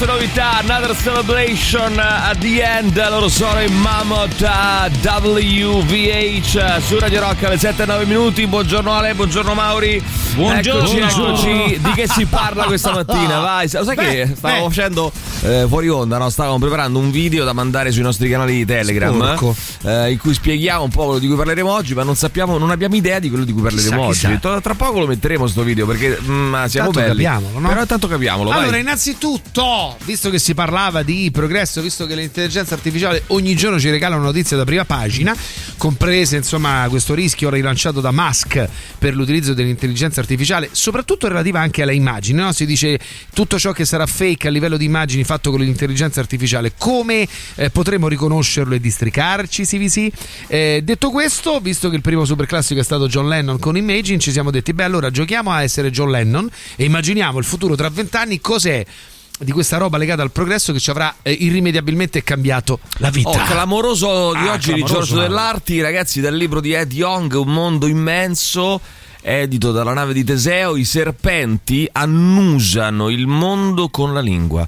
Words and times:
nostre 0.00 0.06
novità, 0.06 0.58
Another 0.60 0.96
Celebration 0.96 1.98
at 1.98 2.38
the 2.38 2.62
end, 2.62 3.08
loro 3.10 3.28
sono 3.28 3.60
in 3.60 3.74
Mammoth 3.74 4.40
WVH 5.02 6.78
su 6.80 6.98
Radio 6.98 7.20
Rock 7.20 7.44
alle 7.44 7.56
7-9 7.56 8.06
minuti. 8.06 8.46
Buongiorno 8.46 8.92
Ale, 8.92 9.14
buongiorno 9.14 9.52
Mauri. 9.52 10.02
Buongiorno. 10.34 10.88
Eccoci, 10.88 10.98
eccoci. 10.98 11.80
Di 11.82 11.90
che 11.92 12.06
si 12.08 12.24
parla 12.24 12.64
questa 12.64 12.92
mattina? 12.92 13.40
Vai, 13.40 13.68
sai 13.68 13.96
che 13.96 14.32
stavamo 14.34 14.68
facendo 14.68 15.12
eh, 15.42 15.66
fuori 15.68 15.88
onda, 15.88 16.16
no? 16.18 16.30
stavamo 16.30 16.58
preparando 16.58 16.98
un 16.98 17.10
video 17.10 17.44
da 17.44 17.52
mandare 17.52 17.90
sui 17.90 18.02
nostri 18.02 18.30
canali 18.30 18.54
di 18.54 18.64
Telegram 18.64 19.36
eh, 19.82 20.12
in 20.12 20.18
cui 20.18 20.32
spieghiamo 20.32 20.84
un 20.84 20.90
po' 20.90 21.04
quello 21.04 21.18
di 21.18 21.26
cui 21.26 21.36
parleremo 21.36 21.70
oggi, 21.70 21.94
ma 21.94 22.04
non 22.04 22.14
sappiamo, 22.14 22.56
non 22.56 22.70
abbiamo 22.70 22.94
idea 22.94 23.18
di 23.18 23.28
quello 23.28 23.44
di 23.44 23.52
cui 23.52 23.62
parleremo 23.62 24.06
Chissà, 24.08 24.28
oggi. 24.28 24.38
chissà. 24.38 24.60
Tra, 24.60 24.74
poco 24.74 25.00
lo 25.00 25.06
metteremo 25.06 25.46
sto 25.46 25.62
video 25.62 25.84
perché 25.84 26.18
mm, 26.22 26.64
siamo 26.64 26.90
Tanto 26.90 27.00
belli. 27.00 27.22
capiamolo, 27.22 27.58
no? 27.58 27.68
Però 27.68 27.80
intanto 27.80 28.06
capiamolo. 28.06 28.48
vai. 28.50 28.58
Allora, 28.62 28.78
visto 30.04 30.30
che 30.30 30.38
si 30.38 30.54
parlava 30.54 31.02
di 31.02 31.30
progresso, 31.30 31.80
visto 31.80 32.06
che 32.06 32.14
l'intelligenza 32.14 32.74
artificiale 32.74 33.24
ogni 33.28 33.54
giorno 33.54 33.78
ci 33.78 33.90
regala 33.90 34.16
una 34.16 34.26
notizia 34.26 34.56
da 34.56 34.64
prima 34.64 34.84
pagina, 34.84 35.34
comprese 35.76 36.36
insomma 36.36 36.86
questo 36.88 37.14
rischio 37.14 37.50
rilanciato 37.50 38.00
da 38.00 38.10
Musk 38.10 38.68
per 38.98 39.14
l'utilizzo 39.14 39.54
dell'intelligenza 39.54 40.20
artificiale, 40.20 40.68
soprattutto 40.72 41.28
relativa 41.28 41.60
anche 41.60 41.82
alle 41.82 41.94
immagini, 41.94 42.40
no? 42.40 42.52
si 42.52 42.66
dice 42.66 42.98
tutto 43.32 43.58
ciò 43.58 43.72
che 43.72 43.84
sarà 43.84 44.06
fake 44.06 44.48
a 44.48 44.50
livello 44.50 44.76
di 44.76 44.84
immagini 44.84 45.24
fatto 45.24 45.50
con 45.50 45.60
l'intelligenza 45.60 46.20
artificiale, 46.20 46.72
come 46.76 47.26
eh, 47.56 47.70
potremo 47.70 48.08
riconoscerlo 48.08 48.74
e 48.74 48.80
districarci, 48.80 49.64
sì, 49.64 49.88
sì. 49.88 50.12
Eh, 50.46 50.80
detto 50.82 51.10
questo, 51.10 51.60
visto 51.60 51.88
che 51.88 51.96
il 51.96 52.02
primo 52.02 52.24
superclassico 52.24 52.80
è 52.80 52.84
stato 52.84 53.06
John 53.06 53.28
Lennon 53.28 53.58
con 53.58 53.76
Imagine, 53.76 54.18
ci 54.18 54.32
siamo 54.32 54.50
detti, 54.50 54.72
beh 54.72 54.84
allora 54.84 55.10
giochiamo 55.10 55.50
a 55.50 55.62
essere 55.62 55.90
John 55.90 56.10
Lennon 56.10 56.48
e 56.76 56.84
immaginiamo 56.84 57.38
il 57.38 57.44
futuro 57.44 57.74
tra 57.74 57.88
vent'anni, 57.88 58.40
cos'è 58.40 58.84
di 59.42 59.52
questa 59.52 59.78
roba 59.78 59.96
legata 59.96 60.22
al 60.22 60.30
progresso 60.30 60.72
che 60.72 60.78
ci 60.80 60.90
avrà 60.90 61.14
eh, 61.22 61.32
irrimediabilmente 61.32 62.22
cambiato 62.22 62.78
la 62.98 63.10
vita. 63.10 63.30
Oh, 63.30 63.44
clamoroso 63.44 64.32
di 64.34 64.46
Ah, 64.48 64.52
oggi 64.52 64.72
di 64.74 64.82
Giorgio 64.84 65.14
no. 65.14 65.20
Dell'Arti, 65.22 65.80
ragazzi, 65.80 66.20
dal 66.20 66.34
libro 66.36 66.60
di 66.60 66.72
Ed 66.72 66.92
Young, 66.92 67.32
Un 67.34 67.48
mondo 67.52 67.86
immenso. 67.86 68.80
Edito 69.22 69.70
dalla 69.72 69.92
nave 69.92 70.12
di 70.14 70.24
Teseo, 70.24 70.76
i 70.76 70.84
serpenti 70.84 71.86
annusano 71.92 73.08
il 73.10 73.26
mondo 73.26 73.88
con 73.90 74.14
la 74.14 74.20
lingua. 74.20 74.66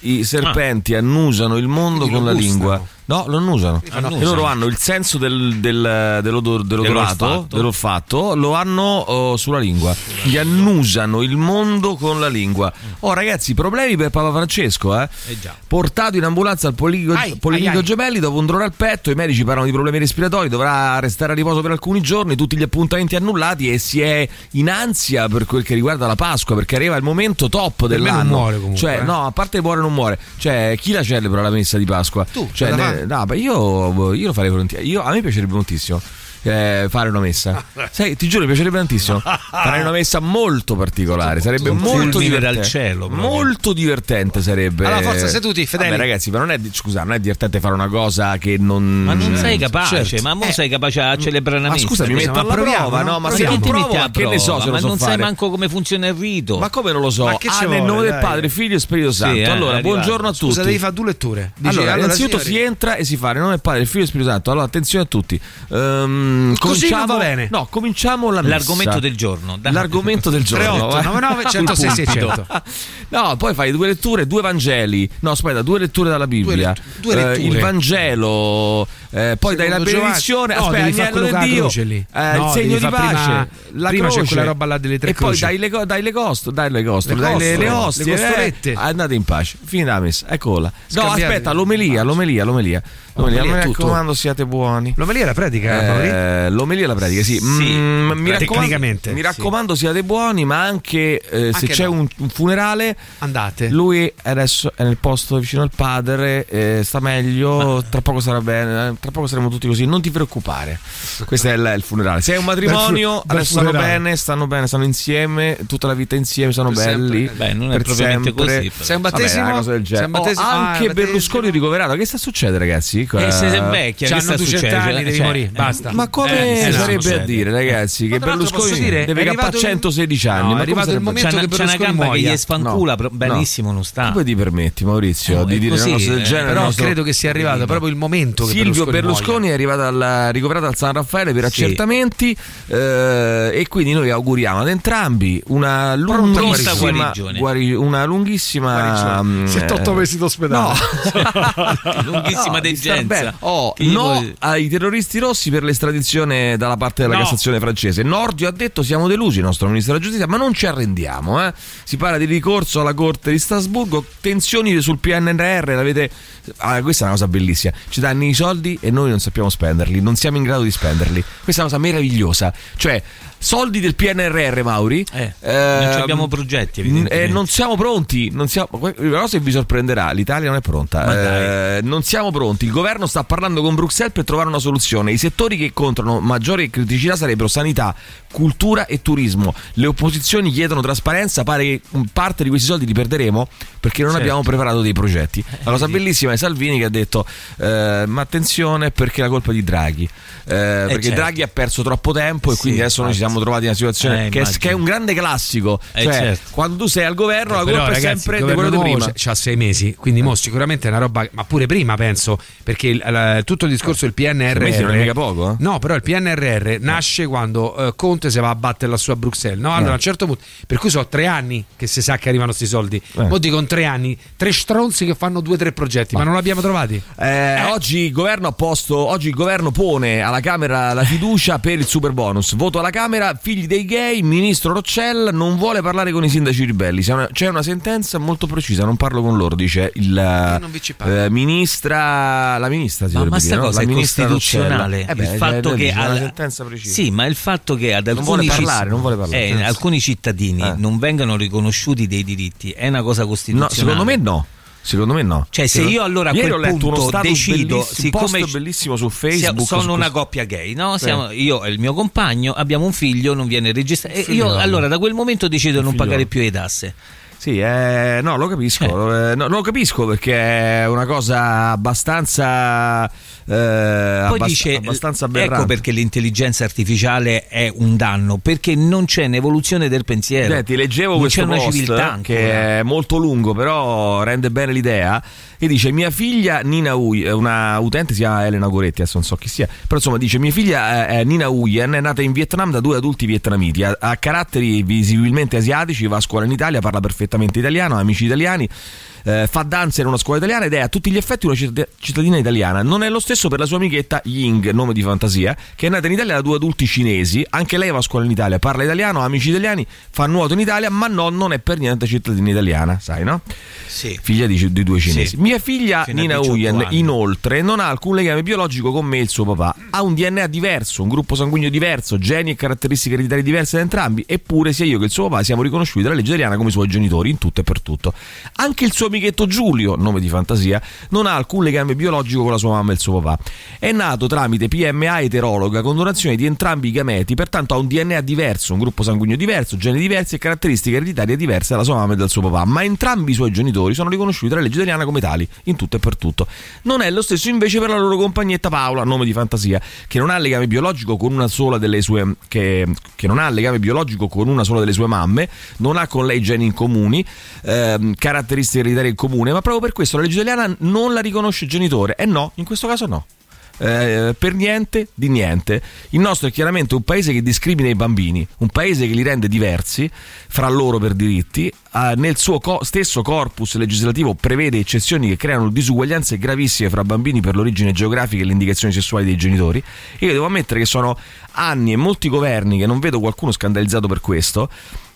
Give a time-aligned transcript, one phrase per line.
[0.00, 2.50] I serpenti annusano il mondo Quindi con la gustano.
[2.52, 2.86] lingua.
[3.10, 3.82] No, lo annusano.
[3.90, 4.20] Annusano.
[4.20, 7.56] E loro hanno il senso del, del- dell'odor- dell'odorato, Dell'olfatto.
[7.56, 9.92] dell'olfatto, lo hanno oh, sulla lingua.
[10.22, 12.72] Gli annusano il mondo con la lingua.
[13.00, 15.08] Oh, ragazzi, problemi per Papa Francesco, eh?
[15.26, 15.56] Eh già.
[15.66, 16.74] Portato in ambulanza al
[17.16, 17.36] ai.
[17.82, 21.34] Gemelli dopo un dolore al petto, i medici parlano di problemi respiratori, dovrà restare a
[21.34, 25.64] riposo per alcuni giorni, tutti gli appuntamenti annullati e si è in ansia per quel
[25.64, 28.36] che riguarda la Pasqua perché arriva il momento top me non dell'anno.
[28.36, 29.02] muore comunque, cioè, eh.
[29.02, 30.16] no, a parte muore non muore.
[30.36, 32.24] Cioè, chi la celebra la messa di Pasqua?
[32.24, 32.99] Tu, Cioè, ne-?
[33.06, 34.88] No, io, io lo farei volentieri.
[34.88, 36.00] Io- a me piacerebbe moltissimo.
[36.42, 39.20] Eh, fare una messa, sai, ti giuro, mi piacerebbe tantissimo.
[39.20, 41.40] Farei una messa molto particolare.
[41.40, 42.54] Sarebbe molto divertente.
[42.56, 43.28] dal cielo, proprio.
[43.28, 44.86] Molto divertente sarebbe.
[44.86, 45.90] Allora, forza, seduti, fedeli.
[45.90, 49.04] Vabbè, ragazzi, ma non è, scusa, non è divertente fare una cosa che non.
[49.04, 50.22] Ma non sei Cioè, capace, certo.
[50.28, 50.52] ma mo Eh.
[50.52, 51.86] sei capace a celebrare una Ma messa.
[51.86, 53.18] scusa, mi Cosa- metto ma alla proviamo, prova, no?
[53.20, 55.22] Ma se non provo, a che ne so se lo ma so non sai fare.
[55.22, 56.58] manco come funziona il rito.
[56.58, 57.24] Ma come non lo so?
[57.24, 58.18] Ma che ah, nel nome del?
[58.20, 59.36] Padre, Figlio e Spirito Santo.
[59.38, 60.46] eh, è allora, buongiorno a tutti.
[60.46, 61.52] Scusa, devi fare due letture.
[61.56, 64.06] Dici, allora, innanzitutto signori, si entra e si fa nel nome del Padre, Figlio e
[64.06, 64.50] Spirito Santo.
[64.50, 65.40] Allora, attenzione a tutti.
[65.70, 67.48] Ehm, Cominciamo- non va bene.
[67.50, 68.54] No, cominciamo la messa.
[68.56, 69.56] L'argomento del giorno.
[69.60, 69.72] dai.
[69.72, 70.64] L'argomento del giorno.
[70.64, 71.04] 38, vai.
[71.04, 72.46] 99, 106, 600.
[73.08, 75.08] No, poi fai due letture, due Vangeli.
[75.20, 76.54] No, aspetta, due letture dalla Bibbia.
[76.54, 77.42] Due let- due Eh, letture.
[77.48, 80.54] il Vangelo, eh, poi dai la Secondo benedizione.
[80.54, 82.06] No, aspetta, agnello con la Dio, croce lì.
[82.14, 83.06] eh, No, il segno di pace.
[83.14, 84.26] prima- la prima c'è croce.
[84.34, 85.40] quella roba là delle tre E poi croci.
[85.40, 88.04] dai le, dai le costo, dai le costo, Le dai le, costole, le ostie.
[88.04, 88.16] le eh.
[88.26, 88.72] costolette.
[88.74, 89.56] andate in pace.
[89.64, 90.72] Finita la messa, eccola.
[90.92, 92.82] No, aspetta, l'omelia, l'omelia, l'omelia.
[93.20, 94.92] L'omelia, mi raccomando, siate buoni.
[94.96, 96.02] L'omelia è la predica?
[96.46, 97.38] Eh, l'omelia e la predica, sì.
[97.42, 99.22] Mm, mi, raccomando, tecnicamente, mi sì.
[99.22, 101.92] raccomando, siate buoni, ma anche, eh, se Anche c'è no.
[101.92, 103.68] un, un funerale, Andate.
[103.68, 108.88] lui adesso è nel posto vicino al padre, eh, sta meglio, tra poco sarà bene,
[108.88, 110.78] eh, tra poco saremo tutti così, non ti preoccupare.
[111.24, 112.20] Questo è il, il funerale.
[112.20, 116.16] Se è un matrimonio, fu- adesso stanno bene, stanno bene, stanno insieme, tutta la vita
[116.16, 117.26] insieme, sono Per belli.
[117.26, 117.46] sempre.
[117.46, 118.44] Beh, non è per propriamente sempre.
[118.56, 118.84] così, però.
[118.84, 119.44] Sei un Vabbè, battesimo?
[119.44, 120.06] una cosa del Sei genere.
[120.06, 120.46] un battesimo?
[120.46, 120.94] Oh, Ah, anche battesimo.
[120.94, 121.94] Berlusconi ricoverato.
[121.94, 123.06] Che sta succedendo, ragazzi?
[123.18, 124.90] E se sei vecchia, che C'hanno sta 200 succedendo?
[124.90, 125.92] anni, devi Cioè, morire, eh, basta.
[125.92, 127.22] Ma come Eh, sì, sarebbe succede.
[127.22, 130.42] a dire, ragazzi, che Berlusconi dire, deve il- 116 anni?
[130.48, 132.32] No, ma è arrivato il momento C'è che una, c'è una Berlusconi gamba che muoia.
[132.32, 133.10] gli sfancula, No, no.
[133.12, 134.10] benissimo non sta.
[134.12, 136.48] Come ti permetti, Maurizio, No, di dire una così, cosa del eh, genere?
[136.52, 139.82] Però nostro- credo che sia arrivato proprio il momento che Silvio Berlusconi, Berlusconi è arrivato
[139.82, 142.36] al, ricoverato al San Raffaele per accertamenti
[142.68, 147.38] eh, e quindi noi auguriamo ad entrambi una lunghissima guarigione.
[147.38, 150.74] guari- una lunghissima mm, 78 eh, mesi d'ospedale.
[152.04, 153.34] Lunghissima No, di star bene.
[153.40, 157.22] Oh, no vuoi- ai terroristi rossi per l'estradizione dalla parte della No.
[157.22, 158.02] Cassazione francese.
[158.02, 161.44] Nordio ha detto siamo delusi, il nostro ministro della giustizia, ma non ci arrendiamo.
[161.46, 161.52] eh.
[161.84, 166.10] Si parla di ricorso alla Corte di Strasburgo, tensioni sul PNRR, l'avete...
[166.58, 167.72] Ah, questa è una cosa bellissima.
[167.88, 171.22] Ci danno i soldi e noi non sappiamo spenderli, non siamo in grado di spenderli.
[171.44, 172.52] Questa è una cosa meravigliosa.
[172.76, 173.02] Cioè,
[173.42, 175.04] soldi del PNRR, Mauri.
[175.12, 177.32] Eh, non ci abbiamo progetti, eh, evidentemente.
[177.32, 178.30] non siamo pronti.
[178.30, 181.76] Non siamo, cosa che vi sorprenderà: l'Italia non è pronta.
[181.78, 182.66] Eh, non siamo pronti.
[182.66, 185.10] Il governo sta parlando con Bruxelles per trovare una soluzione.
[185.12, 187.94] I settori che incontrano maggiore criticità sarebbero sanità,
[188.30, 189.54] cultura e turismo.
[189.74, 191.80] Le opposizioni chiedono trasparenza, pare che
[192.12, 193.48] parte di questi soldi li perderemo
[193.80, 194.24] perché non Certo.
[194.26, 195.42] abbiamo preparato dei progetti.
[195.62, 197.26] La cosa bellissima è Salvini che ha detto
[197.58, 200.04] eh, ma attenzione perché è la colpa di Draghi.
[200.04, 200.08] Eh,
[200.46, 201.20] perché certo.
[201.20, 203.76] Draghi ha perso troppo tempo e Sì, quindi adesso noi ci siamo trovati in una
[203.76, 205.80] situazione Eh, che, è, che è un grande classico.
[205.92, 206.48] Eh, cioè, certo.
[206.52, 208.78] quando tu sei al governo la Però, colpa è ragazzi, sempre il di quello di
[208.78, 209.10] prima.
[209.14, 213.02] c'ha sei mesi, quindi mo sicuramente è una roba, ma pure prima penso, perché il-
[213.06, 215.56] la- tutto il discorso del PNRR Sei mesi non è mica poco, eh?
[215.58, 219.58] No, però il PNRR nasce quando eh, Conte si va a battere lassù a Bruxelles.
[219.60, 219.92] No, allora Eh.
[219.92, 222.66] a un certo punto, per cui sono tre anni che si sa che arrivano questi
[222.66, 223.00] soldi.
[223.16, 223.22] Eh.
[223.28, 226.60] Mo dicono tre anni, tre stronzi che fanno due o tre progetti, ma non l'abbiamo
[226.60, 227.00] trovati.
[227.18, 231.78] Eh, oggi, il governo ha posto, oggi il governo pone alla Camera la fiducia per
[231.78, 232.54] il super bonus.
[232.56, 237.02] Voto alla Camera, figli dei gay, ministro Roccella non vuole parlare con i sindaci ribelli.
[237.02, 240.14] C'è una, c'è una sentenza molto precisa, non parlo con loro, dice il
[240.96, 241.24] parlo.
[241.24, 243.66] eh, ministra, la ministra si Ma, ma sta dire, no?
[243.66, 245.06] cosa la è costituzionale.
[245.06, 246.92] Eh beh, il fatto eh, che alla- sentenza precisa.
[246.92, 249.48] Sì, ma il fatto che ad Non vuole parlare, non vuole parlare.
[249.48, 250.74] eh, alcuni cittadini Eh.
[250.76, 253.74] non vengano riconosciuti dei diritti è una cosa No, costituzionale.
[253.74, 254.46] secondo me no.
[254.82, 255.46] Secondo me no.
[255.50, 259.66] Cioè, se io allora a quel ho letto uno punto decido, siccome bellissimo su Facebook.
[259.66, 260.96] sono su una coppia gay, no?
[260.96, 264.32] Siamo- io e il mio compagno abbiamo un figlio, non viene registrato.
[264.32, 264.54] Io no.
[264.56, 266.08] allora da quel momento decido di non Figliolo.
[266.08, 266.94] pagare più le tasse.
[267.40, 268.86] Sì, eh, no, lo capisco.
[268.86, 269.30] Cioè.
[269.30, 270.34] eh, no, lo capisco perché
[270.82, 273.06] è una cosa abbastanza.
[273.06, 273.10] eh,
[273.46, 275.66] Poi abbast- dice, abbastanza ecco aberrante.
[275.66, 280.52] perché l'intelligenza artificiale è un danno, perché non c'è un'evoluzione del pensiero.
[280.52, 285.22] Senti, leggevo non questo c'è post civiltà che è molto lungo, però rende bene l'idea.
[285.56, 289.36] E dice: Mia figlia Nina Uyen, una utente si chiama Elena Goretti, adesso non so
[289.36, 292.80] chi sia, però insomma dice: Mia figlia eh, Nina Uyen è nata in Vietnam da
[292.80, 297.28] due adulti vietnamiti, ha, ha caratteri visibilmente asiatici, va a scuola in Italia, parla perfettamente
[297.38, 298.68] italiano, ha amici italiani.
[299.22, 301.88] eh, fa danza in una scuola italiana ed è a tutti gli effetti una citt-
[301.98, 302.82] cittadina italiana.
[302.82, 306.06] Non è lo stesso per la sua amichetta Ying, nome di fantasia, che è nata
[306.06, 307.44] in Italia da due adulti cinesi.
[307.50, 310.60] Anche lei va a scuola in Italia, parla italiano, ha amici italiani, fa nuoto in
[310.60, 313.42] Italia, ma no, non è per niente cittadina italiana, sai no?
[313.86, 314.18] Sì.
[314.22, 315.36] Figlia di, di due cinesi.
[315.36, 315.36] Sì.
[315.36, 319.22] Mia figlia Fino Nina 18 Uyen, inoltre, non ha alcun legame biologico con me e
[319.22, 319.74] il suo papà.
[319.90, 324.24] Ha un DNA diverso, un gruppo sanguigno diverso, geni e caratteristiche ereditarie diverse da entrambi,
[324.26, 326.88] eppure sia io che il suo papà siamo riconosciuti dalla legge italiana come i suoi
[326.88, 328.12] genitori in tutto e per tutto.
[328.56, 330.80] Anche il suo amichetto Giulio, nome di fantasia,
[331.10, 333.42] non ha alcun legame biologico con la sua mamma e il suo papà.
[333.78, 338.20] È nato tramite PMA eterologa con donazione di entrambi i gameti, pertanto ha un DNA
[338.20, 342.16] diverso, un gruppo sanguigno diverso, geni diversi e caratteristiche ereditarie diverse dalla sua mamma e
[342.16, 345.48] dal suo papà, ma entrambi i suoi genitori sono riconosciuti dalla legge italiana come tali,
[345.64, 346.46] in tutto e per tutto.
[346.82, 350.30] Non è lo stesso invece per la loro compagnetta Paola, nome di fantasia, che non
[350.30, 354.48] ha legame biologico con una sola delle sue che, che non ha legame biologico con
[354.48, 356.72] una sola delle sue mamme, non ha con lei geni in
[357.10, 357.24] comuni,
[357.62, 361.66] ehm, caratteristiche ereditarie in comune, ma proprio per questo la legge italiana non la riconosce
[361.66, 362.14] genitore.
[362.14, 363.26] E no, in questo caso no.
[363.82, 365.80] Eh, per niente di niente.
[366.10, 369.48] Il nostro è chiaramente un paese che discrimina i bambini, un paese che li rende
[369.48, 371.68] diversi fra loro per diritti.
[371.68, 377.40] eh, nel suo co- stesso corpus legislativo prevede eccezioni che creano disuguaglianze gravissime fra bambini
[377.40, 379.82] per l'origine geografica e le indicazioni sessuali dei genitori.
[380.18, 381.18] Io devo ammettere che sono
[381.52, 384.68] anni e molti governi che non vedo qualcuno scandalizzato per questo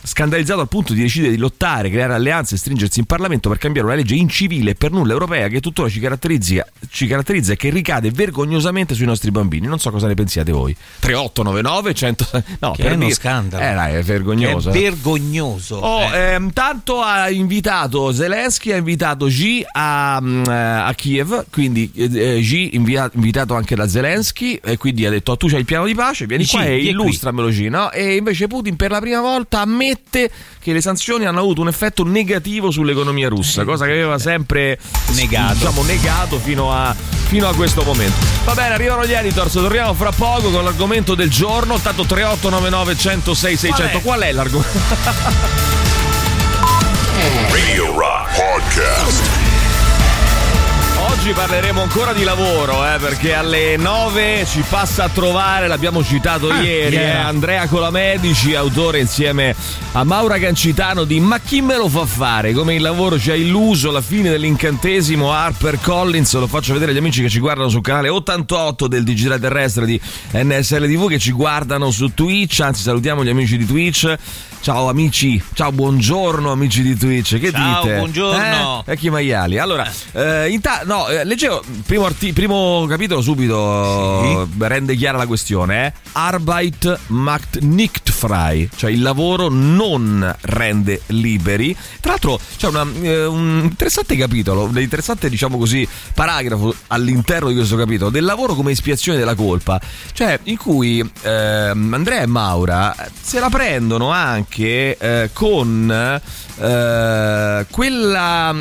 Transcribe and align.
scandalizzato 0.04 0.60
al 0.60 0.68
punto 0.68 0.92
di 0.92 1.00
decidere 1.00 1.32
di 1.32 1.38
lottare, 1.38 1.90
creare 1.90 2.12
alleanze 2.14 2.54
e 2.54 2.58
stringersi 2.58 2.98
in 3.00 3.06
Parlamento 3.06 3.48
per 3.48 3.58
cambiare 3.58 3.86
una 3.88 3.96
legge 3.96 4.14
incivile 4.14 4.72
e 4.72 4.74
per 4.74 4.90
nulla 4.92 5.12
europea 5.12 5.48
che 5.48 5.60
tuttora 5.60 5.88
ci 5.88 5.98
caratterizza, 5.98 6.66
ci 6.90 7.06
caratterizza 7.06 7.52
e 7.52 7.56
che 7.56 7.70
ricade 7.70 8.10
vergognosamente 8.10 8.94
sui 8.94 9.06
nostri 9.06 9.30
bambini. 9.30 9.66
Non 9.66 9.78
so 9.78 9.90
cosa 9.90 10.06
ne 10.06 10.14
pensiate 10.14 10.52
voi. 10.52 10.76
3899 11.00 11.94
100 11.94 12.42
No, 12.60 12.72
Che 12.72 12.82
per 12.82 12.92
è 12.92 12.94
uno 12.94 13.04
dire- 13.04 13.14
scandalo. 13.14 13.64
Eh, 13.64 13.74
dai, 13.74 13.94
è 13.94 14.02
vergognoso. 14.02 14.70
È 14.70 14.76
eh. 14.76 14.80
vergognoso. 14.82 15.76
Oh, 15.76 16.02
eh. 16.14 16.32
ehm, 16.34 16.52
tanto 16.52 17.00
ha 17.00 17.30
invitato 17.30 18.12
Zelensky, 18.12 18.72
ha 18.72 18.76
invitato 18.76 19.26
Xi 19.26 19.64
a, 19.72 20.18
mm, 20.20 20.44
a 20.46 20.92
Kiev, 20.94 21.46
quindi 21.50 21.90
eh, 21.94 22.38
Xi 22.40 22.74
invia- 22.74 23.10
invitato 23.14 23.54
anche 23.54 23.74
da 23.74 23.88
Zelensky 23.88 24.58
e 24.62 24.76
quindi 24.76 25.06
ha 25.06 25.10
detto 25.10 25.32
"Oh, 25.32 25.36
tu 25.36 25.48
c'hai 25.48 25.60
il 25.60 25.64
piano 25.64 25.86
di 25.86 25.94
pace, 25.94 26.26
vieni 26.26 26.44
Xi, 26.44 26.56
qua 26.56 26.64
e 26.64 26.76
vieni 26.76 26.94
qui." 26.94 27.04
illustramelo 27.04 27.48
Xi, 27.48 27.68
no? 27.68 27.90
E 27.90 28.16
invece 28.16 28.46
Putin 28.46 28.76
per 28.76 28.90
la 28.90 29.00
prima 29.00 29.20
volta 29.20 29.64
ammette 29.94 30.30
che 30.60 30.72
le 30.72 30.80
sanzioni 30.80 31.24
hanno 31.24 31.40
avuto 31.40 31.60
un 31.60 31.68
effetto 31.68 32.04
negativo 32.04 32.70
sull'economia 32.70 33.28
russa, 33.28 33.64
cosa 33.64 33.84
che 33.86 33.92
aveva 33.92 34.18
sempre 34.18 34.78
Negato. 35.12 35.54
diciamo, 35.54 35.82
negato 35.84 36.38
fino 36.38 36.72
a, 36.72 36.94
fino 37.26 37.48
a 37.48 37.54
questo 37.54 37.82
momento. 37.82 38.16
Va 38.44 38.54
bene, 38.54 38.74
arrivano 38.74 39.06
gli 39.06 39.12
editors, 39.12 39.52
torniamo 39.52 39.94
fra 39.94 40.10
poco 40.10 40.50
con 40.50 40.64
l'argomento 40.64 41.14
del 41.14 41.30
giorno, 41.30 41.78
tanto 41.78 42.04
3899 42.04 42.96
106 42.96 43.56
600. 43.56 44.00
Qual 44.00 44.20
è 44.20 44.32
l'argomento? 44.32 44.78
Radio 47.50 47.92
Rock 47.96 48.36
Podcast. 48.36 49.43
Oggi 51.24 51.32
parleremo 51.32 51.80
ancora 51.80 52.12
di 52.12 52.22
lavoro, 52.22 52.84
eh, 52.84 52.98
perché 52.98 53.32
alle 53.32 53.78
9 53.78 54.44
ci 54.46 54.62
passa 54.68 55.04
a 55.04 55.08
trovare, 55.08 55.68
l'abbiamo 55.68 56.04
citato 56.04 56.52
ieri, 56.52 56.96
yeah. 56.96 57.20
eh, 57.20 57.24
Andrea 57.24 57.66
Colamedici, 57.66 58.54
autore 58.54 58.98
insieme 58.98 59.56
a 59.92 60.04
Maura 60.04 60.38
Cancitano 60.38 61.04
di 61.04 61.20
Ma 61.20 61.38
chi 61.38 61.62
me 61.62 61.78
lo 61.78 61.88
fa 61.88 62.04
fare? 62.04 62.52
Come 62.52 62.74
il 62.74 62.82
lavoro 62.82 63.18
ci 63.18 63.30
ha 63.30 63.34
illuso, 63.34 63.90
la 63.90 64.02
fine 64.02 64.28
dell'incantesimo 64.28 65.32
Harper 65.32 65.80
Collins, 65.80 66.34
lo 66.34 66.46
faccio 66.46 66.74
vedere 66.74 66.90
agli 66.90 66.98
amici 66.98 67.22
che 67.22 67.30
ci 67.30 67.38
guardano 67.38 67.70
sul 67.70 67.80
canale 67.80 68.10
88 68.10 68.86
del 68.86 69.02
Digitale 69.02 69.40
Terrestre 69.40 69.86
di 69.86 69.98
NSL 70.32 70.86
TV, 70.86 71.08
che 71.08 71.18
ci 71.18 71.32
guardano 71.32 71.90
su 71.90 72.12
Twitch, 72.12 72.60
anzi 72.60 72.82
salutiamo 72.82 73.24
gli 73.24 73.30
amici 73.30 73.56
di 73.56 73.64
Twitch. 73.64 74.14
Ciao 74.64 74.88
amici, 74.88 75.42
ciao 75.52 75.72
buongiorno 75.72 76.50
amici 76.50 76.80
di 76.80 76.96
Twitch, 76.96 77.38
che 77.38 77.52
Ciao, 77.52 77.82
dite? 77.82 77.96
buongiorno. 77.96 78.80
Eh? 78.80 78.82
Vecchi 78.86 79.10
maiali. 79.10 79.58
Allora, 79.58 79.86
eh, 80.12 80.48
inta- 80.48 80.80
no, 80.86 81.06
eh, 81.14 81.24
leggevo, 81.24 81.62
primo, 81.86 82.04
arti- 82.06 82.32
primo 82.32 82.86
capitolo 82.88 83.20
subito 83.20 84.46
sì. 84.50 84.58
rende 84.58 84.96
chiara 84.96 85.18
la 85.18 85.26
questione, 85.26 85.86
eh? 85.86 85.92
Arbeit 86.12 86.98
macht 87.08 87.58
nicht 87.60 88.10
frei, 88.10 88.68
cioè 88.74 88.90
il 88.90 89.02
lavoro 89.02 89.48
non 89.48 90.34
rende 90.42 91.02
liberi. 91.06 91.76
Tra 92.00 92.12
l'altro 92.12 92.40
c'è 92.56 92.68
una, 92.68 92.86
eh, 93.02 93.24
un 93.26 93.60
interessante 93.62 94.16
capitolo, 94.16 94.64
un 94.64 94.78
interessante 94.78 95.28
diciamo 95.28 95.56
così 95.56 95.86
paragrafo 96.14 96.74
all'interno 96.88 97.48
di 97.48 97.54
questo 97.54 97.76
capitolo 97.76 98.10
del 98.10 98.24
lavoro 98.24 98.54
come 98.54 98.72
espiazione 98.72 99.18
della 99.18 99.34
colpa, 99.34 99.80
cioè 100.12 100.38
in 100.44 100.56
cui 100.56 101.00
eh, 101.22 101.30
Andrea 101.30 102.22
e 102.22 102.26
Maura 102.26 102.94
se 103.20 103.38
la 103.40 103.48
prendono 103.48 104.10
anche 104.10 104.96
eh, 104.96 105.30
con 105.32 106.20
eh, 106.56 107.66
quella 107.70 108.54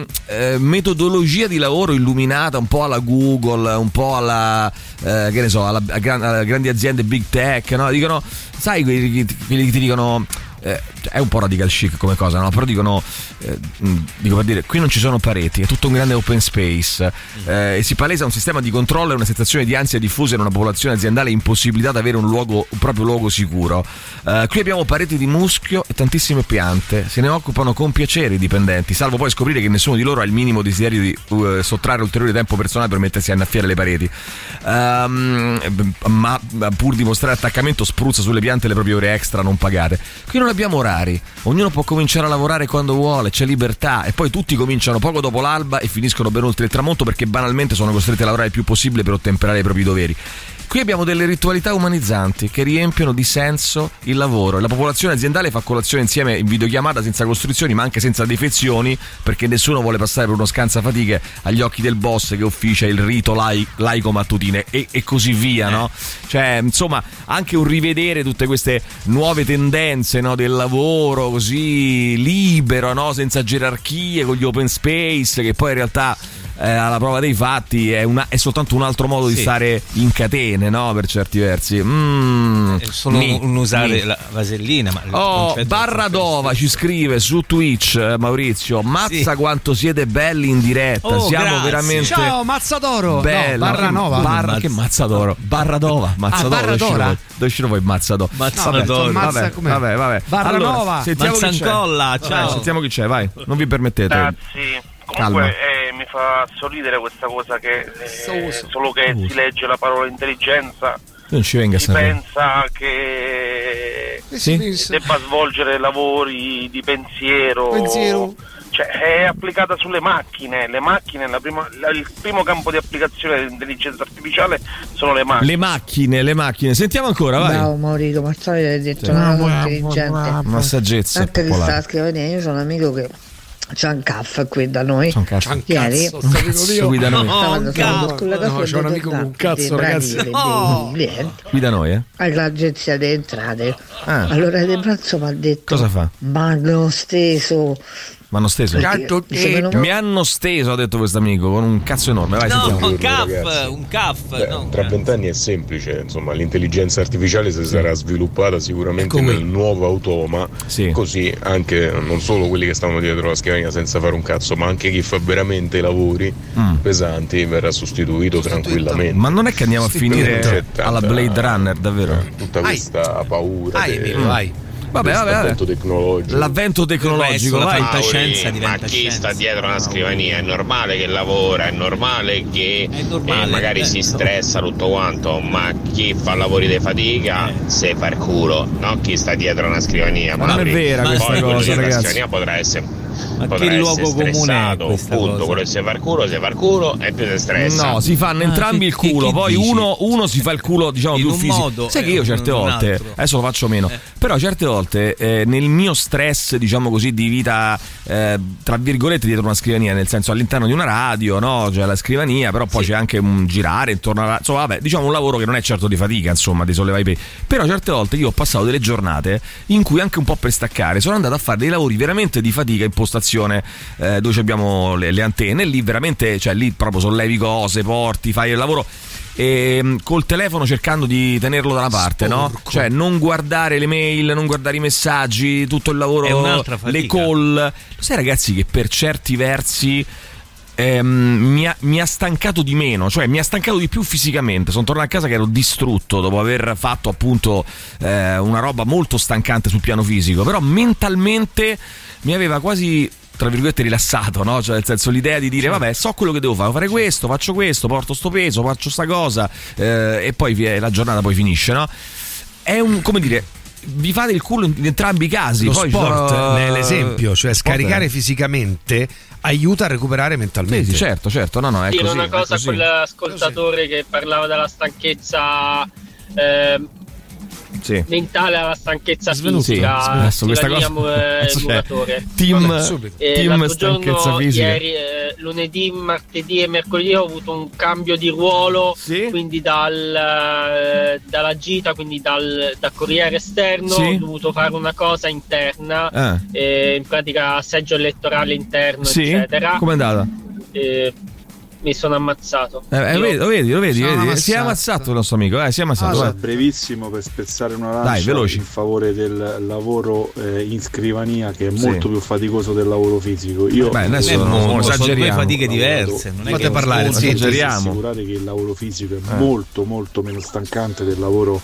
metodologia 0.58 1.48
di 1.48 1.58
lavoro 1.58 1.94
illuminata 1.94 2.43
un 2.52 2.68
po' 2.68 2.84
alla 2.84 3.00
Google, 3.00 3.74
un 3.74 3.90
po' 3.90 4.16
alla, 4.16 4.72
eh, 5.02 5.30
che 5.32 5.42
ne 5.42 5.50
so, 5.50 5.66
alla, 5.66 5.82
alla 5.88 6.44
grandi 6.44 6.70
aziende 6.70 7.04
big 7.04 7.24
tech, 7.30 7.72
no? 7.72 7.90
Dicono, 7.90 8.22
sai 8.58 8.84
quelli, 8.84 9.26
quelli 9.48 9.66
che 9.66 9.72
ti 9.72 9.80
dicono 9.80 10.26
eh, 10.62 10.82
è 11.10 11.20
un 11.20 11.28
po' 11.28 11.40
radical 11.40 11.68
chic 11.68 11.98
come 11.98 12.16
cosa, 12.16 12.40
no? 12.40 12.50
Però 12.50 12.66
dicono, 12.66 13.02
eh, 13.40 13.58
dico 14.18 14.36
per 14.36 14.46
dire, 14.46 14.64
qui 14.64 14.80
non 14.80 14.90
ci 14.90 15.00
sono 15.00 15.20
pareti, 15.20 15.62
è 15.62 15.66
tutto 15.66 15.88
un 15.88 15.94
grande 15.94 16.14
open 16.14 16.40
space 16.40 17.12
eh, 17.46 17.78
e 17.78 17.84
si 17.84 17.96
palesa 17.96 18.26
un 18.26 18.32
sistema 18.32 18.62
di 18.62 18.70
controllo 18.70 19.12
e 19.12 19.16
una 19.16 19.26
sensazione 19.26 19.66
di 19.66 19.76
ansia 19.76 20.00
diffusa 20.00 20.36
in 20.36 20.42
una 20.42 20.50
popolazione 20.50 20.96
aziendale 20.96 21.32
impossibilitata 21.32 21.98
ad 21.98 22.04
avere 22.04 22.18
un, 22.18 22.28
luogo, 22.28 22.66
un 22.70 22.78
proprio 22.78 23.06
luogo 23.06 23.30
sicuro. 23.30 23.86
Eh, 24.26 24.46
qui 24.50 24.60
abbiamo 24.60 24.84
pareti 24.86 25.18
di 25.18 25.28
muschio 25.28 25.84
e 25.88 25.94
tantissime 25.94 26.44
piante, 26.44 27.08
se 27.10 27.22
ne 27.22 27.28
occupano 27.28 27.74
con 27.74 27.92
piacere 27.92 28.36
i 28.36 28.38
dipendenti, 28.38 28.94
salvo 28.94 29.18
poi 29.18 29.30
scoprire 29.30 29.62
che 29.62 29.70
nessuno 29.70 29.96
di 29.96 30.04
loro 30.04 30.22
ha 30.22 30.24
il 30.24 30.32
minimo 30.32 30.62
desiderio 30.62 31.02
di 31.02 31.18
uh, 31.30 31.62
sottrarre 31.62 32.02
ulteriore 32.02 32.34
tempo 32.34 32.56
personale 32.56 32.90
per 32.90 33.00
mettersi 33.00 33.32
a 33.32 33.34
annaffiare 33.34 33.68
le 33.68 33.76
pareti. 33.76 34.10
Um, 34.64 35.60
ma 36.08 36.40
pur 36.76 36.96
di 36.96 37.04
mostrare 37.04 37.34
attaccamento 37.34 37.84
spruzza 37.84 38.22
sulle 38.22 38.40
piante 38.40 38.68
le 38.68 38.74
proprie 38.74 38.94
ore 38.94 39.14
extra 39.14 39.42
non 39.42 39.58
pagate. 39.58 40.00
Qui 40.28 40.40
non 40.40 40.48
abbiamo 40.48 40.78
orari, 40.78 40.93
ognuno 41.44 41.70
può 41.70 41.84
cominciare 41.84 42.26
a 42.26 42.30
lavorare 42.30 42.68
quando 42.68 42.94
vuole, 42.94 43.30
c'è 43.30 43.46
libertà 43.46 44.04
e 44.04 44.12
poi 44.12 44.30
tutti 44.30 44.56
cominciano 44.56 45.00
poco 45.00 45.22
dopo 45.22 45.42
l'alba 45.42 45.80
e 45.80 45.88
finiscono 45.88 46.30
ben 46.30 46.44
oltre 46.44 46.66
il 46.66 46.72
tramonto 46.72 47.04
perché 47.04 47.26
banalmente 47.26 47.76
sono 47.76 47.92
costretti 47.92 48.22
a 48.22 48.26
lavorare 48.26 48.48
il 48.48 48.54
più 48.54 48.64
possibile 48.64 49.04
per 49.04 49.14
ottemperare 49.14 49.60
i 49.60 49.64
propri 49.64 49.84
doveri. 49.84 50.16
Qui 50.74 50.82
abbiamo 50.82 51.04
delle 51.04 51.28
ritualità 51.28 51.76
umanizzanti 51.76 52.50
che 52.50 52.64
riempiono 52.64 53.12
di 53.14 53.24
senso 53.24 53.92
il 54.06 54.18
lavoro 54.18 54.58
la 54.58 54.68
popolazione 54.68 55.14
aziendale 55.14 55.52
fa 55.52 55.60
colazione 55.60 56.02
insieme 56.02 56.36
in 56.36 56.48
videochiamata 56.48 57.04
senza 57.04 57.26
costruzioni 57.26 57.76
ma 57.76 57.84
anche 57.84 58.00
senza 58.00 58.26
defezioni 58.26 58.98
perché 59.22 59.46
nessuno 59.46 59.82
vuole 59.82 60.00
passare 60.00 60.26
per 60.26 60.36
uno 60.36 60.48
scansafatiche 60.48 61.22
agli 61.44 61.62
occhi 61.62 61.84
del 61.84 61.94
boss 61.94 62.36
che 62.36 62.44
ufficia 62.44 62.88
il 62.88 62.98
rito 62.98 63.36
lai- 63.36 63.68
laico 63.76 64.12
mattutine 64.12 64.66
e, 64.72 64.88
e 64.90 65.04
così 65.04 65.34
via, 65.34 65.70
no? 65.70 65.92
Cioè, 66.26 66.62
insomma, 66.64 67.04
anche 67.26 67.56
un 67.56 67.66
rivedere 67.66 68.24
tutte 68.24 68.48
queste 68.48 68.82
nuove 69.04 69.46
tendenze 69.46 70.22
no, 70.22 70.34
del 70.34 70.54
lavoro 70.54 71.30
così 71.30 72.18
libero, 72.18 72.94
no? 72.94 73.14
senza 73.14 73.44
gerarchie, 73.44 74.26
con 74.26 74.38
gli 74.38 74.44
open 74.44 74.68
space 74.68 75.44
che 75.44 75.54
poi 75.54 75.70
in 75.70 75.76
realtà 75.76 76.18
eh, 76.58 76.70
alla 76.70 76.98
prova 76.98 77.20
dei 77.20 77.34
fatti 77.34 77.92
è, 77.92 78.04
una, 78.04 78.26
è, 78.30 78.36
soltanto 78.36 78.76
un 78.76 78.84
altro 78.84 79.08
modo 79.08 79.28
sì. 79.28 79.36
di 79.36 79.42
stare 79.42 79.82
in 79.94 80.12
catene, 80.12 80.70
no? 80.70 80.94
Per 80.94 81.08
certi 81.08 81.40
versi. 81.40 81.82
Mm, 81.82 82.78
è 82.78 82.86
solo 82.90 83.18
mi, 83.18 83.40
un 83.42 83.56
usare 83.56 83.88
mi. 83.88 84.04
la 84.04 84.18
vasellina. 84.32 84.92
Ma 84.92 85.18
oh, 85.18 85.66
Barradova 85.66 86.54
ci 86.54 86.70
scrive 86.70 87.20
su 87.20 87.42
Twitch, 87.42 87.96
eh, 87.96 88.18
Maurizio. 88.18 88.82
Mazza 88.82 89.32
sì. 89.32 89.38
quanto 89.38 89.74
siete 89.74 90.06
belli 90.06 90.50
in 90.50 90.60
diretta. 90.60 91.08
Oh, 91.08 91.28
Siamo 91.28 91.46
grazie. 91.46 91.64
veramente. 91.64 92.06
Ciao, 92.06 92.44
Mazzadoro. 92.44 93.22
Bello. 93.22 93.66
No, 93.66 93.72
Barranova. 93.72 94.20
Barra, 94.20 94.52
Mazz... 94.52 94.62
Che 94.62 94.70
Mazzadoro? 94.70 95.36
Barradova. 95.40 96.14
Mazzadoro. 96.18 96.56
Ah, 96.56 96.60
Barradora? 96.60 97.06
Dove 97.06 97.46
uscino 97.46 97.68
voi 97.68 97.82
Mazzadoro? 97.82 98.30
Mazzadoro. 98.36 99.12
No, 99.12 99.20
vabbè, 99.20 99.52
vabbè, 99.52 99.96
vabbè. 99.96 100.22
Barranova. 100.28 100.82
Allora, 100.82 101.02
sentiamo 101.02 101.38
Mazzancolla. 101.40 102.20
Ciao. 102.22 102.50
sentiamo 102.50 102.80
chi 102.80 102.90
c'è, 102.90 103.08
vai. 103.08 103.28
Non 103.46 103.58
vi 103.58 103.66
permettete. 103.66 104.14
Grazie. 104.14 104.92
Comunque 105.06 105.50
eh, 105.50 105.73
mi 105.96 106.06
fa 106.10 106.48
sorridere 106.56 107.00
questa 107.00 107.28
cosa 107.28 107.60
che 107.60 107.80
eh, 107.82 108.52
solo 108.52 108.92
che 108.92 109.14
si 109.16 109.34
legge 109.34 109.68
la 109.68 109.78
parola 109.78 110.08
intelligenza 110.08 111.00
non 111.30 111.42
ci 111.42 111.58
venga 111.58 111.80
si 111.80 111.92
pensa 111.92 112.66
che 112.72 114.22
sì? 114.30 114.58
debba 114.90 115.18
svolgere 115.20 115.80
lavori 115.80 116.70
di 116.70 116.82
pensiero, 116.84 117.70
pensiero. 117.70 118.34
Cioè, 118.70 118.88
è 118.88 119.24
applicata 119.26 119.76
sulle 119.78 120.00
macchine. 120.00 120.68
Le 120.68 120.80
macchine 120.80 121.28
prima, 121.40 121.68
il 121.92 122.08
primo 122.20 122.42
campo 122.42 122.72
di 122.72 122.78
applicazione 122.78 123.36
dell'intelligenza 123.36 124.02
artificiale 124.02 124.60
sono 124.94 125.14
le 125.14 125.24
macchine. 125.24 125.52
Le 125.52 125.58
macchine 125.58 126.24
le 126.24 126.34
macchine. 126.34 126.74
Sentiamo 126.74 127.08
ancora 127.08 127.38
vai. 127.38 127.56
Bravo 127.56 127.76
Mauricio 127.76 128.22
Mazzoli 128.24 128.66
hai 128.66 128.82
detto 128.82 129.06
sì. 129.06 129.12
una 129.12 129.36
cosa 129.36 129.70
intelligente. 129.70 130.48
una 130.48 130.62
saggezza 130.62 131.20
anche 131.20 131.44
che 131.44 131.54
sta 131.54 131.82
scrivendo 131.82 132.20
io 132.20 132.42
sono 132.42 132.56
un 132.56 132.60
amico 132.62 132.92
che 132.94 133.08
c'è 133.74 133.90
un 133.90 134.04
caff 134.04 134.48
qui 134.48 134.70
da 134.70 134.84
noi. 134.84 135.12
C'è 135.12 135.18
un 135.18 135.24
caff. 135.24 135.58
Ieri 135.66 136.10
cazzo, 136.10 136.72
io. 136.72 136.88
qui 136.88 136.98
da 136.98 137.10
noi. 137.10 137.26
No, 137.26 137.60
no, 137.60 137.72
c'è 137.72 138.78
un 138.78 138.86
amico 138.86 139.10
con 139.10 139.20
un 139.20 139.32
cazzo, 139.32 139.76
ragazzi. 139.76 140.16
Qui 141.50 141.60
da 141.60 141.70
noi, 141.70 141.92
eh? 141.92 142.02
All'agenzia 142.18 142.98
delle 142.98 143.14
entrate. 143.14 143.76
Ah. 144.06 144.28
Allora 144.28 144.64
De 144.64 144.78
Brazzo 144.78 145.18
mi 145.18 145.28
ha 145.28 145.34
detto 145.34 145.76
Cosa 145.76 145.90
fa? 145.90 146.10
Ma 146.20 146.56
l'ho 146.56 146.90
steso 146.90 147.76
mi 148.34 148.40
hanno 148.40 148.48
steso. 148.48 148.80
Mi 149.78 149.90
hanno 149.92 150.24
steso, 150.24 150.72
ha 150.72 150.76
detto 150.76 150.98
questo 150.98 151.20
amico, 151.20 151.52
con 151.52 151.64
un 151.64 151.84
cazzo 151.84 152.10
enorme. 152.10 152.38
Vai, 152.38 152.50
no, 152.50 152.64
sentiamo. 152.66 152.88
un 152.88 152.98
caff, 152.98 153.70
un 153.70 153.88
caff. 153.88 154.48
no, 154.50 154.70
tra 154.70 154.84
vent'anni 154.84 155.28
è 155.28 155.34
semplice, 155.34 156.02
insomma, 156.02 156.34
l'intelligenza 156.34 157.02
artificiale 157.02 157.52
si 157.52 157.64
sarà 157.64 157.94
sviluppata 157.94 158.60
sicuramente 158.60 159.22
nel 159.22 159.44
nuovo 159.44 159.86
automa. 159.86 160.48
Sì. 160.66 160.90
Così 160.90 161.32
anche 161.42 161.92
non 161.92 162.20
solo 162.22 162.48
quelli 162.48 162.66
che 162.66 162.74
stanno 162.74 163.00
dietro 163.00 163.28
la 163.28 163.36
scrivania 163.36 163.70
senza 163.70 164.00
fare 164.00 164.16
un 164.16 164.24
cazzo, 164.24 164.56
ma 164.56 164.66
anche 164.66 164.90
chi 164.90 165.04
fa 165.04 165.20
veramente 165.20 165.78
i 165.78 165.82
lavori 165.82 166.34
mm. 166.58 166.76
pesanti 166.78 167.46
verrà 167.46 167.70
sostituito, 167.70 168.42
sostituito, 168.42 168.72
tranquillamente. 168.72 169.14
Ma 169.14 169.30
non 169.30 169.46
è 169.46 169.54
che 169.54 169.64
andiamo 169.64 169.86
a 169.86 169.90
finire 169.90 170.66
alla 170.78 171.02
Blade 171.02 171.40
Runner, 171.40 171.78
davvero? 171.78 172.26
Tutta 172.36 172.62
questa 172.62 173.20
Ai. 173.20 173.26
paura. 173.28 173.80
Ai, 173.80 174.02
che... 174.02 174.14
vai. 174.14 174.63
Vabbè, 174.94 175.12
vabbè, 175.14 175.32
l'avvento 175.32 175.66
tecnologico. 175.66 176.38
L'avvento 176.38 176.86
tecnologico, 176.86 177.58
la 177.58 177.68
fantascienza 177.68 178.50
diventa 178.52 178.78
Ma 178.82 178.88
chi 178.88 178.96
scienza. 178.98 179.18
sta 179.18 179.34
dietro 179.34 179.66
una 179.66 179.80
scrivania? 179.80 180.38
È 180.38 180.42
normale 180.42 180.98
che 180.98 181.08
lavora, 181.08 181.68
è 181.68 181.72
normale 181.72 182.46
che 182.52 182.88
È 182.92 183.02
normale, 183.02 183.44
eh, 183.44 183.50
magari 183.50 183.80
eh, 183.82 183.86
si 183.86 184.02
stressa 184.02 184.60
tutto 184.60 184.88
quanto, 184.90 185.40
ma 185.40 185.74
chi 185.94 186.14
fa 186.14 186.36
lavori 186.36 186.68
di 186.68 186.80
fatica 186.80 187.50
Eh. 187.50 187.54
se 187.66 187.96
fa 187.96 188.08
il 188.08 188.18
culo, 188.18 188.68
non 188.80 189.02
chi 189.02 189.18
sta 189.18 189.36
dietro 189.36 189.68
una 189.68 189.80
scrivania. 189.80 190.38
Ma 190.38 190.46
non 190.46 190.60
è 190.60 190.72
vera 190.72 191.02
Poi 191.02 191.16
questa 191.18 191.42
cosa, 191.42 191.56
dietro 191.64 191.76
la 191.76 191.82
ragazzi. 191.82 192.04
scrivania 192.06 192.28
potrà 192.28 192.58
essere 192.58 192.86
Ma 193.38 193.48
potrà 193.48 193.68
che 193.68 193.78
luogo 193.78 194.14
comune 194.14 194.72
è 194.74 194.76
questa 194.78 195.16
punto. 195.16 195.32
cosa? 195.34 195.44
Quello 195.46 195.62
che 195.62 195.66
si 195.68 195.82
fa 195.84 195.92
il 195.92 196.00
culo, 196.00 196.28
si 196.28 196.38
fa 196.40 196.48
il 196.48 196.56
culo 196.56 196.98
e 197.00 197.12
più 197.12 197.26
si 197.28 197.38
stressa. 197.38 197.92
No, 197.92 198.00
si 198.00 198.16
fanno 198.16 198.42
Ah, 198.42 198.46
entrambi 198.46 198.80
che- 198.80 198.86
il 198.86 198.96
culo. 198.96 199.20
che- 199.20 199.26
che 199.28 199.32
poi 199.34 199.56
uno, 199.56 199.98
uno 200.00 200.28
si 200.28 200.42
fa 200.42 200.52
il 200.52 200.62
culo, 200.62 200.92
diciamo, 200.92 201.16
In 201.16 201.22
più 201.22 201.32
un 201.32 201.38
fisico. 201.38 201.58
modo 201.58 201.90
Sai 201.90 202.04
che 202.04 202.10
e 202.10 202.14
io 202.14 202.24
certe 202.26 202.52
un 202.52 202.60
volte, 202.60 203.00
adesso 203.16 203.38
lo 203.38 203.42
faccio 203.44 203.68
meno, 203.68 203.90
Eh. 203.90 204.00
però 204.18 204.38
certe 204.38 204.66
volte 204.66 205.16
eh, 205.16 205.44
nel 205.46 205.64
mio 205.70 205.94
stress, 205.94 206.56
diciamo 206.56 206.90
così, 206.90 207.14
di 207.14 207.28
vita, 207.28 207.80
eh, 208.04 208.40
tra 208.64 208.78
virgolette, 208.78 209.26
dietro 209.28 209.44
una 209.46 209.54
scrivania, 209.54 209.94
nel 209.94 210.08
senso 210.08 210.32
all'interno 210.32 210.66
di 210.66 210.74
una 210.74 210.84
radio, 210.86 211.40
no? 211.40 211.70
C'è 211.72 211.86
la 211.86 211.96
scrivania, 211.96 212.52
però 212.52 212.66
poi 212.66 212.84
c'è 212.86 212.94
anche 212.94 213.18
un 213.18 213.46
girare 213.48 213.92
intorno 213.92 214.24
alla. 214.24 214.38
Insomma, 214.40 214.60
vabbè, 214.66 214.80
diciamo 214.82 215.06
un 215.06 215.12
lavoro 215.12 215.38
che 215.38 215.46
non 215.46 215.56
è 215.56 215.62
certo 215.62 215.88
di 215.88 215.96
fatica, 215.96 216.30
insomma, 216.30 216.66
di 216.66 216.74
sollevare 216.74 217.02
i 217.02 217.06
pesi. 217.06 217.20
Però 217.48 217.66
certe 217.66 217.92
volte 217.92 218.16
io 218.16 218.28
ho 218.30 218.32
passato 218.32 218.66
delle 218.66 218.80
giornate 218.80 219.42
in 219.68 219.84
cui 219.84 220.00
anche 220.00 220.20
un 220.20 220.26
po' 220.26 220.36
per 220.36 220.52
staccare 220.52 221.00
sono 221.02 221.16
andato 221.16 221.34
a 221.34 221.38
fare 221.38 221.58
dei 221.58 221.70
lavori 221.70 221.96
veramente 221.96 222.42
di 222.42 222.52
fatica, 222.52 222.84
impostazione, 223.04 223.64
eh, 223.98 224.22
dove 224.22 224.40
abbiamo 224.40 224.96
le, 224.96 225.12
le 225.12 225.22
antenne, 225.22 225.66
lì 225.66 225.82
veramente, 225.82 226.40
cioè 226.40 226.54
lì 226.54 226.72
proprio 226.72 227.02
sollevi 227.02 227.38
cose, 227.38 227.84
porti, 227.84 228.34
fai 228.34 228.52
il 228.52 228.58
lavoro 228.58 228.86
e 229.36 229.80
mm, 229.84 229.98
col 230.04 230.26
telefono 230.26 230.66
cercando 230.66 231.06
di 231.06 231.40
tenerlo 231.40 231.74
da 231.74 231.82
una 231.82 231.90
parte, 231.90 232.28
no? 232.28 232.52
Cioè 232.70 232.90
non 232.90 233.18
guardare 233.20 233.80
le 233.80 233.88
mail, 233.88 234.32
non 234.34 234.46
guardare 234.46 234.78
i 234.78 234.80
messaggi, 234.80 235.68
tutto 235.68 235.92
il 235.92 235.98
lavoro, 235.98 236.28
le 236.84 237.06
call. 237.08 237.54
Lo 237.56 237.72
sai 238.02 238.16
ragazzi 238.16 238.54
che 238.54 238.66
per 238.70 238.88
certi 238.88 239.36
versi 239.36 240.06
ehm, 240.76 241.08
mi, 241.08 241.68
ha, 241.68 241.76
mi 241.82 242.00
ha 242.02 242.06
stancato 242.06 242.62
di 242.62 242.76
meno, 242.76 243.10
cioè 243.10 243.28
mi 243.28 243.40
ha 243.40 243.44
stancato 243.44 243.78
di 243.78 243.88
più 243.88 244.04
fisicamente. 244.04 244.72
Sono 244.72 244.84
tornato 244.84 245.08
a 245.08 245.10
casa 245.10 245.28
che 245.28 245.34
ero 245.34 245.46
distrutto 245.46 246.22
dopo 246.22 246.40
aver 246.40 246.74
fatto 246.76 247.10
appunto 247.10 247.66
eh, 248.00 248.38
una 248.38 248.60
roba 248.60 248.84
molto 248.84 249.18
stancante 249.18 249.70
sul 249.70 249.82
piano 249.82 250.04
fisico, 250.04 250.44
però 250.44 250.60
mentalmente 250.60 251.78
mi 252.22 252.34
aveva 252.34 252.60
quasi 252.60 253.10
tra 253.36 253.50
virgolette 253.50 253.82
rilassato, 253.82 254.44
no? 254.44 254.62
Cioè 254.62 254.76
nel 254.76 254.86
senso 254.86 255.10
l'idea 255.10 255.40
di 255.40 255.50
dire 255.50 255.68
vabbè 255.68 255.92
so 255.94 256.14
quello 256.14 256.32
che 256.32 256.40
devo 256.40 256.54
fare, 256.54 256.72
fare 256.72 256.88
questo, 256.88 257.28
faccio 257.28 257.54
questo, 257.54 257.88
porto 257.88 258.14
sto 258.14 258.30
peso, 258.30 258.64
faccio 258.64 258.90
sta 258.90 259.06
cosa 259.06 259.50
eh, 259.76 260.26
e 260.26 260.34
poi 260.34 260.56
la 260.80 260.90
giornata 260.92 261.22
poi 261.22 261.34
finisce, 261.34 261.74
no? 261.74 261.88
È 262.62 262.80
un, 262.80 263.02
come 263.02 263.20
dire, 263.20 263.44
vi 263.86 264.14
fate 264.14 264.32
il 264.32 264.42
culo 264.42 264.66
in 264.66 264.86
entrambi 264.86 265.26
i 265.26 265.28
casi. 265.30 265.66
Lo 265.66 265.72
Poi 265.72 265.90
sport 265.90 266.28
sono- 266.30 266.56
è 266.58 266.70
l'esempio, 266.72 267.36
cioè 267.36 267.54
Sport 267.54 267.76
è- 267.76 267.80
scaricare 267.80 268.10
fisicamente 268.10 269.08
aiuta 269.42 269.86
a 269.86 269.88
recuperare 269.88 270.34
Sì, 270.34 270.40
mentalmente. 270.40 270.92
sì, 270.92 270.96
certo, 270.98 271.30
certo, 271.30 271.60
no, 271.60 271.70
no, 271.70 271.86
è 271.86 271.90
dire 271.90 272.04
così. 272.04 272.16
una 272.16 272.26
è 272.26 272.30
cosa 272.30 272.56
a 272.56 272.60
quell'ascoltatore 272.62 273.88
che 273.88 274.06
parlava 274.10 274.48
della 274.48 274.68
stanchezza 274.68 275.84
eh, 276.36 276.82
Sì. 277.82 278.04
mentale 278.08 278.56
alla 278.58 278.76
stanchezza 278.76 279.34
Svenuto. 279.34 279.64
fisica 279.64 280.02
Sì, 280.02 280.10
adesso 280.10 280.46
questa 280.46 280.68
cosa- 280.68 280.90
Mu- 280.90 281.06
eh, 281.08 281.46
c'è 281.48 281.60
muratore. 281.62 282.26
team- 282.36 282.66
Vabbè, 282.68 282.82
subito. 282.84 283.16
Eh, 283.18 283.34
team 283.34 283.66
stanchezza 283.68 284.16
giorno, 284.24 284.38
fisica. 284.38 284.66
ieri, 284.68 284.94
eh, 284.94 285.36
lunedì, 285.38 285.92
martedì 285.92 286.60
e 286.62 286.68
mercoledì 286.68 287.14
ho 287.16 287.26
avuto 287.26 287.52
un 287.52 287.70
cambio 287.76 288.16
di 288.16 288.30
ruolo 288.30 288.96
quindi 289.30 289.62
dal, 289.62 290.16
eh, 290.16 291.22
dalla 291.26 291.58
gita 291.58 291.94
quindi 291.94 292.22
dal, 292.22 292.74
da 292.80 292.92
corriere 292.92 293.36
esterno 293.38 293.90
Sì. 293.90 294.02
ho 294.02 294.18
dovuto 294.18 294.52
fare 294.54 294.74
una 294.74 294.94
cosa 294.94 295.28
interna 295.28 296.10
Ah. 296.12 296.40
eh, 296.52 296.96
in 296.96 297.06
pratica 297.08 297.62
seggio 297.62 297.96
elettorale 297.96 298.54
interno 298.54 299.04
Sì? 299.04 299.32
eccetera 299.32 299.76
Com'è 299.80 299.92
andata? 299.94 300.26
Mi 301.84 301.94
sono 301.94 302.16
ammazzato 302.16 302.82
Eh, 302.90 302.96
eh, 302.98 303.14
Io- 303.16 303.20
vedi, 303.20 303.36
lo 303.38 303.48
vedi, 303.48 303.72
lo 303.72 303.80
vedi, 303.82 304.00
Sono 304.00 304.24
vedi? 304.26 304.40
si 304.40 304.52
è 304.52 304.56
ammazzato. 304.56 304.62
ammazzato 304.62 305.10
il 305.10 305.16
nostro 305.16 305.36
amico, 305.36 305.62
eh, 305.62 305.72
si 305.74 305.80
è 305.82 305.84
ammazzato. 305.84 306.12
Allora, 306.12 306.32
vai. 306.32 306.40
brevissimo 306.40 307.10
per 307.10 307.24
spezzare 307.24 307.74
una 307.74 307.92
lancia 307.92 308.10
Dai, 308.12 308.24
veloci. 308.24 308.58
in 308.58 308.64
favore 308.64 309.14
del 309.14 309.58
lavoro 309.68 310.32
eh, 310.36 310.64
in 310.64 310.82
scrivania 310.82 311.52
che 311.52 311.68
è 311.68 311.72
Sì. 311.76 311.86
molto 311.86 312.08
più 312.08 312.20
faticoso 312.22 312.72
del 312.72 312.88
lavoro 312.88 313.20
fisico. 313.20 313.68
Io 313.68 313.90
Beh, 313.90 314.06
adesso 314.06 314.38
non- 314.38 314.48
non 314.50 314.62
sono 314.62 314.80
esageriamo. 314.80 315.20
lavorato 315.26 315.42
fatiche 315.42 315.68
diverse, 315.68 316.34
non 316.42 316.56
che- 316.58 316.72
parlare, 316.72 317.12
sì, 317.12 317.28
esageriamo. 317.28 317.90
assicurare 317.90 318.24
che 318.26 318.32
il 318.32 318.44
lavoro 318.46 318.74
fisico 318.74 319.16
è 319.16 319.18
Eh. 319.18 319.36
molto 319.36 319.84
molto 319.84 320.22
meno 320.24 320.40
stancante 320.40 321.04
del 321.04 321.20
lavoro 321.20 321.60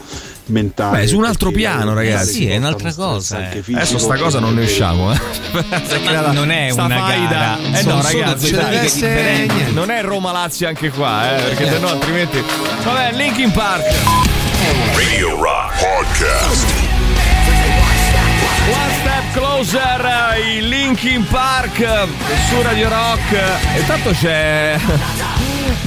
mentale. 0.47 0.99
Beh, 0.99 1.07
su 1.07 1.17
un 1.17 1.23
altro 1.25 1.51
piano, 1.51 1.93
ragazzi. 1.93 2.33
Sì, 2.33 2.47
è 2.47 2.57
un'altra 2.57 2.93
cosa, 2.93 3.51
eh. 3.51 3.63
Adesso 3.71 3.97
sta 3.97 4.17
cosa 4.17 4.39
non 4.39 4.53
ne 4.55 4.63
usciamo, 4.63 5.13
eh. 5.13 5.17
Non 6.33 6.51
è 6.51 6.71
una 6.71 6.87
gara, 6.87 7.57
Eh 7.71 7.81
sono 7.83 7.95
no, 7.95 8.01
ragazzi, 8.01 8.51
due 8.51 8.59
dai. 8.61 9.73
Non 9.73 9.89
è 9.89 10.01
Roma 10.09 10.31
Lazio 10.31 10.67
anche 10.67 10.89
qua, 10.89 11.35
eh, 11.37 11.41
perché 11.41 11.69
se 11.69 11.77
no 11.79 11.87
altrimenti 11.87 12.43
Vabbè, 12.83 13.11
Linkin 13.13 13.51
Park. 13.51 13.83
Radio 14.95 15.35
Rock 15.41 15.79
Podcast. 15.79 16.65
One 18.71 18.93
Step 18.99 19.31
Closer, 19.33 20.33
eh, 20.35 20.57
i 20.57 20.67
Linkin 20.67 21.25
Park 21.27 21.79
eh, 21.79 22.07
su 22.49 22.61
Radio 22.61 22.89
Rock. 22.89 23.33
E 23.75 23.85
tanto 23.85 24.11
c'è. 24.11 24.77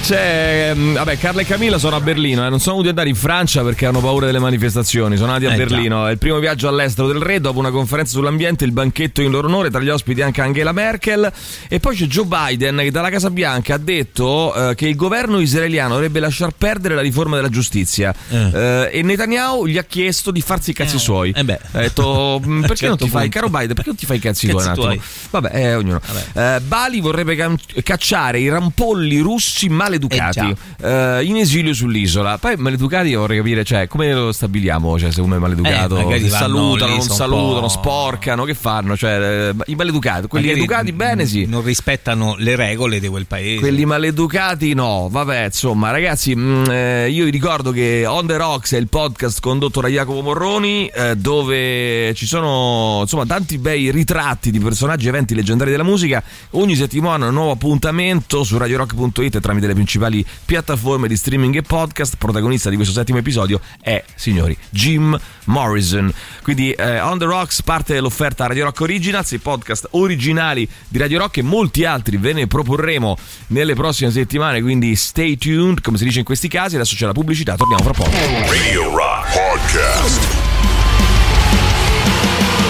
C'è. 0.02 0.72
mm, 0.74 0.94
Vabbè, 0.94 1.16
Carla 1.16 1.42
e 1.42 1.46
Camilla 1.46 1.78
sono 1.78 1.94
a 1.94 2.00
Berlino. 2.00 2.44
eh, 2.44 2.48
Non 2.50 2.58
sono 2.58 2.72
voluti 2.72 2.88
andare 2.88 3.08
in 3.08 3.14
Francia 3.14 3.62
perché 3.62 3.86
hanno 3.86 4.00
paura 4.00 4.26
delle 4.26 4.40
manifestazioni. 4.40 5.16
Sono 5.16 5.32
andati 5.32 5.50
a 5.50 5.54
Eh, 5.54 5.58
già. 5.58 5.64
Berlino. 5.64 6.06
È 6.08 6.10
il 6.10 6.18
primo 6.18 6.38
viaggio 6.40 6.66
all'estero 6.66 7.06
del 7.06 7.20
re. 7.22 7.40
Dopo 7.40 7.60
una 7.60 7.70
conferenza 7.70 8.10
sull'ambiente, 8.12 8.64
il 8.64 8.72
banchetto 8.72 9.22
in 9.22 9.30
loro 9.30 9.46
onore. 9.46 9.70
Tra 9.70 9.80
gli 9.80 9.88
ospiti 9.88 10.20
anche 10.20 10.40
Angela 10.40 10.72
Merkel. 10.72 11.32
E 11.68 11.78
poi 11.78 11.94
c'è 11.94 12.06
Joe 12.06 12.24
Biden 12.24 12.78
che 12.78 12.90
dalla 12.90 13.10
Casa 13.10 13.30
Bianca 13.30 13.74
ha 13.74 13.78
detto 13.78 14.70
eh, 14.70 14.74
che 14.74 14.88
il 14.88 14.96
governo 14.96 15.38
israeliano 15.38 15.94
dovrebbe 15.94 16.18
lasciar 16.18 16.50
perdere 16.58 16.96
la 16.96 17.00
riforma 17.00 17.36
della 17.36 17.48
giustizia. 17.48 18.12
Eh, 18.28 18.88
e 18.92 19.02
Netanyahu 19.02 19.66
gli 19.68 19.78
ha 19.78 19.84
chiesto 19.84 20.32
di 20.32 20.40
farsi 20.40 20.70
i 20.70 20.74
cazzi 20.74 20.98
suoi. 20.98 21.30
eh 21.34 21.44
beh. 21.44 21.60
Ha 21.72 21.78
detto: 21.78 22.40
"Mm, 22.44 22.60
perché 22.62 22.74
certo 22.76 22.86
non 22.88 22.96
ti 22.98 23.08
fai, 23.08 23.22
punto. 23.28 23.38
caro 23.38 23.48
Biden, 23.50 23.74
perché 23.74 23.88
non 23.90 23.96
ti 23.98 24.06
fai 24.06 24.16
i 24.16 24.20
cazzi, 24.20 24.48
Cazzi 24.48 24.68
attimo? 24.68 24.84
tuoi. 24.86 25.00
Vabbè, 25.30 25.50
eh, 25.54 25.74
ognuno. 25.76 26.00
Eh, 26.34 26.60
Bali 26.66 27.00
vorrebbe 27.00 27.36
cacciare 27.84 28.40
i 28.40 28.48
rampolli 28.48 29.18
russi 29.20 29.68
maleducati 29.92 30.54
eh, 30.82 31.20
in 31.24 31.36
esilio 31.36 31.74
sull'isola. 31.74 32.38
Poi 32.38 32.56
maleducati 32.56 33.14
vorrei 33.14 33.38
capire, 33.38 33.64
cioè, 33.64 33.86
come 33.86 34.12
lo 34.12 34.32
stabiliamo? 34.32 34.98
Cioè, 34.98 35.10
se 35.10 35.20
uno 35.20 35.36
è 35.36 35.38
maleducato, 35.38 35.98
Eh, 35.98 36.28
salutano, 36.28 36.92
lì, 36.92 36.98
non 36.98 37.08
salutano, 37.08 37.68
sporcano, 37.68 38.44
che 38.44 38.54
fanno? 38.54 38.96
Cioè, 38.96 39.50
eh, 39.50 39.54
i 39.66 39.74
maleducati, 39.74 40.26
quelli 40.26 40.46
Magari 40.46 40.64
educati 40.64 40.92
bene 40.92 41.26
sì. 41.26 41.46
Non 41.46 41.62
rispettano 41.62 42.34
le 42.38 42.56
regole 42.56 43.00
di 43.00 43.08
quel 43.08 43.26
paese. 43.26 43.60
Quelli 43.60 43.84
maleducati 43.84 44.74
no, 44.74 45.08
vabbè 45.10 45.44
insomma 45.44 45.90
ragazzi 45.90 46.34
mm, 46.34 46.64
eh, 46.70 47.10
io 47.10 47.24
vi 47.24 47.30
ricordo 47.30 47.70
che 47.72 48.06
On 48.06 48.26
The 48.26 48.36
Rocks 48.36 48.74
è 48.74 48.76
il 48.78 48.88
podcast 48.88 49.40
condotto 49.40 49.80
da 49.80 49.88
Jacopo 49.88 50.22
Morroni 50.22 50.86
eh, 50.86 51.16
dove 51.16 52.12
ci 52.14 52.26
sono 52.26 53.00
insomma 53.02 53.26
tanti 53.26 53.58
bei 53.58 53.90
ritratti 53.90 54.50
di 54.50 54.58
personaggi 54.58 55.08
eventi 55.08 55.34
leggendari 55.34 55.70
della 55.70 55.82
musica 55.82 56.22
ogni 56.50 56.74
settimana 56.74 57.28
un 57.28 57.34
nuovo 57.34 57.50
appuntamento 57.52 58.44
su 58.44 58.56
radiorock.it 58.58 59.40
tramite 59.40 59.66
le 59.66 59.74
principali 59.82 60.24
piattaforme 60.44 61.08
di 61.08 61.16
streaming 61.16 61.56
e 61.56 61.62
podcast. 61.62 62.16
Protagonista 62.16 62.70
di 62.70 62.76
questo 62.76 62.94
settimo 62.94 63.18
episodio 63.18 63.60
è 63.80 64.02
signori 64.14 64.56
Jim 64.70 65.18
Morrison. 65.44 66.12
Quindi 66.42 66.72
eh, 66.72 67.00
On 67.00 67.18
The 67.18 67.24
Rocks 67.24 67.62
parte 67.62 67.94
dell'offerta 67.94 68.46
Radio 68.46 68.64
Rock 68.64 68.80
Originals 68.80 69.32
i 69.32 69.38
podcast 69.38 69.88
originali 69.92 70.68
di 70.88 70.98
Radio 70.98 71.18
Rock 71.18 71.38
e 71.38 71.42
molti 71.42 71.84
altri. 71.84 72.16
Ve 72.16 72.32
ne 72.32 72.46
proporremo 72.46 73.16
nelle 73.48 73.74
prossime 73.74 74.10
settimane 74.10 74.60
quindi 74.62 74.94
stay 74.94 75.36
tuned 75.36 75.80
come 75.80 75.98
si 75.98 76.04
dice 76.04 76.20
in 76.20 76.24
questi 76.24 76.48
casi. 76.48 76.76
Adesso 76.76 76.94
c'è 76.94 77.06
la 77.06 77.12
pubblicità 77.12 77.56
torniamo 77.56 77.82
fra 77.82 77.92
poco. 77.92 78.10
Radio 78.48 78.94
Rock 78.94 79.32
Podcast. 79.32 80.50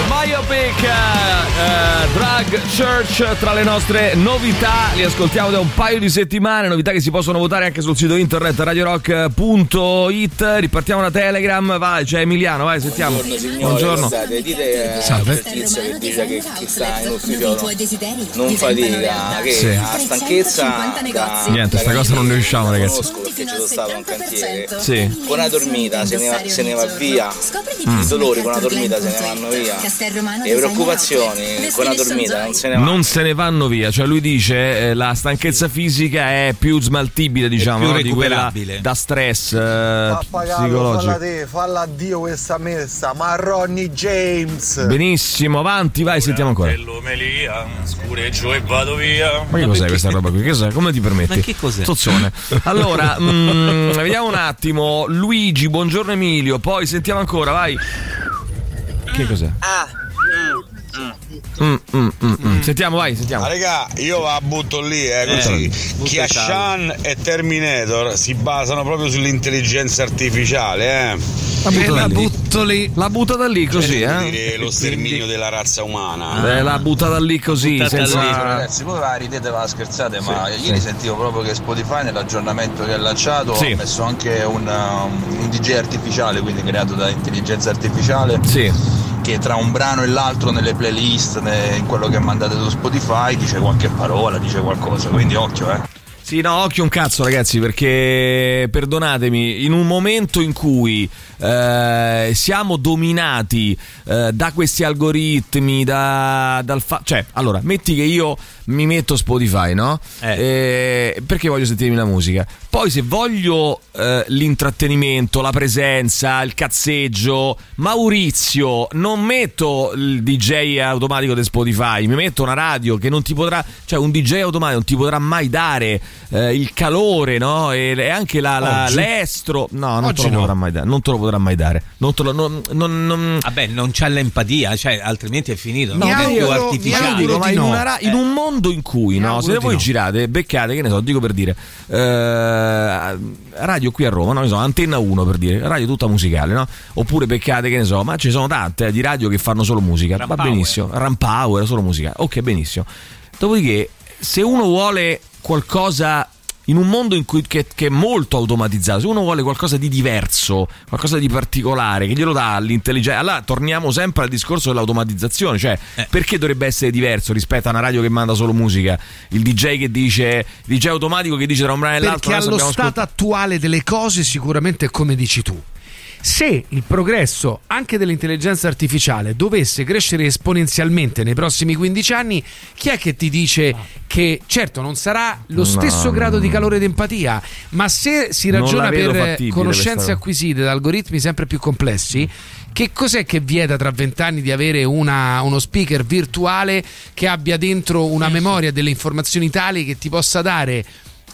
Biopic 0.07 1.42
eh, 1.55 2.07
Drag 2.13 2.59
Church 2.75 3.37
tra 3.37 3.53
le 3.53 3.63
nostre 3.63 4.15
novità 4.15 4.89
li 4.95 5.03
ascoltiamo 5.03 5.51
da 5.51 5.59
un 5.59 5.71
paio 5.75 5.99
di 5.99 6.09
settimane 6.09 6.67
novità 6.67 6.91
che 6.91 6.99
si 6.99 7.11
possono 7.11 7.37
votare 7.37 7.65
anche 7.65 7.81
sul 7.81 7.95
sito 7.95 8.15
internet 8.15 8.57
radiorock.it 8.59 10.45
ripartiamo 10.57 11.01
da 11.01 11.11
Telegram 11.11 11.77
vai 11.77 12.05
c'è 12.05 12.21
Emiliano 12.21 12.63
vai 12.65 12.81
sentiamo. 12.81 13.17
Buongiorno 13.17 13.37
signore, 13.39 13.57
buongiorno. 13.59 14.07
Guardate, 14.07 14.41
dite 14.41 14.97
Salve. 15.01 15.31
al 15.31 15.41
tizio 15.43 15.81
che 15.83 15.97
dice 15.99 16.25
che, 16.25 16.43
che 16.59 16.67
sta 16.67 16.99
in 17.03 17.09
ufficio 17.09 17.57
non 18.33 18.55
fatica, 18.55 19.39
che 19.43 19.51
Sì. 19.51 19.67
ha 19.67 19.97
stanchezza 19.99 20.93
50 21.01 21.11
da. 21.11 21.45
Niente, 21.49 21.77
sta 21.77 21.93
cosa 21.93 22.13
non 22.15 22.27
ne 22.27 22.35
usciamo, 22.35 22.71
ragazzi. 22.71 22.95
conosco 23.01 23.19
perché 23.21 23.45
ci 23.45 23.53
sono 23.55 23.67
stato 23.67 23.91
in 23.91 24.03
cantiere. 24.03 24.67
Sì. 24.79 25.23
con 25.27 25.37
una 25.37 25.47
dormita 25.49 26.03
se 26.05 26.17
ne 26.17 26.29
va, 26.29 26.41
se 26.47 26.61
ne 26.63 26.73
va 26.73 26.85
via. 26.85 27.29
I 27.85 28.07
dolori 28.07 28.41
con 28.41 28.51
una 28.51 28.59
dormita 28.59 28.99
se 28.99 29.09
ne 29.09 29.19
vanno 29.19 29.49
via. 29.49 29.75
Le 30.43 30.55
preoccupazioni 30.55 31.42
con 31.73 31.85
una 31.85 31.95
dormita 31.95 32.43
non 32.43 32.53
se 32.53 32.67
ne 32.67 32.75
vanno 32.75 32.91
non 32.91 33.03
se 33.03 33.21
ne 33.21 33.33
vanno 33.33 33.67
via, 33.67 33.91
cioè 33.91 34.05
lui 34.05 34.21
dice 34.21 34.89
eh, 34.89 34.93
la 34.93 35.13
stanchezza 35.13 35.67
fisica 35.67 36.29
è 36.29 36.55
più 36.57 36.79
smaltibile, 36.79 37.49
diciamo, 37.49 37.79
più 37.79 37.87
no? 37.87 38.01
di 38.01 38.09
quella 38.09 38.35
recuperabile. 38.51 38.81
da 38.81 38.93
stress 38.93 39.53
eh, 39.53 39.57
Pappagallo, 39.57 40.27
falla 40.29 40.55
psicologico. 40.55 41.17
te, 41.17 41.47
falla 41.47 41.81
a 41.81 41.87
Dio 41.87 42.19
questa 42.21 42.57
messa, 42.57 43.13
ma 43.13 43.35
Ronnie 43.35 43.91
James. 43.91 44.85
Benissimo, 44.85 45.59
avanti, 45.59 46.03
vai, 46.03 46.21
sentiamo 46.21 46.49
ancora. 46.49 46.71
Melia, 47.03 47.67
scureggio 47.83 48.53
e 48.53 48.61
vado 48.61 48.95
via. 48.95 49.45
Ma 49.49 49.57
che 49.57 49.65
cos'è 49.65 49.87
questa 49.87 50.09
roba 50.09 50.29
qui? 50.29 50.41
Che 50.41 50.49
cos'è? 50.49 50.71
Come 50.71 50.91
ti 50.91 51.01
permetti? 51.01 51.37
Ma 51.37 51.43
che 51.43 51.55
cos'è? 51.55 51.83
Tozzone. 51.83 52.31
Allora, 52.63 53.17
mm, 53.19 53.91
vediamo 53.91 54.27
un 54.27 54.35
attimo. 54.35 55.05
Luigi, 55.07 55.69
buongiorno 55.69 56.11
Emilio. 56.13 56.59
Poi 56.59 56.85
sentiamo 56.85 57.19
ancora, 57.19 57.51
vai. 57.51 57.77
Che 59.11 59.27
cos'è? 59.27 59.45
Mm, 59.45 60.02
mm, 61.61 61.75
mm, 61.95 62.09
mm. 62.25 62.61
Sentiamo, 62.61 62.97
vai, 62.97 63.15
sentiamo. 63.15 63.45
Ah, 63.45 63.47
raga, 63.47 63.87
io 63.97 64.21
la 64.21 64.39
butto 64.41 64.81
lì, 64.81 65.05
eh, 65.07 65.25
così. 65.27 65.65
Eh, 65.65 66.03
Kiashan 66.03 66.93
e 67.01 67.15
Terminator 67.21 68.17
si 68.17 68.33
basano 68.35 68.83
proprio 68.83 69.09
sull'intelligenza 69.09 70.03
artificiale, 70.03 71.11
eh. 71.13 71.17
La 71.63 71.71
butto 71.71 71.93
da 71.93 72.05
lì. 72.07 72.13
butto 72.13 72.63
lì. 72.63 72.91
La 72.95 73.09
buttata 73.09 73.47
lì 73.47 73.65
così, 73.67 73.99
Per 73.99 74.23
eh? 74.25 74.29
dire 74.29 74.57
lo 74.57 74.69
sterminio 74.69 75.25
della 75.25 75.47
razza 75.49 75.83
umana. 75.83 76.57
Eh, 76.57 76.61
la 76.61 76.77
buttata 76.77 77.19
lì 77.19 77.39
così, 77.39 77.77
senza... 77.87 78.19
lì. 78.19 78.27
Ragazzi, 78.27 78.83
voi 78.83 78.99
la 78.99 79.15
ridete, 79.15 79.49
va 79.49 79.65
scherzate, 79.65 80.19
ma 80.21 80.49
Sì, 80.51 80.65
ieri 80.65 80.77
sì. 80.79 80.87
sentivo 80.87 81.15
proprio 81.15 81.41
che 81.43 81.55
Spotify 81.55 82.03
nell'aggiornamento 82.03 82.83
che 82.83 82.93
ha 82.93 82.97
lanciato 82.97 83.55
Sì. 83.55 83.71
ha 83.71 83.75
messo 83.77 84.03
anche 84.03 84.43
un, 84.45 84.67
um, 84.67 85.39
un 85.39 85.49
DJ 85.49 85.71
artificiale, 85.71 86.41
quindi 86.41 86.61
creato 86.63 86.95
da 86.95 87.07
intelligenza 87.09 87.69
artificiale. 87.69 88.39
Che 89.23 89.37
tra 89.37 89.55
un 89.55 89.71
brano 89.71 90.03
e 90.03 90.07
l'altro 90.07 90.51
nelle 90.51 90.73
playlist, 90.73 91.41
in 91.77 91.85
quello 91.85 92.09
che 92.09 92.19
mandate 92.19 92.55
su 92.55 92.67
Spotify, 92.67 93.37
dice 93.37 93.57
qualche 93.57 93.87
parola, 93.87 94.37
dice 94.37 94.59
qualcosa, 94.59 95.07
quindi 95.07 95.35
occhio 95.35 95.71
eh. 95.71 95.92
Sì, 96.33 96.41
no, 96.41 96.63
occhio 96.63 96.81
un 96.81 96.89
cazzo 96.89 97.23
ragazzi, 97.23 97.59
perché 97.59 98.67
perdonatemi, 98.67 99.65
in 99.65 99.71
un 99.71 99.85
momento 99.85 100.41
in 100.41 100.51
cui 100.51 101.07
eh, 101.37 102.31
siamo 102.33 102.77
dominati 102.77 103.77
eh, 104.05 104.31
da 104.33 104.51
questi 104.51 104.83
algoritmi, 104.83 105.83
da, 105.83 106.63
dal 106.65 106.81
fa- 106.81 107.01
cioè, 107.03 107.23
allora, 107.33 107.59
metti 107.61 107.93
che 107.93 108.01
io 108.01 108.35
mi 108.65 108.87
metto 108.87 109.15
Spotify, 109.15 109.75
no? 109.75 109.99
Eh, 110.21 111.21
perché 111.23 111.49
voglio 111.49 111.65
sentirmi 111.65 111.95
la 111.95 112.05
musica. 112.05 112.47
Poi 112.67 112.89
se 112.89 113.03
voglio 113.03 113.81
eh, 113.91 114.23
l'intrattenimento, 114.29 115.41
la 115.41 115.51
presenza, 115.51 116.41
il 116.41 116.55
cazzeggio, 116.55 117.57
Maurizio, 117.75 118.87
non 118.93 119.21
metto 119.21 119.91
il 119.95 120.23
DJ 120.23 120.79
automatico 120.79 121.35
di 121.35 121.43
Spotify, 121.43 122.07
mi 122.07 122.15
metto 122.15 122.41
una 122.41 122.55
radio 122.55 122.97
che 122.97 123.09
non 123.09 123.21
ti 123.21 123.35
potrà, 123.35 123.63
cioè 123.85 123.99
un 123.99 124.09
DJ 124.09 124.39
automatico 124.41 124.79
non 124.79 124.83
ti 124.83 124.95
potrà 124.95 125.19
mai 125.19 125.49
dare 125.49 126.01
eh, 126.29 126.55
il 126.55 126.73
calore, 126.73 127.37
no? 127.37 127.71
E, 127.71 127.93
e 127.97 128.09
anche 128.09 128.39
la, 128.41 128.59
la, 128.59 128.89
l'estro. 128.89 129.67
No, 129.71 129.95
non 129.95 130.05
Oggi 130.05 130.23
te 130.23 130.27
lo 130.29 130.33
no. 130.33 130.39
potrà 130.41 130.53
mai 130.55 130.71
dare. 130.71 130.85
Non 130.85 131.01
te 131.01 131.11
lo 131.11 131.17
potrà 131.17 131.37
mai 131.37 131.55
dare. 131.55 131.83
Non 131.97 132.13
te 132.13 132.23
lo, 132.23 132.31
non, 132.31 132.61
non- 132.71 133.05
non- 133.05 133.37
Vabbè, 133.41 133.67
non 133.67 133.91
c'è 133.91 134.09
l'empatia, 134.09 134.75
cioè, 134.75 134.99
altrimenti 135.03 135.51
è 135.51 135.55
finito. 135.55 135.95
No, 135.95 136.05
è 136.05 136.25
più 136.33 136.49
artificiale. 136.49 137.03
mi 137.05 137.11
auguro, 137.21 137.37
ma 137.37 137.49
in, 137.49 137.59
una 137.59 137.83
ra- 137.83 137.97
in 137.99 138.13
un 138.13 138.31
mondo 138.33 138.71
in 138.71 138.81
cui, 138.81 139.19
no, 139.19 139.41
se 139.41 139.57
voi 139.59 139.73
no. 139.73 139.79
girate, 139.79 140.27
beccate, 140.27 140.75
che 140.75 140.81
ne 140.81 140.89
so, 140.89 140.99
dico 140.99 141.19
per 141.19 141.33
dire, 141.33 141.55
eh, 141.87 143.17
radio 143.55 143.91
qui 143.91 144.05
a 144.05 144.09
Roma, 144.09 144.33
no, 144.33 144.41
ne 144.41 144.47
so, 144.47 144.55
Antenna 144.55 144.97
1 144.97 145.23
per 145.25 145.37
dire, 145.37 145.59
radio 145.67 145.85
tutta 145.87 146.07
musicale, 146.07 146.53
no? 146.53 146.67
Oppure 146.93 147.25
beccate, 147.25 147.69
che 147.69 147.77
ne 147.77 147.83
so, 147.85 148.03
ma 148.03 148.15
ci 148.15 148.31
sono 148.31 148.47
tante 148.47 148.87
eh, 148.87 148.91
di 148.91 149.01
radio 149.01 149.29
che 149.29 149.37
fanno 149.37 149.63
solo 149.63 149.79
musica, 149.81 150.17
va 150.17 150.35
Power. 150.35 150.51
benissimo, 150.51 150.89
Rampower, 150.91 151.65
solo 151.65 151.81
musica, 151.81 152.13
ok, 152.15 152.39
benissimo. 152.41 152.85
Dopodiché, 153.37 153.89
se 154.19 154.41
uno 154.41 154.63
vuole 154.63 155.19
qualcosa 155.43 156.27
in 156.67 156.77
un 156.77 156.87
mondo 156.87 157.15
in 157.15 157.25
cui, 157.25 157.41
che, 157.41 157.65
che 157.75 157.87
è 157.87 157.89
molto 157.89 158.37
automatizzato, 158.37 159.01
se 159.01 159.07
uno 159.07 159.19
vuole 159.19 159.43
qualcosa 159.43 159.75
di 159.75 159.89
diverso, 159.89 160.65
qualcosa 160.87 161.17
di 161.17 161.27
particolare, 161.27 162.07
che 162.07 162.13
glielo 162.13 162.31
dà 162.31 162.55
all'intelligenza, 162.55 163.19
allora 163.19 163.41
torniamo 163.41 163.91
sempre 163.91 164.23
al 164.23 164.29
discorso 164.29 164.69
dell'automatizzazione, 164.69 165.57
cioè 165.57 165.77
Eh. 165.95 166.07
perché 166.09 166.37
dovrebbe 166.37 166.65
essere 166.65 166.89
diverso 166.89 167.33
rispetto 167.33 167.67
a 167.67 167.71
una 167.71 167.81
radio 167.81 168.01
che 168.01 168.07
manda 168.07 168.33
solo 168.33 168.53
musica, 168.53 168.97
il 169.31 169.41
DJ 169.41 169.77
che 169.77 169.91
dice, 169.91 170.45
il 170.65 170.77
DJ 170.77 170.87
automatico 170.87 171.35
che 171.35 171.45
dice 171.45 171.63
tra 171.63 171.73
un 171.73 171.81
brano 171.81 171.97
e 171.97 171.99
l'altro, 171.99 172.31
Perché 172.31 172.47
allo 172.47 172.57
stato 172.57 173.01
attuale 173.01 173.59
delle 173.59 173.83
cose 173.83 174.23
sicuramente 174.23 174.85
è 174.85 174.89
come 174.89 175.15
dici 175.15 175.41
tu. 175.41 175.61
Se 176.25 176.63
il 176.69 176.83
progresso 176.87 177.59
anche 177.67 177.97
dell'intelligenza 177.97 178.69
artificiale 178.69 179.35
dovesse 179.35 179.83
crescere 179.83 180.23
esponenzialmente 180.23 181.21
nei 181.21 181.33
prossimi 181.33 181.75
15 181.75 182.13
anni, 182.13 182.41
chi 182.75 182.87
è 182.87 182.97
che 182.97 183.17
ti 183.17 183.29
dice 183.29 183.75
che 184.07 184.39
certo 184.45 184.79
non 184.79 184.95
sarà 184.95 185.43
lo 185.47 185.65
stesso 185.65 186.05
no, 186.05 186.11
grado 186.11 186.39
di 186.39 186.47
calore 186.47 186.77
ed 186.77 186.83
empatia, 186.83 187.43
ma 187.71 187.89
se 187.89 188.29
si 188.31 188.49
ragiona 188.49 188.87
per 188.87 189.49
conoscenze 189.49 190.11
acquisite 190.11 190.63
da 190.63 190.71
algoritmi 190.71 191.19
sempre 191.19 191.45
più 191.45 191.59
complessi, 191.59 192.25
che 192.71 192.91
cos'è 192.93 193.25
che 193.25 193.41
vieta 193.41 193.75
tra 193.75 193.91
vent'anni 193.91 194.41
di 194.41 194.51
avere 194.53 194.85
una- 194.85 195.41
uno 195.41 195.59
speaker 195.59 196.05
virtuale 196.05 196.81
che 197.13 197.27
abbia 197.27 197.57
dentro 197.57 198.05
una 198.05 198.29
memoria 198.29 198.71
delle 198.71 198.89
informazioni 198.89 199.49
tali 199.49 199.83
che 199.83 199.97
ti 199.97 200.07
possa 200.07 200.41
dare 200.41 200.85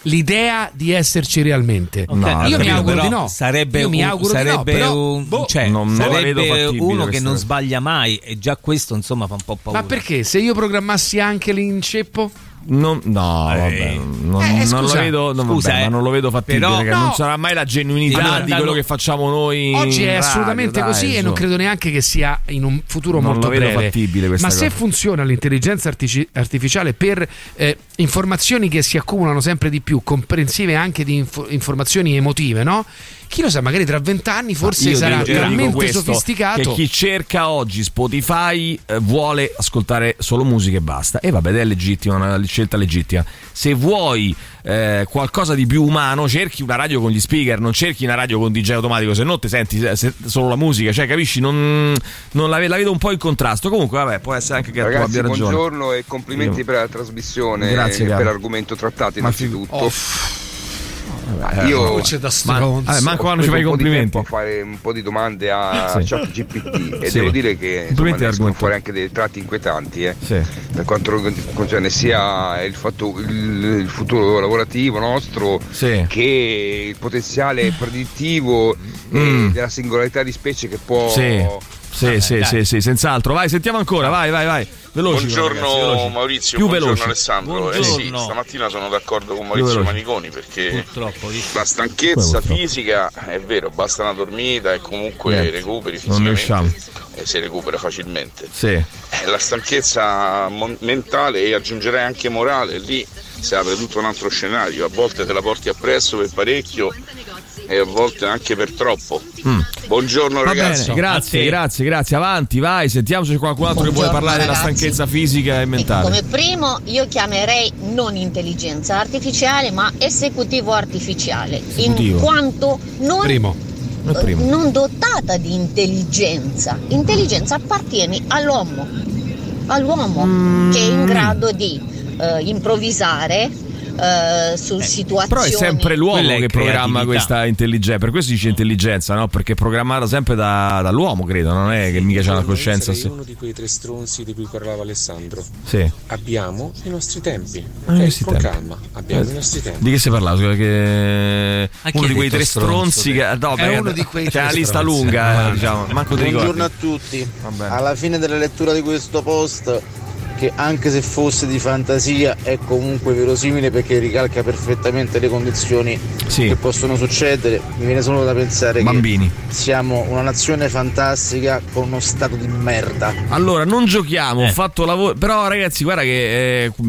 l'idea 0.03 0.69
di 0.73 0.91
esserci 0.91 1.41
realmente? 1.41 2.05
Ok, 2.07 2.47
Io 2.47 2.57
mi 2.57 2.69
auguro 2.69 2.95
però 2.95 3.01
di 3.03 3.09
no. 3.09 3.27
Sarebbe, 3.27 3.79
Io 3.81 3.89
mi 3.89 4.01
un, 4.01 4.07
auguro 4.09 4.33
di 4.37 4.43
no, 4.43 4.51
sarebbe 4.51 4.71
però, 4.71 4.97
un- 4.97 5.27
boh. 5.27 5.45
cioè, 5.45 5.67
Non- 5.67 5.95
sarebbe 5.95 6.65
uno 6.77 7.05
che 7.05 7.19
non 7.19 7.35
sbaglia 7.37 7.79
mai 7.79 8.15
e 8.17 8.37
già 8.39 8.55
questo 8.57 8.95
insomma 8.95 9.27
fa 9.27 9.33
un 9.35 9.41
po' 9.45 9.57
paura. 9.61 9.81
Ma 9.81 9.85
perché? 9.85 10.23
Se 10.23 10.39
io 10.39 10.53
programmassi 10.53 11.19
anche 11.19 11.51
l'inceppo? 11.53 12.31
Non, 12.69 12.99
no, 13.05 13.21
vabbè, 13.45 13.99
non, 14.21 14.41
Eh, 14.43 14.65
non 14.65 14.81
lo 14.83 14.91
vedo, 14.93 15.33
no, 15.33 15.43
Scusa, 15.43 15.69
vabbè, 15.71 15.81
eh. 15.81 15.83
ma 15.85 15.89
non 15.89 16.03
lo 16.03 16.09
vedo 16.11 16.29
fattibile 16.29 16.59
Però- 16.59 16.77
perché 16.77 16.91
No. 16.91 16.99
non 17.03 17.13
sarà 17.13 17.35
mai 17.37 17.53
la 17.53 17.63
genuinità 17.63 18.19
Allora, 18.19 18.39
di 18.41 18.51
quello 18.51 18.71
che 18.73 18.83
facciamo 18.83 19.29
noi. 19.29 19.73
Oggi 19.73 20.03
è 20.03 20.05
radio, 20.13 20.19
assolutamente 20.19 20.79
dai, 20.79 20.87
così 20.89 21.15
e 21.15 21.19
su. 21.19 21.25
non 21.25 21.33
credo 21.33 21.55
neanche 21.57 21.91
che 21.91 22.01
sia 22.01 22.39
in 22.49 22.63
un 22.63 22.81
futuro 22.85 23.19
Non 23.19 23.31
molto 23.31 23.47
lo 23.47 23.53
vedo 23.53 23.65
breve. 23.65 23.85
fattibile 23.85 24.27
Ma 24.29 24.37
se 24.49 24.65
cosa. 24.65 24.69
funziona 24.69 25.23
l'intelligenza 25.23 25.89
artificiale 26.33 26.93
per 26.93 27.27
eh, 27.55 27.77
informazioni 27.97 28.69
che 28.69 28.81
si 28.83 28.97
accumulano 28.97 29.39
sempre 29.41 29.69
di 29.69 29.81
più, 29.81 30.01
comprensive 30.03 30.75
anche 30.75 31.03
di 31.03 31.15
info- 31.15 31.47
informazioni 31.49 32.15
emotive, 32.15 32.63
no? 32.63 32.85
Chi 33.29 33.43
lo 33.43 33.49
sa, 33.51 33.61
magari 33.61 33.85
tra 33.85 33.99
vent'anni 33.99 34.55
forse 34.55 34.95
sarà 34.95 35.21
talmente 35.21 35.75
questo, 35.75 36.01
sofisticato. 36.01 36.61
Che 36.61 36.73
chi 36.73 36.89
cerca 36.89 37.49
oggi 37.49 37.83
Spotify 37.83 38.77
eh, 38.87 38.97
vuole 38.97 39.53
ascoltare 39.55 40.15
solo 40.17 40.43
musica 40.43 40.77
e 40.77 40.81
basta. 40.81 41.19
E 41.19 41.29
vabbè, 41.29 41.49
ed 41.49 41.57
è 41.57 41.63
legittima, 41.63 42.15
una 42.15 42.43
scelta 42.43 42.75
legittima. 42.75 43.23
Se 43.51 43.75
vuoi 43.75 44.35
eh, 44.63 45.05
qualcosa 45.07 45.53
di 45.53 45.67
più 45.67 45.83
umano, 45.83 46.27
cerchi 46.27 46.63
una 46.63 46.75
radio 46.75 46.99
con 47.01 47.11
gli 47.11 47.19
speaker, 47.19 47.59
non 47.59 47.71
cerchi 47.71 48.03
una 48.03 48.15
radio 48.15 48.39
con 48.39 48.51
DJ 48.51 48.71
automatico, 48.71 49.13
se 49.13 49.23
no 49.23 49.37
ti 49.37 49.47
senti 49.47 49.79
se- 49.95 50.13
solo 50.25 50.49
la 50.49 50.55
musica, 50.55 50.91
cioè 50.91 51.05
capisci? 51.05 51.39
Non, 51.39 51.93
non 52.31 52.49
la, 52.49 52.67
la 52.67 52.77
vedo 52.77 52.91
un 52.91 52.97
po' 52.97 53.11
in 53.11 53.19
contrasto. 53.19 53.69
Comunque, 53.69 54.03
vabbè, 54.03 54.19
può 54.21 54.33
essere 54.33 54.57
anche 54.57 54.71
che 54.71 54.79
tu 54.79 54.85
Ragazzi, 54.87 55.03
abbia 55.03 55.21
ragione. 55.29 55.51
buongiorno 55.51 55.93
e 55.93 56.03
complimenti 56.07 56.59
Io- 56.59 56.65
per 56.65 56.75
la 56.75 56.87
trasmissione 56.87 57.69
Grazie, 57.71 58.05
e 58.05 58.07
per 58.07 58.25
l'argomento 58.25 58.75
trattato 58.75 59.21
Ma 59.21 59.31
fi- 59.31 59.43
innanzitutto. 59.45 59.91
Eh, 61.61 61.67
Io 61.67 61.93
ma- 61.95 62.01
c'è 62.01 62.17
da 62.17 62.27
ma- 62.27 62.31
stronzo. 62.31 62.81
vabbè, 62.91 63.01
manco 63.01 63.21
ho 63.21 63.25
quando 63.25 63.43
ci 63.43 63.49
fai 63.49 63.61
i 63.61 63.63
complimenti. 63.63 64.17
a 64.17 64.23
fare 64.23 64.61
un 64.61 64.79
po' 64.81 64.91
di 64.93 65.01
domande 65.01 65.51
a 65.51 65.97
Sì. 65.99 66.05
ChatGPT 66.07 66.97
e 67.01 67.09
Sì. 67.09 67.19
devo 67.19 67.29
dire 67.31 67.57
che 67.57 67.87
insomma, 67.89 68.15
ne 68.15 68.27
escono 68.27 68.53
fuori 68.53 68.73
anche 68.73 68.91
dei 68.91 69.11
tratti 69.11 69.39
inquietanti 69.39 70.05
eh, 70.05 70.15
Sì. 70.19 70.41
per 70.73 70.85
quanto 70.85 71.21
concerne 71.53 71.89
sia 71.89 72.61
il, 72.63 72.73
fatto, 72.75 73.15
il, 73.19 73.63
il 73.81 73.87
futuro 73.89 74.39
lavorativo 74.39 74.99
nostro 74.99 75.59
che 76.07 76.85
il 76.89 76.95
potenziale 76.97 77.73
predittivo 77.77 78.75
Mm. 79.11 79.49
della 79.53 79.69
singolarità 79.69 80.21
di 80.21 80.31
specie 80.31 80.67
che 80.67 80.77
può 80.83 81.09
Sì, 81.91 82.05
sì, 82.13 82.21
sì, 82.21 82.39
dai. 82.39 82.45
sì, 82.45 82.63
sì, 82.65 82.81
senz'altro. 82.81 83.33
Vai, 83.33 83.49
sentiamo 83.49 83.77
ancora, 83.77 84.09
vai, 84.09 84.29
vai, 84.31 84.45
vai. 84.45 84.67
Veloci, 84.91 85.25
Buongiorno 85.25 85.59
ragazzi, 85.59 85.79
veloci. 85.79 86.13
Maurizio, 86.13 86.57
Più 86.57 86.67
buongiorno 86.67 86.93
veloci. 86.93 87.05
Alessandro. 87.07 87.71
Eh 87.71 87.83
sì, 87.83 87.89
Buongiorno. 87.89 88.23
stamattina 88.23 88.69
sono 88.69 88.89
d'accordo 88.89 89.35
con 89.35 89.47
Maurizio. 89.47 89.83
Maniconi 89.83 90.29
perché 90.29 90.83
Purtroppo, 90.91 91.29
la 91.53 91.65
stanchezza 91.65 92.39
Purtroppo. 92.39 92.55
fisica 92.55 93.11
è 93.27 93.39
vero, 93.39 93.69
basta 93.69 94.03
una 94.03 94.13
dormita 94.13 94.73
e 94.73 94.79
comunque 94.79 95.33
Niente, 95.33 95.51
recuperi 95.51 95.97
fisicamente 95.97 96.81
e 97.15 97.25
si 97.25 97.39
recupera 97.39 97.77
facilmente. 97.77 98.47
Sì. 98.51 98.67
Eh, 98.67 99.25
La 99.25 99.37
stanchezza 99.37 100.47
mon- 100.47 100.77
mentale 100.79 101.41
e 101.43 101.53
aggiungerei 101.53 102.03
anche 102.03 102.29
morale, 102.29 102.79
lì 102.79 103.05
si 103.39 103.53
apre 103.55 103.75
tutto 103.75 103.99
un 103.99 104.05
altro 104.05 104.29
scenario, 104.29 104.85
a 104.85 104.89
volte 104.89 105.25
te 105.25 105.33
la 105.33 105.41
porti 105.41 105.69
appresso 105.69 106.17
per 106.17 106.29
parecchio 106.33 106.93
e 107.71 107.77
a 107.77 107.83
volte 107.83 108.25
anche 108.25 108.55
per 108.55 108.71
troppo. 108.71 109.21
Mm. 109.47 109.59
Buongiorno 109.85 110.39
Va 110.39 110.45
ragazzi. 110.45 110.87
bene, 110.87 110.95
grazie, 110.99 111.45
grazie, 111.45 111.85
grazie. 111.85 112.15
Avanti, 112.15 112.59
vai, 112.59 112.89
sentiamo 112.89 113.23
se 113.23 113.33
c'è 113.33 113.37
qualcun 113.37 113.67
altro 113.67 113.83
che 113.83 113.91
vuole 113.91 114.09
parlare 114.09 114.39
della 114.39 114.55
stanchezza 114.55 115.05
fisica 115.05 115.61
e 115.61 115.65
mentale. 115.65 116.03
Come 116.03 116.23
primo 116.23 116.79
io 116.85 117.07
chiamerei 117.07 117.71
non 117.93 118.15
intelligenza 118.15 118.99
artificiale 118.99 119.69
ma 119.69 119.91
esecutivo 119.99 120.73
artificiale, 120.73 121.61
Esecutivo. 121.67 122.17
in 122.17 122.23
quanto 122.23 122.79
non, 123.01 123.19
Primo. 123.21 123.55
Eh, 124.07 124.13
primo. 124.13 124.49
non 124.49 124.71
dotata 124.71 125.37
di 125.37 125.53
intelligenza. 125.53 126.75
Intelligenza 126.87 127.55
appartiene 127.55 128.19
all'uomo, 128.29 128.87
all'uomo 129.67 130.25
Mm. 130.25 130.71
che 130.71 130.79
è 130.79 130.81
in 130.81 131.05
grado 131.05 131.51
di 131.51 131.79
eh, 132.19 132.41
improvvisare 132.45 133.49
eh, 134.01 134.57
su 134.57 134.79
situazioni. 134.79 135.27
Però 135.27 135.41
è 135.41 135.49
sempre 135.51 135.95
l'uomo 135.95 136.37
che 136.37 136.47
programma 136.47 137.05
questa 137.05 137.45
intelligenza. 137.45 137.99
Per 137.99 138.09
questo 138.11 138.29
si 138.29 138.35
dice 138.35 138.49
intelligenza, 138.49 139.15
no? 139.15 139.27
Perché 139.27 139.53
è 139.53 139.55
programmata 139.55 140.07
sempre 140.07 140.35
da- 140.35 140.81
dall'uomo, 140.83 141.23
credo. 141.25 141.53
Non 141.53 141.71
è 141.71 141.91
che 141.91 141.99
mica 142.01 142.21
c'è 142.21 142.31
una 142.31 142.43
coscienza. 142.43 142.85
Sarei 142.93 142.99
Sì. 143.01 143.07
uno 143.07 143.23
di 143.23 143.35
quei 143.35 143.53
tre 143.53 143.67
stronzi 143.67 144.23
di 144.23 144.33
cui 144.33 144.47
parlava 144.49 144.81
Alessandro. 144.83 145.43
Sì. 145.63 145.89
Abbiamo 146.07 146.71
i 146.83 146.89
nostri 146.89 147.21
tempi. 147.21 147.63
Ah, 147.85 147.93
i 147.93 147.95
Ok, 147.97 148.03
nostri 148.03 148.25
con 148.25 148.33
tempi. 148.37 148.49
calma, 148.49 148.77
abbiamo 148.93 149.21
Eh, 149.23 149.31
i 149.31 149.33
nostri 149.33 149.61
tempi. 149.61 149.83
Di 149.83 149.91
che 149.91 149.97
si 149.99 150.09
parlava? 150.09 150.37
Che... 150.55 151.69
Uno 151.93 152.07
di 152.07 152.13
quei 152.13 152.29
tre 152.29 152.45
stronzi 152.45 153.11
che. 153.13 153.37
No, 153.39 153.55
È 153.55 153.77
uno 153.77 153.91
di 153.91 154.03
quei 154.03 154.29
c'è 154.29 154.41
una 154.41 154.51
lista 154.51 154.79
stronzi. 154.79 155.01
lunga, 155.03 155.47
eh, 155.49 155.51
diciamo. 155.53 155.85
Manco. 155.91 156.15
Buongiorno 156.15 156.63
a 156.63 156.71
tutti. 156.79 157.27
Alla 157.57 157.95
fine 157.95 158.17
della 158.19 158.37
lettura 158.37 158.73
di 158.73 158.81
questo 158.81 159.21
post, 159.21 159.81
che 160.39 160.51
anche 160.55 160.89
se 160.89 161.01
fosse 161.01 161.45
di 161.47 161.59
fantasia 161.59 162.37
è 162.41 162.57
comunque 162.65 163.13
verosimile 163.13 163.69
perché 163.71 163.99
ricalca 163.99 164.41
perfettamente 164.41 165.19
le 165.19 165.27
condizioni 165.27 165.99
Sì. 166.27 166.47
che 166.47 166.55
possono 166.55 166.95
succedere, 166.95 167.59
mi 167.77 167.85
viene 167.87 168.01
solo 168.01 168.23
da 168.23 168.33
pensare 168.33 168.81
Bambini. 168.81 169.29
che 169.47 169.53
siamo 169.53 170.05
una 170.07 170.21
nazione 170.21 170.69
fantastica 170.69 171.61
con 171.73 171.83
uno 171.87 171.99
stato 171.99 172.35
di 172.35 172.47
merda. 172.47 173.13
Allora, 173.29 173.65
non 173.65 173.83
giochiamo, 173.85 174.45
ho 174.45 174.49
fatto 174.49 174.85
lavoro. 174.85 175.13
Però, 175.15 175.47
ragazzi, 175.47 175.83
guarda 175.83 176.03
che 176.03 176.63
eh, 176.65 176.71
mh, 176.75 176.83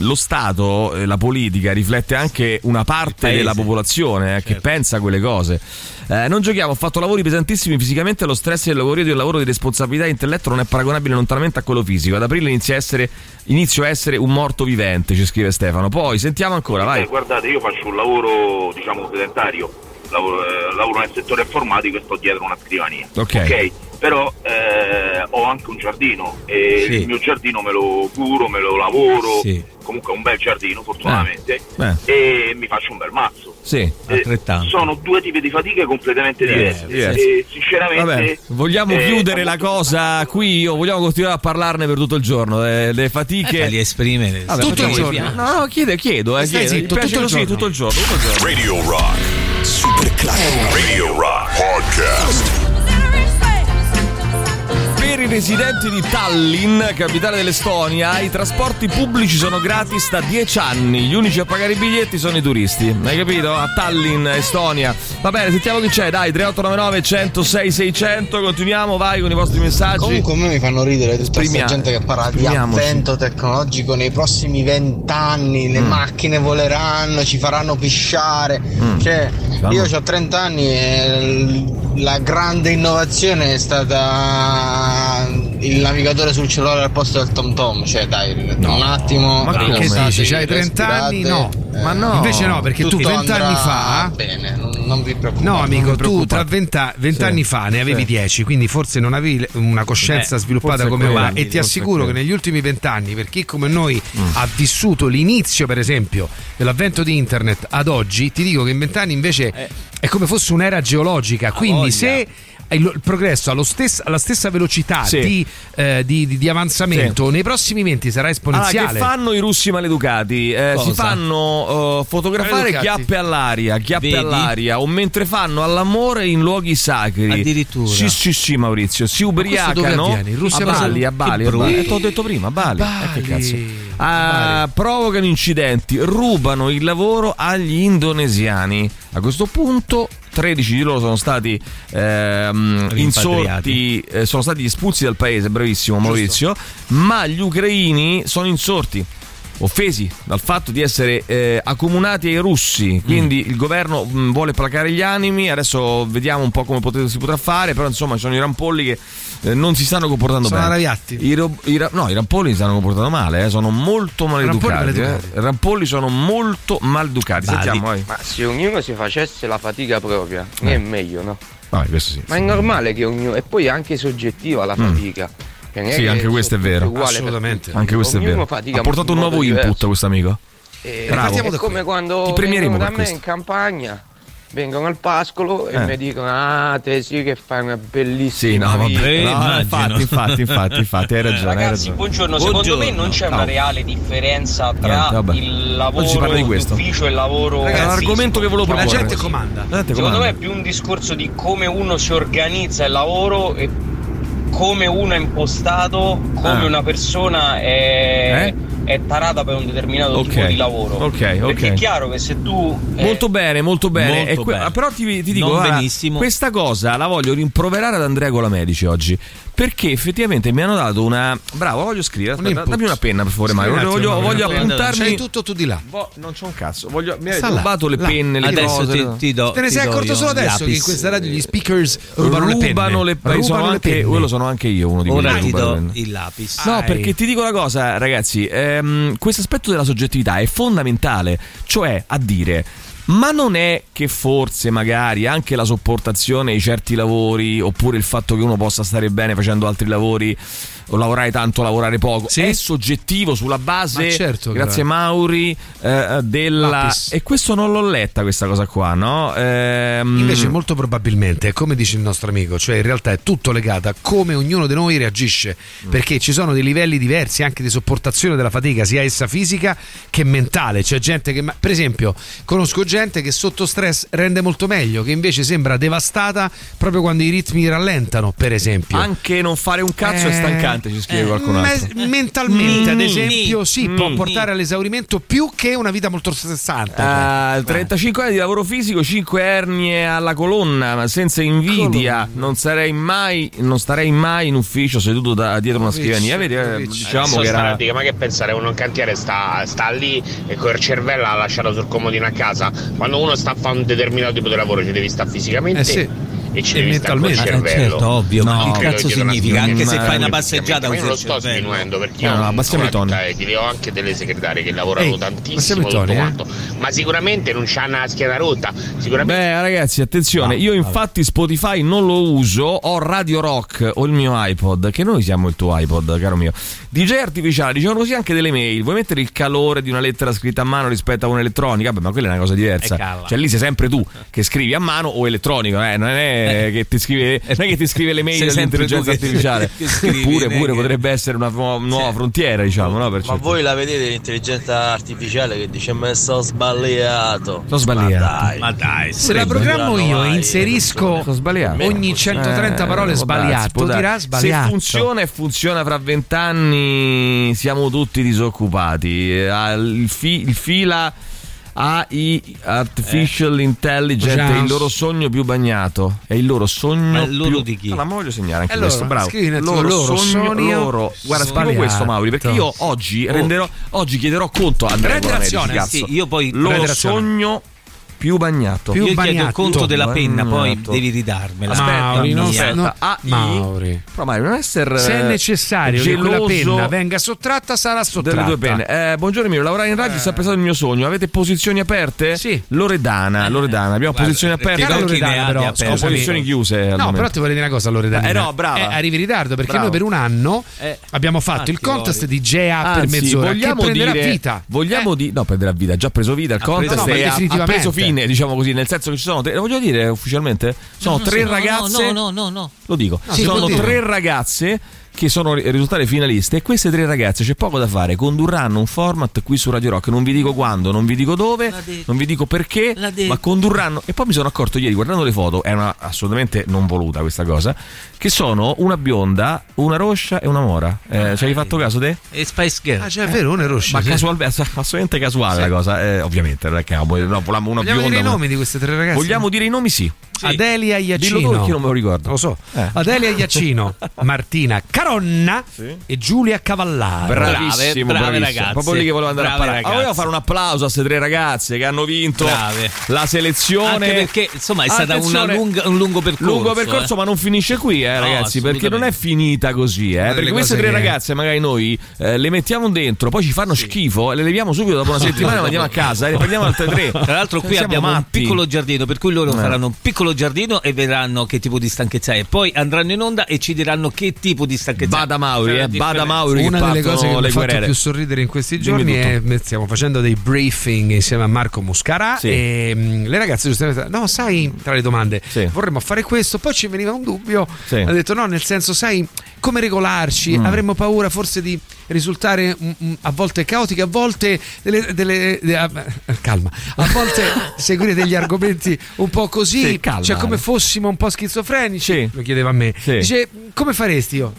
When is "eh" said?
0.94-1.06, 4.36-4.42, 6.08-6.28, 17.02-17.06, 20.46-20.74, 24.42-25.22, 31.78-31.94, 33.78-33.92, 38.94-39.06, 42.66-42.92, 43.68-43.78, 46.40-46.46, 92.12-92.16, 100.36-100.38, 115.76-116.02, 120.52-120.74, 122.00-122.04, 131.78-131.84, 132.80-132.84, 144.00-144.26, 151.24-151.60, 159.42-159.54, 163.44-163.50, 165.00-165.38, 170.60-170.74, 185.76-185.86, 189.06-189.22, 208.54-208.54, 212.96-213.02, 255.80-256.20, 280.30-280.34, 281.22-281.26, 296.54-296.86, 305.80-305.84, 307.64-307.70, 316.16-316.32, 335.82-335.96, 352.84-352.86, 359.32-359.74, 389.12-389.16, 398.28-398.32, 398.78-398.94, 400.78-400.98, 405.14-405.16, 431.08-431.36, 436.02-436.20, 442.74-442.90, 457.14-457.16, 458.04-458.12, 460.14-460.32, 462.18-462.38, 469.52-469.56, 475.78-475.88, 496.26-496.36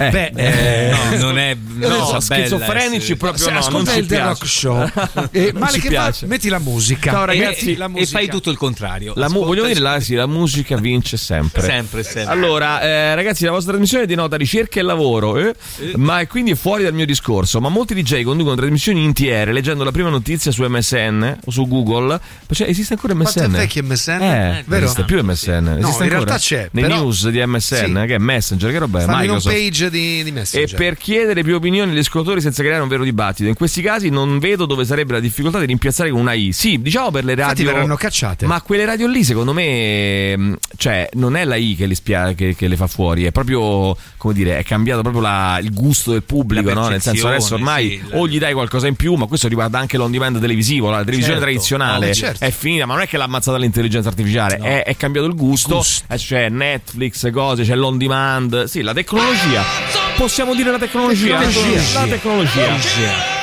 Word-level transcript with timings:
Eh, 0.00 0.10
Beh, 0.10 0.32
eh, 0.34 0.90
No, 0.90 1.16
non 1.18 1.38
è 1.38 1.54
no, 1.54 1.88
bella 1.88 2.20
schizofrenici 2.20 3.16
proprio 3.16 3.44
Se 3.44 3.50
no, 3.50 3.58
ascolta 3.58 3.94
il 3.94 4.06
The. 4.06 4.18
Rock 4.18 4.46
Show 4.46 4.90
e 5.30 5.50
Non 5.52 5.60
male 5.62 5.78
che 5.78 5.88
piace. 5.88 6.20
fa 6.20 6.26
metti 6.26 6.48
la 6.48 6.58
musica 6.58 7.10
Ciao, 7.10 7.22
E- 7.24 7.26
ragazzi, 7.26 7.72
e, 7.74 7.76
la 7.76 7.84
e 7.84 7.88
musica. 7.88 8.18
fai 8.18 8.28
tutto 8.28 8.50
il 8.50 8.56
contrario. 8.56 9.12
La 9.16 9.28
mu- 9.28 9.44
vogliamo 9.44 9.66
dire, 9.66 9.80
la, 9.80 10.00
sì, 10.00 10.14
la 10.14 10.26
musica 10.26 10.76
vince 10.76 11.16
sempre. 11.16 11.60
Sempre, 11.62 12.02
sempre. 12.02 12.32
Allora, 12.32 12.80
eh, 12.80 13.14
ragazzi, 13.14 13.44
la 13.44 13.50
vostra 13.50 13.72
trasmissione 13.72 14.06
denota 14.06 14.36
ricerca 14.36 14.80
e 14.80 14.82
lavoro, 14.82 15.36
eh? 15.36 15.54
ma 15.96 16.20
è 16.20 16.26
quindi 16.26 16.52
è 16.52 16.54
fuori 16.54 16.82
dal 16.82 16.94
mio 16.94 17.04
discorso. 17.06 17.60
Ma 17.60 17.68
molti 17.68 17.94
DJ 17.94 18.22
conducono 18.22 18.56
trasmissioni 18.56 19.02
intiere 19.04 19.52
leggendo 19.52 19.84
la 19.84 19.92
prima 19.92 20.08
notizia 20.08 20.50
su 20.50 20.62
MSN 20.66 21.38
o 21.44 21.50
su 21.50 21.66
Google. 21.68 22.18
Cioè, 22.50 22.68
esiste 22.68 22.94
ancora 22.94 23.14
MSN? 23.14 23.32
Quanto 23.32 23.56
è 23.56 23.60
vecchio 23.60 23.82
MSN? 23.82 24.10
Eh, 24.22 24.50
non 24.52 24.62
Vero? 24.66 24.84
esiste 24.84 25.04
più 25.04 25.22
MSN. 25.22 25.50
No, 25.50 25.76
esiste 25.76 25.76
in 25.78 25.84
ancora? 25.84 26.08
realtà 26.08 26.36
c'è, 26.38 26.68
Nei 26.72 26.84
però- 26.84 26.96
news 26.96 27.28
di 27.28 27.44
MSN, 27.46 27.98
Sì. 28.00 28.06
che 28.06 28.14
è 28.14 28.18
Messenger, 28.18 28.70
che 28.70 28.78
roba 28.78 29.00
è? 29.00 29.04
fanno 29.04 29.16
in 29.16 29.22
Microsoft. 29.24 29.54
page 29.56 29.89
di, 29.90 30.22
di 30.22 30.28
E 30.30 30.32
Messenger 30.32 30.76
per 30.78 30.96
chiedere 30.96 31.42
più 31.42 31.54
opinioni 31.56 31.90
agli 31.90 31.98
ascoltatori 31.98 32.40
senza 32.40 32.62
creare 32.62 32.82
un 32.82 32.88
vero 32.88 33.04
dibattito. 33.04 33.48
In 33.48 33.54
questi 33.54 33.82
casi 33.82 34.08
non 34.08 34.38
vedo 34.38 34.64
dove 34.66 34.84
sarebbe 34.84 35.12
la 35.14 35.20
difficoltà 35.20 35.58
di 35.58 35.66
rimpiazzare 35.66 36.10
con 36.10 36.20
una 36.20 36.32
I. 36.32 36.52
Sì, 36.52 36.80
diciamo 36.80 37.10
per 37.10 37.24
le 37.24 37.32
infatti 37.32 37.62
radio. 37.62 37.72
verranno 37.72 37.96
cacciate 37.96 38.46
Ma 38.46 38.60
quelle 38.62 38.84
radio 38.84 39.06
lì, 39.08 39.24
secondo 39.24 39.52
me, 39.52 40.36
mh, 40.36 40.56
cioè, 40.76 41.08
non 41.14 41.36
è 41.36 41.44
la 41.44 41.56
I 41.56 41.74
che 41.76 41.86
le, 41.86 41.94
spia- 41.94 42.32
che, 42.34 42.54
che 42.54 42.68
le 42.68 42.76
fa 42.76 42.86
fuori, 42.86 43.24
è 43.24 43.32
proprio, 43.32 43.96
come 44.16 44.34
dire, 44.34 44.58
è 44.58 44.62
cambiato 44.64 45.02
proprio 45.02 45.20
la- 45.22 45.58
il 45.60 45.72
gusto 45.72 46.12
del 46.12 46.22
pubblico, 46.22 46.72
no? 46.72 46.88
Nel 46.88 47.02
senso, 47.02 47.28
adesso 47.28 47.54
ormai 47.54 48.00
sì, 48.02 48.10
la- 48.10 48.16
o 48.18 48.28
gli 48.28 48.38
dai 48.38 48.52
qualcosa 48.52 48.86
in 48.86 48.94
più, 48.96 49.14
ma 49.14 49.26
questo 49.26 49.48
riguarda 49.48 49.78
anche 49.78 49.96
l'on 49.96 50.10
demand 50.10 50.40
televisivo, 50.40 50.88
la 50.90 50.98
televisione 51.04 51.38
Certo. 51.38 51.40
tradizionale 51.44 52.08
Oh, 52.10 52.14
certo. 52.14 52.44
è 52.44 52.50
finita, 52.50 52.86
ma 52.86 52.94
non 52.94 53.02
è 53.02 53.08
che 53.08 53.16
l'ha 53.16 53.24
ammazzata 53.24 53.58
l'intelligenza 53.58 54.08
artificiale, 54.08 54.56
è, 54.58 54.84
è 54.84 54.96
cambiato 54.96 55.26
il 55.26 55.34
gusto, 55.34 55.76
Gusto. 55.76 56.04
Eh, 56.08 56.16
c'è 56.16 56.48
Netflix, 56.48 57.30
cose, 57.30 57.64
c'è 57.64 57.74
l'on 57.74 57.98
demand, 57.98 58.64
sì, 58.64 58.82
la 58.82 58.92
tecnologia. 58.92 59.79
Possiamo 60.20 60.54
dire 60.54 60.70
la 60.70 60.76
tecnologia? 60.76 61.38
Tecnologia. 61.38 62.00
La 62.00 62.06
tecnologia. 62.06 62.74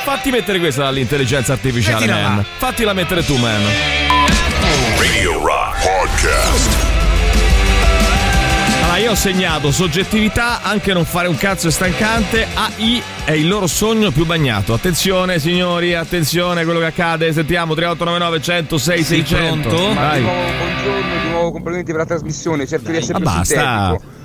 Fatti 0.04 0.30
mettere 0.30 0.60
questa 0.60 0.84
dall'intelligenza 0.84 1.52
artificiale, 1.54 2.06
Mettila 2.06 2.22
là. 2.22 2.28
man. 2.28 2.44
Fattila 2.56 2.92
mettere 2.92 3.24
tu, 3.24 3.34
man. 3.34 3.60
Radio 4.96 5.44
Rock 5.44 5.82
Podcast. 5.82 6.76
Allora, 8.82 8.98
io 8.98 9.10
ho 9.10 9.14
segnato 9.16 9.72
soggettività, 9.72 10.62
anche 10.62 10.92
non 10.92 11.04
fare 11.04 11.26
un 11.26 11.36
cazzo 11.36 11.66
è 11.66 11.72
stancante. 11.72 12.46
AI 12.54 13.02
è 13.24 13.32
il 13.32 13.48
loro 13.48 13.66
sogno 13.66 14.12
più 14.12 14.24
bagnato. 14.24 14.72
Attenzione, 14.72 15.40
signori, 15.40 15.94
attenzione 15.94 16.60
a 16.60 16.64
quello 16.64 16.78
che 16.78 16.86
accade. 16.86 17.32
Sentiamo 17.32 17.74
3899 17.74 18.40
106 18.40 19.02
Sei 19.02 19.24
600. 19.26 19.68
pronto? 19.68 19.94
Vai. 19.94 20.22
buongiorno, 20.22 21.22
di 21.24 21.28
nuovo 21.28 21.50
complimenti 21.50 21.90
per 21.90 22.02
la 22.02 22.06
trasmissione, 22.06 22.68
cerco 22.68 22.92
di 22.92 22.98
essere 22.98 23.18
Ma 23.18 23.18
più 23.18 23.38
basta. 23.40 23.54
sintetico. 23.88 24.16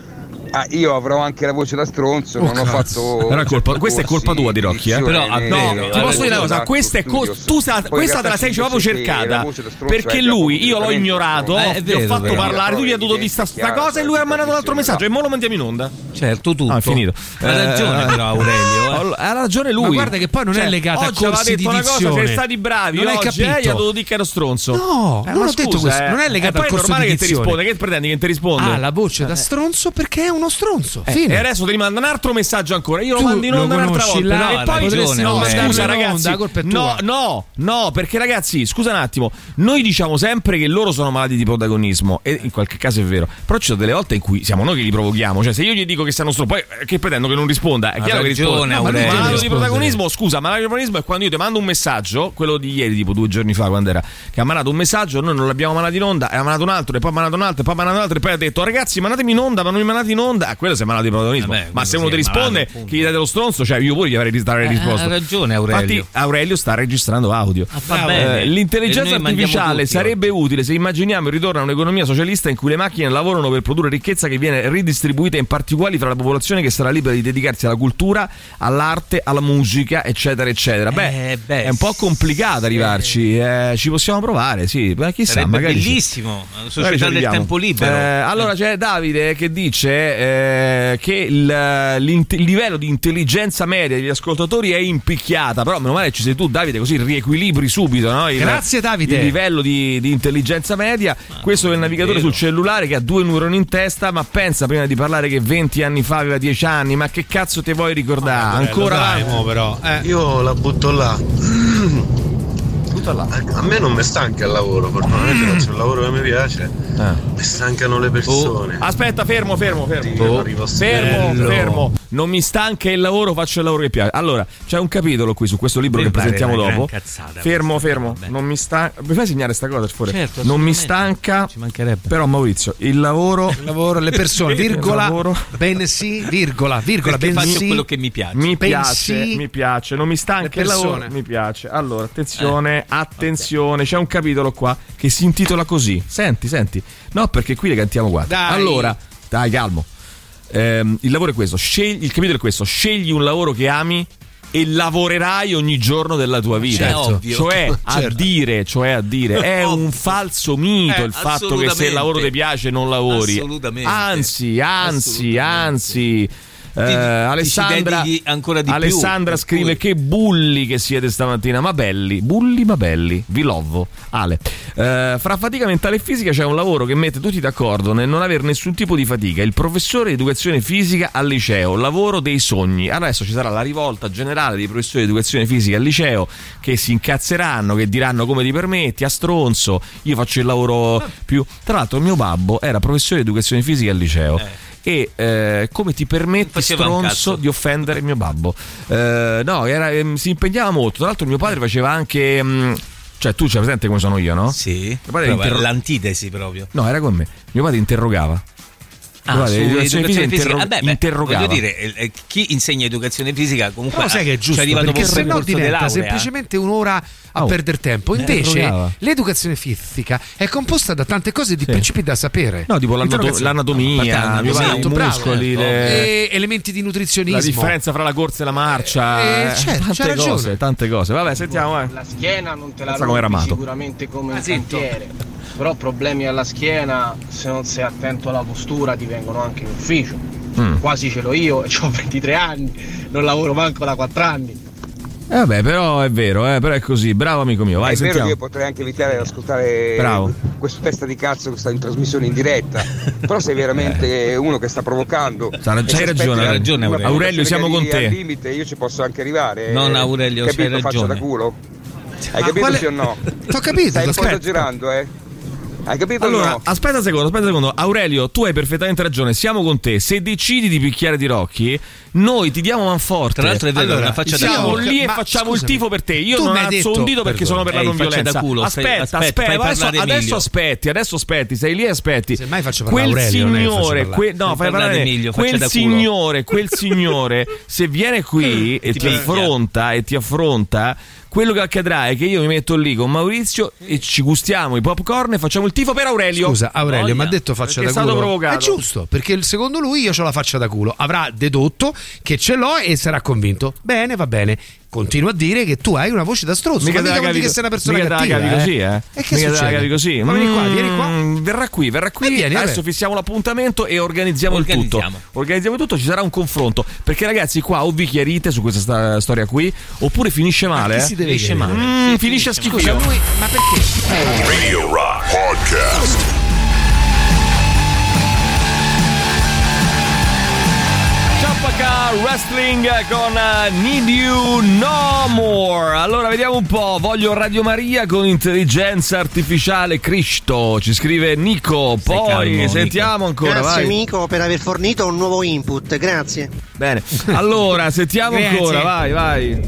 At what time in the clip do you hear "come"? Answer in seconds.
188.26-188.44, 195.72-195.94, 203.88-204.00, 234.10-234.34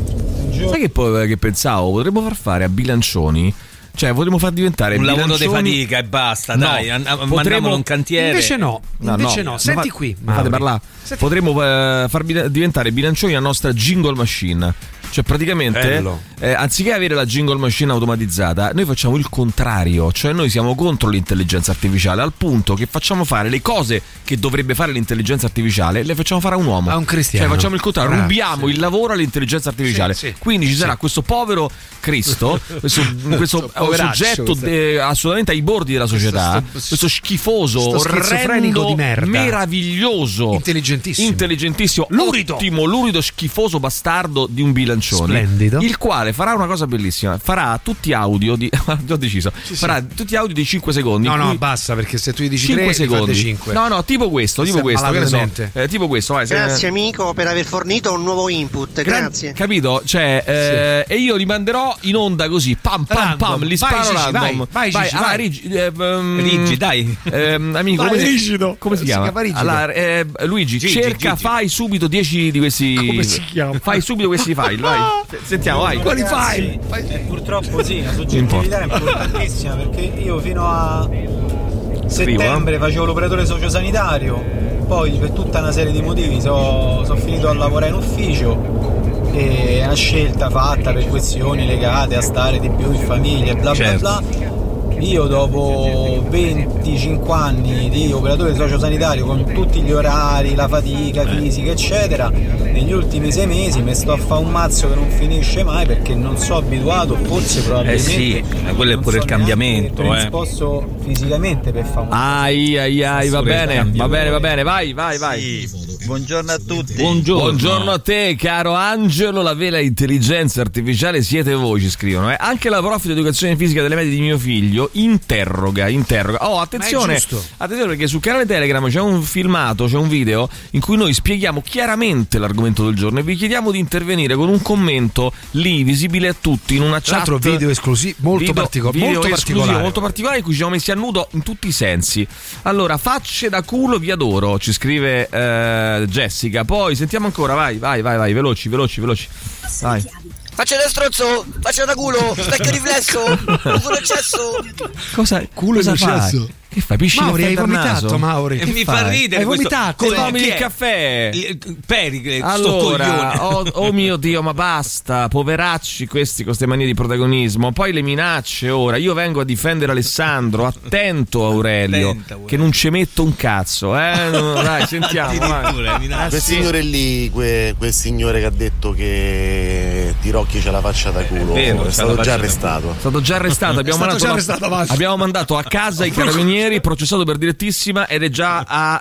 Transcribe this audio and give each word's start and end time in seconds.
Sai 0.69 0.79
che, 0.79 0.89
poi, 0.89 1.27
che 1.27 1.37
pensavo? 1.37 1.91
Potremmo 1.91 2.21
far 2.21 2.35
fare 2.35 2.63
a 2.65 2.69
bilancioni. 2.69 3.53
Cioè, 3.95 4.13
potremmo 4.13 4.37
far 4.37 4.51
diventare 4.51 4.97
Un 4.97 5.05
lavoro 5.05 5.37
di 5.37 5.45
bilancioni- 5.45 5.69
fatica 5.71 5.97
e 5.97 6.03
basta, 6.03 6.53
No, 6.55 6.65
dai, 6.65 6.87
potremmo- 6.89 7.35
mandiamolo 7.35 7.75
un 7.75 7.83
cantiere. 7.83 8.27
Invece 8.31 8.57
no, 8.57 8.81
invece 8.99 9.41
no. 9.41 9.57
Senti 9.57 9.89
fa- 9.89 9.95
qui, 9.95 10.07
mi 10.09 10.15
fate 10.33 10.33
Mauri. 10.35 10.49
parlare. 10.49 10.81
Potremmo 11.17 11.63
eh, 11.63 12.05
far 12.09 12.23
bi- 12.23 12.49
diventare 12.51 12.91
bilancioni 12.91 13.33
la 13.33 13.39
nostra 13.39 13.71
jingle 13.73 14.15
machine. 14.15 14.73
Cioè, 15.15 15.23
praticamente, 15.23 16.03
eh, 16.41 16.51
anziché 16.51 16.91
avere 16.91 17.15
la 17.15 17.25
jingle 17.25 17.55
machine 17.55 17.89
automatizzata, 17.93 18.71
noi 18.73 18.83
facciamo 18.83 19.15
il 19.15 19.29
contrario. 19.29 20.11
Cioè, 20.11 20.33
noi 20.33 20.49
siamo 20.49 20.75
contro 20.75 21.07
l'intelligenza 21.07 21.71
artificiale 21.71 22.21
al 22.21 22.33
punto 22.35 22.73
che 22.73 22.85
facciamo 22.85 23.23
fare 23.23 23.47
le 23.47 23.61
cose 23.61 24.01
che 24.25 24.37
dovrebbe 24.37 24.75
fare 24.75 24.91
l'intelligenza 24.91 25.45
artificiale, 25.45 26.03
le 26.03 26.15
facciamo 26.15 26.41
fare 26.41 26.55
a 26.55 26.57
un 26.57 26.65
uomo. 26.65 26.89
A 26.89 26.97
un 26.97 27.05
cristiano. 27.05 27.45
Cioè, 27.47 27.55
facciamo 27.55 27.75
il 27.75 27.81
contrario, 27.81 28.11
Ah, 28.11 28.21
rubiamo 28.23 28.67
il 28.67 28.77
lavoro 28.77 29.13
all'intelligenza 29.13 29.69
artificiale. 29.69 30.13
Sì, 30.15 30.27
sì. 30.27 30.35
Quindi 30.37 30.67
ci 30.67 30.75
sarà 30.75 30.97
questo 30.97 31.21
povero 31.21 31.71
Cristo, 32.01 32.59
questo, 32.81 33.01
questo 33.37 33.71
soggetto 33.73 34.53
sì. 34.53 34.65
eh, 34.65 34.97
assolutamente 34.97 35.51
ai 35.53 35.61
bordi 35.61 35.93
della 35.93 36.07
società, 36.07 36.61
Questo- 36.69 36.89
questo 36.89 37.07
schifoso, 37.07 37.79
sto 37.79 37.99
schizofrenico 37.99 38.81
orrendo, 38.81 38.85
di 38.87 38.95
merda. 38.95 39.25
meraviglioso, 39.27 40.51
Intelligentissimo. 40.53 41.27
intelligentissimo, 41.27 42.07
Lurido. 42.09 42.55
ottimo, 42.55 42.83
lurido, 42.83 43.21
schifoso 43.21 43.79
bastardo 43.79 44.45
di 44.49 44.61
un 44.61 44.73
bilancione. 45.09 45.33
Splendido. 45.43 45.79
Il 45.81 45.97
quale 45.97 46.33
farà 46.33 46.53
una 46.53 46.65
cosa 46.67 46.87
bellissima: 46.87 47.37
farà 47.37 47.79
tutti 47.81 48.13
audio 48.13 48.55
di. 48.55 48.69
ho 49.09 49.15
deciso. 49.15 49.51
farà 49.53 50.01
tutti 50.01 50.35
audio 50.35 50.53
di 50.53 50.65
5 50.65 50.93
secondi. 50.93 51.27
No, 51.27 51.35
no, 51.35 51.55
basta 51.55 51.95
perché 51.95 52.17
se 52.17 52.33
tu 52.33 52.43
gli 52.43 52.49
dici 52.49 52.67
5 52.67 52.83
3 52.85 52.93
secondi. 52.93 53.35
5. 53.35 53.73
No, 53.73 53.87
no, 53.87 54.03
tipo 54.03 54.29
questo, 54.29 54.63
tipo 54.63 54.81
Questo 54.81 55.25
so. 55.27 55.49
Eh, 55.73 55.87
tipo 55.87 56.07
questo, 56.07 56.33
vai, 56.33 56.47
se- 56.47 56.55
Grazie 56.55 56.87
amico 56.87 57.33
per 57.33 57.47
aver 57.47 57.65
fornito 57.65 58.13
un 58.13 58.23
nuovo 58.23 58.49
input, 58.49 59.01
Gran- 59.01 59.21
grazie. 59.21 59.53
Capito? 59.53 60.01
Cioè, 60.05 60.43
eh, 60.45 61.05
e 61.07 61.17
io 61.17 61.35
li 61.35 61.45
manderò 61.45 61.95
in 62.01 62.15
onda 62.15 62.47
così, 62.49 62.77
pam 62.79 63.03
pam 63.05 63.17
Random. 63.17 63.37
pam, 63.37 63.63
li 63.63 63.75
Vai, 63.75 63.77
sparo 63.77 64.03
Gigi, 64.03 64.13
random. 64.31 64.67
vai, 64.71 64.91
vai, 64.91 65.03
Gigi, 65.03 65.15
allora, 65.15 65.27
vai. 65.29 65.37
Rigi, 65.37 65.61
eh, 65.69 65.91
ehm, 65.99 66.41
Rigi, 66.41 66.77
dai. 66.77 67.17
ehm, 67.23 67.75
amico, 67.75 68.01
Vai, 68.03 68.11
come, 68.11 68.21
si- 68.23 68.29
rigido. 68.31 68.75
come 68.79 68.95
si 68.95 69.01
Si 69.01 69.07
chiama? 69.07 69.23
chiama 69.23 69.41
rigido. 69.41 69.59
Allora, 69.59 69.91
eh, 69.93 70.25
Luigi, 70.45 70.77
Gigi, 70.77 70.93
cerca, 70.93 71.29
Gigi. 71.31 71.41
fai 71.41 71.67
subito 71.67 72.07
10 72.07 72.51
di 72.51 72.59
questi. 72.59 72.93
Come 72.95 73.23
si 73.23 73.41
chiama? 73.45 73.79
Fai 73.79 74.01
subito 74.01 74.27
questi 74.27 74.53
file, 74.53 74.77
vai. 74.97 75.23
Se- 75.29 75.39
Sentiamo, 75.43 75.81
vai. 75.81 75.97
Quali 75.97 76.21
fai? 76.23 76.79
Eh, 77.09 77.17
purtroppo 77.27 77.83
sì, 77.83 78.03
la 78.03 78.13
soggettività 78.13 78.79
è 78.79 78.83
importantissima 78.83 79.75
perché 79.75 80.01
io 80.01 80.39
fino 80.39 80.65
a 80.67 81.07
Scrivo, 82.07 82.39
settembre 82.41 82.75
eh. 82.75 82.79
facevo 82.79 83.05
l'operatore 83.05 83.45
sociosanitario, 83.45 84.41
poi 84.87 85.11
per 85.11 85.31
tutta 85.31 85.59
una 85.59 85.71
serie 85.71 85.91
di 85.91 86.01
motivi 86.01 86.39
sono 86.41 87.03
finito 87.15 87.49
a 87.49 87.53
lavorare 87.53 87.91
in 87.91 87.97
ufficio 87.97 88.83
e 89.33 89.79
è 89.81 89.85
una 89.85 89.95
scelta 89.95 90.49
fatta 90.49 90.93
per 90.93 91.07
questioni 91.09 91.65
legate 91.65 92.15
a 92.15 92.21
stare 92.21 92.59
di 92.59 92.69
più 92.69 92.91
in 92.91 93.01
famiglia 93.01 93.51
e 93.51 93.55
bla 93.55 93.73
Certo. 93.73 93.99
bla 93.99 94.21
bla. 94.21 94.63
Io 94.99 95.25
dopo 95.25 96.23
25 96.29 97.33
anni 97.33 97.89
di 97.89 98.11
operatore 98.11 98.55
sociosanitario 98.55 99.25
con 99.25 99.43
tutti 99.53 99.81
gli 99.81 99.91
orari, 99.91 100.55
la 100.55 100.67
fatica 100.67 101.25
fisica 101.25 101.71
eccetera, 101.71 102.29
negli 102.29 102.91
ultimi 102.91 103.31
sei 103.31 103.45
mesi 103.45 103.81
mi 103.81 103.93
sto 103.93 104.13
a 104.13 104.17
fare 104.17 104.41
un 104.41 104.51
mazzo 104.51 104.89
che 104.89 104.95
non 104.95 105.09
finisce 105.09 105.63
mai 105.63 105.85
perché 105.85 106.15
non 106.15 106.37
so 106.37 106.55
abituato, 106.55 107.15
forse 107.15 107.59
Eh 107.59 107.63
probabilmente 107.63 108.09
sì, 108.09 108.37
eh, 108.37 108.73
quello 108.73 108.91
è 108.91 108.95
non 108.95 109.03
pure 109.03 109.17
so 109.17 109.23
il 109.23 109.29
cambiamento, 109.29 110.01
neanche 110.01 110.25
eh. 110.25 110.29
predisposto 110.29 110.87
fisicamente 111.03 111.71
per 111.71 111.85
fare 111.85 112.07
un 112.07 112.07
Ai 112.11 112.77
ai 112.77 113.03
ai, 113.03 113.29
va 113.29 113.41
bene, 113.41 113.91
va 113.93 114.07
bene, 114.07 114.29
va 114.29 114.39
bene, 114.39 114.63
vai, 114.63 114.93
vai, 114.93 115.17
vai. 115.17 115.83
Buongiorno 116.05 116.51
a 116.51 116.59
tutti. 116.59 116.93
Buongiorno. 116.93 117.41
Buongiorno 117.43 117.91
a 117.91 117.97
te, 117.99 118.35
caro 118.37 118.73
Angelo. 118.73 119.41
La 119.41 119.55
vera 119.55 119.79
intelligenza 119.79 120.61
artificiale 120.61 121.23
siete 121.23 121.53
voi, 121.55 121.81
ci 121.81 121.89
scrivono. 121.89 122.31
eh. 122.31 122.35
Anche 122.39 122.69
la 122.69 122.79
prof 122.79 123.03
di 123.05 123.11
educazione 123.13 123.55
fisica 123.55 123.81
delle 123.81 123.95
medie 123.95 124.11
di 124.11 124.19
mio 124.21 124.37
figlio 124.37 124.89
interroga, 124.93 125.87
interroga. 125.87 126.47
Oh, 126.47 126.59
attenzione, 126.59 127.15
attenzione 127.57 127.89
perché 127.89 128.05
sul 128.07 128.19
canale 128.19 128.45
Telegram 128.45 128.87
c'è 128.87 128.99
un 129.01 129.23
filmato, 129.23 129.85
c'è 129.85 129.97
un 129.97 130.07
video 130.07 130.47
in 130.71 130.79
cui 130.81 130.95
noi 130.95 131.11
spieghiamo 131.11 131.61
chiaramente 131.61 132.37
l'argomento 132.37 132.85
del 132.85 132.93
giorno 132.93 133.17
e 133.19 133.23
vi 133.23 133.35
chiediamo 133.35 133.71
di 133.71 133.79
intervenire 133.79 134.35
con 134.35 134.47
un 134.49 134.61
commento 134.61 135.33
lì 135.51 135.81
visibile 135.83 136.27
a 136.27 136.35
tutti 136.39 136.75
in 136.75 136.83
una 136.83 137.01
Tra 137.01 137.17
chat. 137.17 137.27
l'altro 137.29 137.49
video 137.51 137.69
esclusivo, 137.71 138.17
molto, 138.19 138.39
Video- 138.45 138.53
partico- 138.53 138.91
video 138.91 139.07
molto 139.09 139.21
esclusivo, 139.27 139.53
particolare. 139.57 139.81
molto 139.83 140.01
particolare 140.01 140.37
in 140.37 140.43
cui 140.43 140.51
ci 140.51 140.57
siamo 140.59 140.73
messi 140.73 140.91
a 140.91 140.95
nudo 140.95 141.27
in 141.31 141.41
tutti 141.41 141.67
i 141.67 141.71
sensi. 141.71 142.27
Allora, 142.63 142.97
facce 142.97 143.49
da 143.49 143.63
culo 143.63 143.97
vi 143.97 144.11
adoro, 144.11 144.59
ci 144.59 144.71
scrive 144.71 145.27
eh, 145.29 145.93
Jessica. 146.05 146.65
Poi 146.65 146.95
sentiamo 146.95 147.27
ancora, 147.27 147.53
vai, 147.53 147.77
vai, 147.77 148.01
vai, 148.01 148.17
vai, 148.17 148.33
veloci, 148.33 148.69
veloci, 148.69 148.99
veloci. 148.99 149.27
Vai. 149.81 150.03
Faccia 150.53 150.77
da 150.77 150.87
strozzo, 150.87 151.45
faccia 151.61 151.83
da 151.83 151.93
culo, 151.95 152.33
specchio 152.39 152.71
riflesso, 152.71 153.19
culo 153.81 153.97
eccesso. 153.97 154.65
Cosa, 155.13 155.45
Culo 155.53 155.77
cosa 155.77 155.89
in 155.91 155.97
fai? 155.97 156.17
eccesso. 156.17 156.49
Che 156.75 156.81
fai? 156.81 156.97
Pisci 156.97 157.21
Mauri, 157.21 157.45
hai 157.45 157.55
vomitato, 157.55 158.01
naso? 158.01 158.17
Mauri. 158.17 158.57
Che 158.57 158.63
E 158.69 158.73
mi 158.73 158.83
fai? 158.83 158.95
fa 158.97 159.07
ridere 159.07 159.41
Hai 159.43 159.47
questo. 159.47 159.69
vomitato? 159.69 160.05
Come- 160.07 160.39
il 160.41 160.45
è? 160.49 160.55
caffè. 160.55 161.31
Pericle, 161.85 162.39
Allora, 162.41 163.45
oh, 163.47 163.65
oh 163.75 163.93
mio 163.93 164.17
Dio, 164.17 164.41
ma 164.41 164.53
basta, 164.53 165.29
poveracci 165.29 166.05
questi 166.05 166.37
con 166.43 166.47
queste 166.47 166.65
manie 166.65 166.85
di 166.85 166.93
protagonismo. 166.93 167.71
Poi 167.71 167.93
le 167.93 168.01
minacce 168.01 168.69
ora. 168.71 168.97
Io 168.97 169.13
vengo 169.13 169.39
a 169.39 169.45
difendere 169.45 169.93
Alessandro. 169.93 170.65
Attento, 170.65 171.45
Aurelio, 171.45 172.09
Attenta, 172.09 172.37
che 172.45 172.57
non 172.57 172.73
ci 172.73 172.89
metto 172.89 173.23
un 173.23 173.35
cazzo. 173.37 173.97
Eh? 173.97 174.13
No, 174.35 174.61
dai, 174.61 174.85
sentiamo. 174.85 175.37
vai. 175.47 175.85
Eh, 175.85 176.27
Quel 176.27 176.41
signore 176.41 176.81
lì, 176.81 177.29
que- 177.29 177.73
quel 177.77 177.93
signore 177.93 178.39
che 178.41 178.45
ha 178.47 178.51
detto 178.51 178.91
che 178.91 180.13
Tirocchi 180.19 180.59
c'è 180.59 180.71
la 180.71 180.81
faccia 180.81 181.11
da 181.11 181.23
culo, 181.23 181.53
vero, 181.53 181.83
c'ha 181.83 181.87
è 181.87 181.91
stato 181.91 182.21
già 182.21 182.33
arrestato. 182.33 182.91
È 182.91 182.99
stato 182.99 183.21
già 183.21 183.35
arrestato. 183.35 183.79
Abbiamo, 183.79 184.03
stato 184.03 184.11
mandato, 184.17 184.25
già 184.25 184.31
arrestato, 184.55 184.93
abbiamo 184.93 185.15
mandato 185.17 185.57
a 185.57 185.63
casa 185.63 186.05
i 186.05 186.11
carabinieri, 186.11 186.63
processato 186.81 187.23
per 187.23 187.37
direttissima 187.37 188.07
ed 188.07 188.23
è 188.23 188.29
già 188.29 188.63
a, 188.67 188.99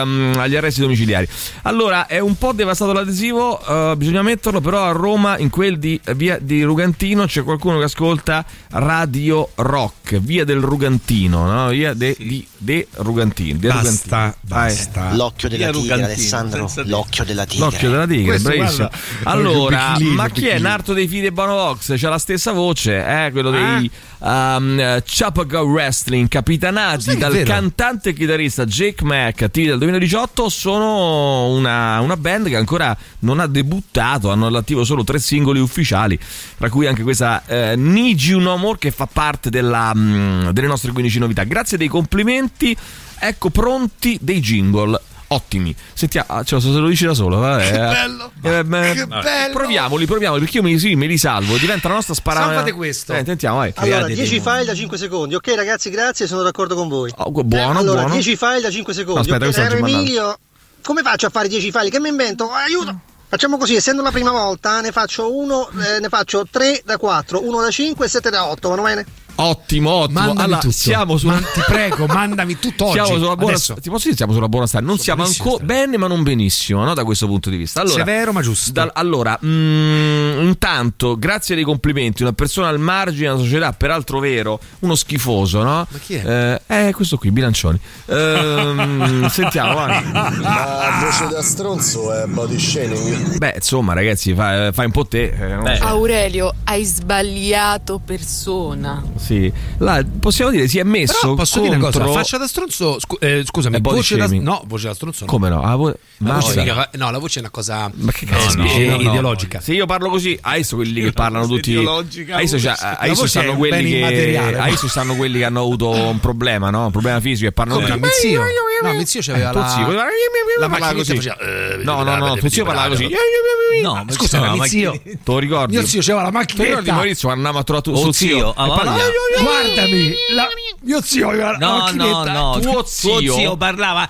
ehm, 0.00 0.34
agli 0.38 0.56
arresti 0.56 0.80
domiciliari. 0.80 1.26
Allora, 1.62 2.06
è 2.06 2.18
un 2.18 2.36
po' 2.36 2.52
devastato 2.52 2.92
l'adesivo, 2.92 3.60
eh, 3.64 3.96
bisogna 3.96 4.22
metterlo, 4.22 4.60
però 4.60 4.84
a 4.84 4.92
Roma, 4.92 5.38
in 5.38 5.50
quel 5.50 5.78
di 5.78 6.00
via 6.14 6.38
di 6.40 6.62
Rugantino, 6.62 7.26
c'è 7.26 7.42
qualcuno 7.42 7.78
che 7.78 7.84
ascolta 7.84 8.44
Radio 8.70 9.50
Rock, 9.56 10.18
via 10.18 10.44
del 10.44 10.60
Rugantino, 10.60 11.44
no? 11.50 11.68
Via 11.68 11.94
de, 11.94 12.16
di, 12.18 12.46
de 12.56 12.86
Rugantino. 12.94 13.58
de 13.58 13.68
Basta, 13.68 13.82
Rugantino. 13.90 14.34
Basta. 14.40 15.14
L'occhio 15.14 15.48
della 15.48 15.70
Via 15.70 15.72
tigre, 15.72 15.94
Rugantino, 15.96 16.06
Alessandro. 16.06 16.70
L'occhio 16.84 17.24
della 17.24 17.44
tigre. 17.44 17.64
L'occhio 17.64 17.90
della 17.90 18.06
tigre, 18.06 18.40
Questo, 18.40 18.48
bravissimo. 18.48 18.90
allora, 19.24 19.96
ma 19.98 20.28
chi 20.30 20.46
è. 20.46 20.58
Narto 20.58 20.92
dei 20.92 21.08
figli 21.08 21.22
di 21.22 21.30
Bonovox? 21.30 21.94
C'ha 21.96 22.08
la 22.08 22.18
stessa 22.18 22.52
voce, 22.52 23.04
eh? 23.04 23.30
quello 23.32 23.50
dei 23.50 23.90
um, 24.22 25.02
Chapaga 25.04 25.60
Wrestling, 25.62 26.28
capitanati 26.28 27.16
dal 27.16 27.42
cantante 27.42 28.10
e 28.10 28.12
chitarrista 28.12 28.64
Jake 28.64 29.04
Mack, 29.04 29.42
attivi 29.42 29.68
dal 29.68 29.78
2018. 29.78 30.48
Sono 30.48 31.46
una, 31.48 32.00
una 32.00 32.16
band 32.16 32.48
che 32.48 32.56
ancora 32.56 32.96
non 33.20 33.40
ha 33.40 33.46
debuttato, 33.46 34.30
hanno 34.30 34.46
all'attivo 34.46 34.84
solo 34.84 35.04
tre 35.04 35.18
singoli 35.18 35.60
ufficiali, 35.60 36.18
tra 36.56 36.68
cui 36.68 36.86
anche 36.86 37.02
questa 37.02 37.42
eh, 37.46 37.76
Need 37.76 38.20
You 38.20 38.40
No 38.40 38.56
More 38.56 38.78
che 38.78 38.90
fa 38.90 39.06
parte 39.06 39.50
della, 39.50 39.92
mm, 39.94 40.48
delle 40.50 40.66
nostre 40.66 40.92
15 40.92 41.18
novità. 41.18 41.44
Grazie 41.44 41.76
dei 41.76 41.88
complimenti, 41.88 42.76
ecco 43.18 43.50
pronti 43.50 44.18
dei 44.20 44.40
jingle. 44.40 45.00
Ottimi. 45.32 45.74
Sentiamo, 45.92 46.26
ah, 46.28 46.42
cioè, 46.44 46.60
se 46.60 46.68
lo 46.68 46.88
dici 46.88 47.04
da 47.04 47.14
solo, 47.14 47.38
vabbè. 47.38 47.70
Che 47.70 47.78
bello! 47.78 48.32
Eh, 48.42 48.64
beh, 48.64 48.92
Che 48.92 49.06
bello! 49.06 49.52
Proviamoli, 49.52 50.06
proviamoli, 50.06 50.40
perché 50.40 50.58
io 50.58 50.62
mi, 50.62 50.78
sì, 50.78 50.94
me 50.94 51.06
li 51.06 51.18
salvo. 51.18 51.56
Diventa 51.56 51.88
la 51.88 51.94
nostra 51.94 52.14
sparata. 52.14 52.46
Salvate 52.46 52.72
questo. 52.72 53.12
Eh, 53.12 53.22
sentiamo, 53.24 53.58
vai. 53.58 53.72
Allora, 53.76 54.06
10 54.06 54.40
file 54.40 54.64
da 54.64 54.74
5 54.74 54.98
secondi. 54.98 55.34
Ok, 55.34 55.52
ragazzi, 55.54 55.90
grazie, 55.90 56.26
sono 56.26 56.42
d'accordo 56.42 56.74
con 56.74 56.88
voi. 56.88 57.12
Oh, 57.16 57.30
buono, 57.30 57.78
allora, 57.78 58.00
buono. 58.00 58.14
10 58.14 58.36
file 58.36 58.60
da 58.60 58.70
5 58.70 58.94
secondi. 58.94 59.20
Aspetta, 59.20 59.36
ok, 59.36 59.42
questo 59.44 59.60
non 59.60 59.68
caro 59.70 59.76
ci 59.76 59.82
mandato. 59.82 60.04
Emilio, 60.04 60.38
come 60.82 61.02
faccio 61.02 61.26
a 61.26 61.30
fare 61.30 61.48
10 61.48 61.70
file? 61.70 61.90
Che 61.90 62.00
mi 62.00 62.08
invento? 62.08 62.50
Aiuto! 62.50 63.00
Facciamo 63.32 63.56
così, 63.56 63.74
essendo 63.76 64.02
la 64.02 64.10
prima 64.10 64.30
volta, 64.30 64.82
ne 64.82 64.92
faccio 64.92 65.34
uno, 65.34 65.66
eh, 65.70 66.00
ne 66.00 66.08
faccio 66.10 66.46
3 66.50 66.82
da 66.84 66.98
4, 66.98 67.42
1 67.42 67.60
da 67.62 67.70
5 67.70 68.04
e 68.04 68.08
7 68.10 68.28
da 68.28 68.46
8, 68.46 68.68
va 68.68 68.82
bene? 68.82 69.06
Ottimo, 69.34 69.90
ottimo. 69.90 70.20
Mandami 70.20 70.42
allora, 70.42 70.58
tutto. 70.60 70.72
siamo 70.72 71.16
su 71.16 71.26
Ma 71.26 71.38
ti 71.38 71.60
prego, 71.66 72.06
mandami 72.06 72.58
tutto 72.60 72.84
oggi. 72.86 72.92
Siamo 73.04 73.18
sulla 73.18 73.36
buona 73.36 73.52
Adesso. 73.54 73.74
Ti 73.74 73.88
posso 73.90 74.04
dire 74.04 74.16
siamo 74.16 74.32
sulla 74.32 74.48
buona 74.48 74.66
strada? 74.66 74.86
Non 74.86 74.98
siamo 74.98 75.22
buonissima 75.22 75.48
ancora 75.48 75.64
bene, 75.66 75.96
ma 75.96 76.06
non 76.06 76.22
benissimo, 76.22 76.84
no? 76.84 76.94
Da 76.94 77.04
questo 77.04 77.26
punto 77.26 77.50
di 77.50 77.56
vista. 77.56 77.80
Allora, 77.80 77.96
Severo 78.04 78.32
ma 78.32 78.40
giusto. 78.42 78.72
dal- 78.72 78.90
allora, 78.94 79.38
mm, 79.44 80.40
intanto, 80.46 81.16
grazie 81.18 81.54
dei 81.54 81.64
complimenti, 81.64 82.22
una 82.22 82.32
persona 82.32 82.68
al 82.68 82.78
margine 82.78 83.28
della 83.28 83.38
società, 83.38 83.72
peraltro 83.72 84.18
vero, 84.20 84.60
uno 84.80 84.94
schifoso, 84.94 85.62
no? 85.62 85.86
Ma 85.88 85.98
chi 85.98 86.14
è? 86.14 86.60
Eh, 86.68 86.88
eh, 86.88 86.92
questo 86.92 87.16
qui, 87.16 87.30
Bilancioni. 87.30 87.78
Ehm, 88.06 89.28
sentiamo, 89.30 89.74
vai. 89.74 90.12
La 90.12 90.98
voce 91.00 91.28
da 91.28 91.42
stronzo 91.42 92.12
è 92.12 92.26
body 92.26 92.58
shaming. 92.58 93.38
Beh, 93.38 93.54
insomma, 93.56 93.94
ragazzi, 93.94 94.34
fai, 94.34 94.72
fai 94.72 94.86
un 94.86 94.92
po' 94.92 95.06
te. 95.06 95.24
eh. 95.24 95.78
Aurelio, 95.80 96.54
hai 96.64 96.84
sbagliato 96.84 98.00
persona. 98.04 99.02
Sì. 99.22 99.52
Là, 99.78 100.04
possiamo 100.20 100.50
dire, 100.50 100.66
si 100.66 100.78
è 100.78 100.82
messo 100.82 101.18
Però 101.20 101.34
posso 101.34 101.60
contro... 101.60 101.76
dire 101.78 101.88
una 101.88 101.96
cosa, 101.96 102.12
faccia 102.18 102.38
da 102.38 102.46
stronzo, 102.48 102.98
scu- 102.98 103.22
eh, 103.22 103.42
scusami, 103.44 103.80
voce 103.80 104.16
da, 104.16 104.26
no, 104.28 104.62
voce 104.66 104.88
da 104.88 104.94
stronzo 104.94 105.24
no. 105.24 105.30
Come 105.30 105.48
no? 105.48 105.62
Ah, 105.62 105.76
vo- 105.76 105.94
La 106.18 106.34
voce, 106.34 106.60
mica 106.60 106.90
no, 106.94 107.10
la 107.10 107.18
voce 107.18 107.36
è 107.38 107.40
una 107.42 107.50
cosa 107.50 107.90
Ma 107.94 108.10
che 108.12 108.24
eh, 108.24 108.28
cazzo 108.28 108.56
no, 108.56 108.62
dici? 108.64 108.84
no, 108.86 108.96
No, 108.96 109.02
no. 109.02 109.10
ideologica. 109.10 109.60
Se 109.60 109.72
io 109.72 109.86
parlo 109.86 110.08
così, 110.10 110.36
adesso 110.40 110.74
quelli 110.76 111.00
che 111.02 111.12
parlano 111.12 111.46
tutti. 111.46 111.70
ideologica, 111.70 112.34
Adesso, 112.36 112.56
voce. 112.56 112.68
c'ha- 112.68 112.78
La 112.82 112.90
adesso 112.98 113.20
voce 113.20 113.24
è 113.38 113.42
stanno 113.42 113.56
quelli 113.56 113.90
che. 113.90 114.38
Adesso 114.58 114.88
stanno 114.88 115.14
quelli 115.16 115.38
che 115.38 115.44
hanno 115.44 115.60
avuto 115.60 115.90
un 115.90 116.18
problema, 116.20 116.70
no? 116.70 116.86
Un 116.86 116.90
problema 116.90 117.20
fisico 117.20 117.48
e 117.48 117.52
parlano 117.52 117.80
Come, 117.80 117.92
tutti. 117.94 118.00
mio 118.00 118.10
zio? 118.20 118.42
No, 118.82 118.92
mio 118.94 119.04
zio 119.06 119.20
c'aveva 119.22 119.48
Eh, 119.50 119.52
tuo 119.52 119.60
la- 119.60 119.68
zio, 119.68 119.92
la 120.58 120.68
parlava 120.68 120.92
così. 120.94 121.14
faceva, 121.14 121.38
eh, 121.38 121.76
No, 121.84 122.02
no, 122.02 122.16
no, 122.16 122.36
tuo 122.36 122.48
zio 122.48 122.64
parlava 122.64 122.88
così. 122.88 123.08
No, 123.82 124.04
ma 124.04 124.12
scusa, 124.12 124.38
ma 124.40 124.52
mio 124.52 124.64
zio 124.64 124.92
Te 125.02 125.16
lo 125.24 125.38
ricordi? 125.38 125.76
Mio 125.76 125.86
zio 125.86 126.00
c'aveva 126.02 126.28
la 126.30 126.44
Ti 126.44 126.62
ricordi. 126.62 126.90
Maurizio 126.90 127.28
quando 127.28 127.46
andava 127.46 127.60
a 127.60 127.64
trovare 127.64 127.84
tu- 127.90 128.06
Oh, 128.06 128.12
zio, 128.12 128.50
e 128.50 128.54
parlava- 128.54 128.96
Guardami, 129.40 130.14
la- 130.34 130.48
mio 130.82 131.00
zio 131.02 131.28
aveva 131.28 131.52
la 131.52 131.58
No, 131.58 131.70
no, 131.70 131.78
macchinetta. 131.78 132.32
no. 132.32 132.58
Tuo 132.60 132.84
zio- 132.84 133.56
parlava. 133.56 134.08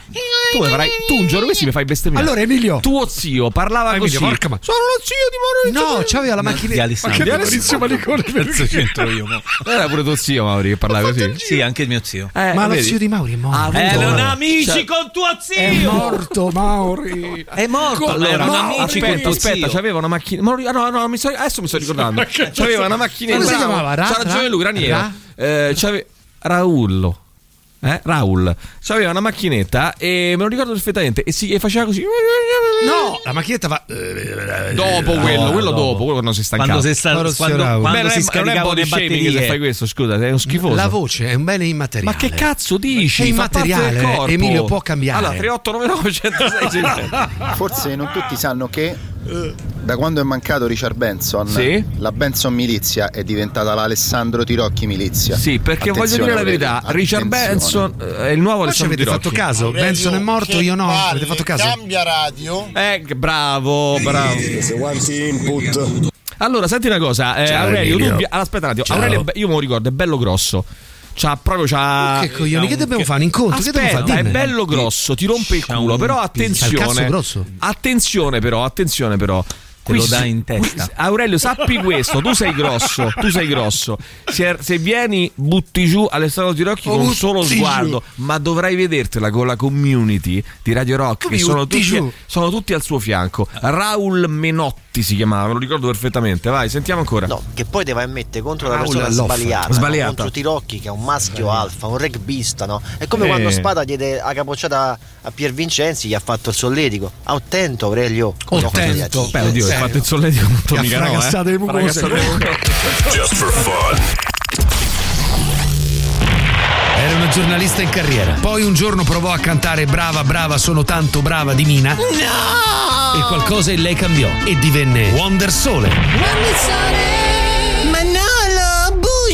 Tu, 0.52 0.62
farai- 0.64 0.90
tu 1.06 1.16
un 1.16 1.26
giorno 1.26 1.46
questi 1.46 1.64
mi 1.64 1.72
fai 1.72 1.84
bestemmiare. 1.84 2.24
Allora, 2.26 2.40
Emilio. 2.42 2.80
Tuo 2.80 3.06
zio 3.08 3.50
parlava 3.50 3.90
Ah, 3.90 3.96
Emilio, 3.96 4.18
così. 4.18 4.30
porca 4.30 4.48
ma- 4.48 4.58
Sono 4.60 4.78
lo 4.78 5.02
zio 5.04 5.16
di 5.30 5.72
Maurizio. 5.80 5.96
No, 5.98 6.02
c'aveva 6.06 6.34
la 6.34 6.42
macchinetta. 6.42 6.72
Di 6.74 6.80
Alessandro. 6.80 7.18
Ma 7.18 7.24
che 7.24 7.30
Di 7.30 7.36
Maurizio 7.42 7.78
Malicone 7.78 8.22
Cazzo 8.22 8.64
c'entro 8.66 9.10
io, 9.10 9.26
mo. 9.26 9.42
Era 9.66 9.88
pure 9.88 10.02
tuo 10.02 10.16
zio 10.16 10.44
Mauri 10.44 10.68
che 10.70 10.76
parlava 10.76 11.08
così. 11.08 11.34
Sì, 11.38 11.60
anche 11.60 11.82
il 11.82 11.88
mio 11.88 12.00
zio. 12.02 12.30
Eh, 12.34 12.52
Ma 12.52 12.62
lo 12.66 12.74
vedi? 12.74 12.82
zio 12.82 12.98
di 12.98 13.08
Mauri 13.08 13.32
è 13.32 13.36
morto. 13.36 13.76
Erano 13.76 14.10
Cioè- 14.18 14.20
amici 14.20 14.84
con 14.84 15.10
tuo 15.12 15.36
zio. 15.40 15.56
È 15.56 15.72
morto 15.84 16.48
Mauri. 16.52 17.44
È 17.48 17.66
morto, 17.66 18.06
ma 18.06 18.12
Allora, 18.12 18.28
erano 18.30 18.52
no, 18.52 18.58
amici 18.58 18.76
con 18.76 18.84
aspetta, 19.08 19.20
tuo 19.20 19.30
aspetta, 19.30 19.56
zio. 19.56 19.68
c'aveva 19.68 19.98
una 19.98 20.08
macchina. 20.08 20.42
Mauri- 20.42 20.66
ah, 20.66 20.72
no, 20.72 20.90
no, 20.90 21.02
adesso 21.04 21.60
mi 21.62 21.68
sto 21.68 21.78
ricordando. 21.78 22.24
C'aveva 22.52 22.86
una 22.86 22.96
macchinetta. 22.96 23.38
Come 23.38 23.48
si 23.50 23.56
chiamava? 23.56 23.94
C'ha 23.94 24.14
ragione 24.18 24.42
Ra- 24.42 24.48
lui, 24.48 24.62
Raniero. 24.62 24.91
Ra- 24.96 25.12
Eh, 25.34 25.72
c'ave- 25.76 26.06
Raullo. 26.40 27.16
Eh? 27.84 28.00
Raul. 28.04 28.54
C'aveva 28.80 29.10
una 29.10 29.18
macchinetta 29.18 29.94
e 29.96 30.34
me 30.36 30.42
lo 30.44 30.48
ricordo 30.48 30.70
perfettamente. 30.70 31.24
E, 31.24 31.32
si, 31.32 31.50
e 31.50 31.58
faceva 31.58 31.84
così. 31.86 32.02
No, 32.02 33.20
la 33.24 33.32
macchinetta 33.32 33.66
va 33.66 33.82
Dopo 34.72 35.14
quello, 35.14 35.50
quello 35.50 35.70
dopo, 35.72 35.96
quello 35.96 36.12
quando 36.12 36.32
si 36.32 36.44
stancava. 36.44 36.78
Quando 36.78 36.88
si 36.88 36.98
sta- 36.98 37.10
quando- 37.12 37.32
quando 37.34 37.90
Beh, 37.90 38.02
non 38.02 38.10
si 38.10 38.18
è, 38.18 38.20
non 38.20 38.20
è 38.20 38.20
scaricavano 38.22 38.72
le 38.74 38.84
batterie. 38.86 39.32
se 39.32 39.46
fai 39.46 39.58
questo, 39.58 39.86
scusa, 39.86 40.14
è 40.14 40.28
uno 40.28 40.38
schifoso. 40.38 40.74
La 40.76 40.86
voce 40.86 41.26
è 41.28 41.34
un 41.34 41.42
bene 41.42 41.66
immateriale. 41.66 42.16
Ma 42.16 42.20
che 42.20 42.30
cazzo 42.32 42.78
dici? 42.78 43.22
È 43.22 43.26
immateriale. 43.26 44.26
Emilio, 44.28 44.64
può 44.64 44.80
cambiare. 44.80 45.18
Allora, 45.26 45.38
3899 45.38 46.12
106 46.12 47.54
Forse 47.56 47.96
non 47.96 48.10
tutti 48.12 48.36
sanno 48.36 48.68
che 48.68 48.96
da 49.24 49.96
quando 49.96 50.20
è 50.20 50.24
mancato 50.24 50.66
Richard 50.66 50.96
Benson, 50.96 51.46
Sì. 51.48 51.82
la 51.98 52.10
Benson 52.12 52.52
Milizia 52.54 53.10
è 53.10 53.22
diventata 53.22 53.72
l'Alessandro 53.74 54.42
Tirocchi 54.44 54.86
Milizia. 54.86 55.36
Sì, 55.36 55.58
perché 55.58 55.90
voglio 55.90 56.02
Attenzione, 56.02 56.22
dire 56.24 56.34
la 56.34 56.40
Aurelio, 56.40 56.58
verità, 56.58 56.92
Richard 56.92 57.32
attenzione. 57.32 57.88
Benson 57.96 58.08
eh, 58.24 58.28
è 58.28 58.30
il 58.30 58.40
nuovo 58.40 58.58
Ma 58.58 58.64
Alessandro 58.64 58.94
avete 58.94 59.10
fatto 59.10 59.28
Tirocchi. 59.28 59.36
caso? 59.40 59.70
Benson 59.70 60.14
è 60.14 60.18
morto, 60.18 60.60
io 60.60 60.74
no. 60.74 60.90
Avete 60.90 61.26
fatto 61.26 61.42
caso? 61.42 61.64
Cambia 61.64 62.02
radio. 62.02 62.68
Eh, 62.74 63.02
bravo, 63.16 63.98
bravo. 64.02 64.38
Se 64.40 65.14
input. 65.28 66.10
Allora, 66.38 66.66
senti 66.66 66.88
una 66.88 66.98
cosa, 66.98 67.36
eh, 67.36 67.46
Ciao, 67.46 67.66
Aurelio, 67.66 67.96
tu, 67.98 68.04
allora, 68.04 68.28
aspetta 68.30 68.66
un 68.66 68.72
attimo. 68.78 68.96
Aurelio, 68.96 69.24
io 69.34 69.46
me 69.46 69.52
lo 69.54 69.60
ricordo, 69.60 69.88
è 69.88 69.92
bello 69.92 70.18
grosso. 70.18 70.64
C'ha 71.14 71.36
proprio 71.36 71.66
c'ha 71.66 72.20
Che 72.22 72.32
coglioni, 72.32 72.66
che 72.66 72.76
dobbiamo 72.76 73.04
fare? 73.04 73.18
Un 73.20 73.24
incontro? 73.26 73.58
Che 73.58 73.64
dobbiamo 73.70 73.88
Aspetta, 73.88 74.06
fare? 74.06 74.20
è 74.20 74.30
bello 74.30 74.64
grosso, 74.64 75.14
ti 75.14 75.26
rompe 75.26 75.56
il 75.56 75.64
culo, 75.66 75.96
però 75.96 76.18
attenzione. 76.20 76.74
cazzo 76.74 77.04
grosso. 77.04 77.44
Attenzione 77.58 78.40
però, 78.40 78.64
attenzione 78.64 79.16
però. 79.16 79.44
Te 79.84 79.94
lo 79.94 80.02
si- 80.02 80.28
in 80.28 80.44
testa. 80.44 80.84
qui- 80.84 80.94
Aurelio, 80.94 81.38
sappi 81.38 81.76
questo, 81.78 82.20
tu 82.22 82.32
sei 82.34 82.54
grosso, 82.54 83.10
tu 83.20 83.28
sei 83.30 83.48
grosso. 83.48 83.98
Se, 84.24 84.56
se 84.60 84.78
vieni, 84.78 85.28
butti 85.34 85.86
giù 85.86 86.06
Alessandro 86.08 86.54
Tirocchi 86.54 86.86
Oh, 86.88 86.92
con 86.98 87.06
un 87.06 87.12
solo 87.14 87.42
giù. 87.42 87.56
sguardo, 87.56 88.00
ma 88.16 88.38
dovrai 88.38 88.76
vedertela 88.76 89.30
con 89.30 89.44
la 89.48 89.56
community 89.56 90.40
di 90.62 90.72
Radio 90.72 90.96
Rock, 90.98 91.24
Come 91.24 91.36
che 91.36 91.42
sono 91.42 91.62
tutti, 91.66 91.80
giù? 91.82 92.12
sono 92.26 92.48
tutti 92.48 92.72
al 92.74 92.82
suo 92.82 93.00
fianco. 93.00 93.48
Raul 93.60 94.28
Menotti 94.94 95.02
si 95.02 95.16
chiamava, 95.16 95.46
me 95.46 95.52
lo 95.54 95.58
ricordo 95.58 95.86
perfettamente. 95.86 96.50
Vai, 96.50 96.68
sentiamo 96.68 97.00
ancora. 97.00 97.26
No, 97.26 97.42
che 97.54 97.64
poi 97.64 97.82
te 97.82 97.94
vai 97.94 98.04
a 98.04 98.08
mettere 98.08 98.44
contro 98.44 98.68
la 98.68 98.74
Raul 98.74 98.88
persona 98.88 99.08
Loffa. 99.08 99.34
sbagliata, 99.34 99.68
no? 99.68 99.74
Sbagliata. 99.74 100.06
contro 100.06 100.30
Tirocchi 100.30 100.80
che 100.80 100.88
è 100.88 100.90
un 100.90 101.02
maschio 101.02 101.50
alfa, 101.50 101.86
un 101.86 101.96
rugbista, 101.96 102.66
no? 102.66 102.82
È 102.98 103.06
come 103.06 103.24
Eh. 103.24 103.28
quando 103.28 103.50
Spada 103.50 103.84
diede 103.84 104.20
la 104.20 104.34
capocciata 104.34 104.98
a 105.22 105.30
Pier 105.30 105.54
Vincenzi, 105.54 106.08
gli 106.08 106.14
ha 106.14 106.20
fatto 106.20 106.50
il 106.50 106.56
solletico. 106.56 107.10
Attento 107.24 107.86
Aurelio. 107.86 108.34
Attento. 108.50 109.28
Beh, 109.30 109.40
oddio, 109.40 109.64
Serio? 109.64 109.86
fatto 109.86 109.96
il 109.96 110.04
solletico 110.04 110.44
ha 110.46 110.60
Tonica, 110.66 110.98
no? 111.00 111.22
Eh? 111.22 111.42
le 111.44 111.58
mucose. 111.58 112.00
Just 113.10 113.34
for 113.34 113.50
fun. 113.50 114.30
Giornalista 117.32 117.80
in 117.80 117.88
carriera. 117.88 118.34
Poi 118.40 118.62
un 118.62 118.74
giorno 118.74 119.04
provò 119.04 119.32
a 119.32 119.38
cantare 119.38 119.86
Brava, 119.86 120.22
brava, 120.22 120.58
sono 120.58 120.84
tanto 120.84 121.22
brava 121.22 121.54
di 121.54 121.64
Mina. 121.64 121.94
No! 121.94 123.18
E 123.18 123.26
qualcosa 123.26 123.72
in 123.72 123.80
lei 123.80 123.94
cambiò 123.94 124.28
e 124.44 124.58
divenne 124.58 125.10
Wonder 125.12 125.50
Sole. 125.50 125.88
Manolo, 125.88 127.11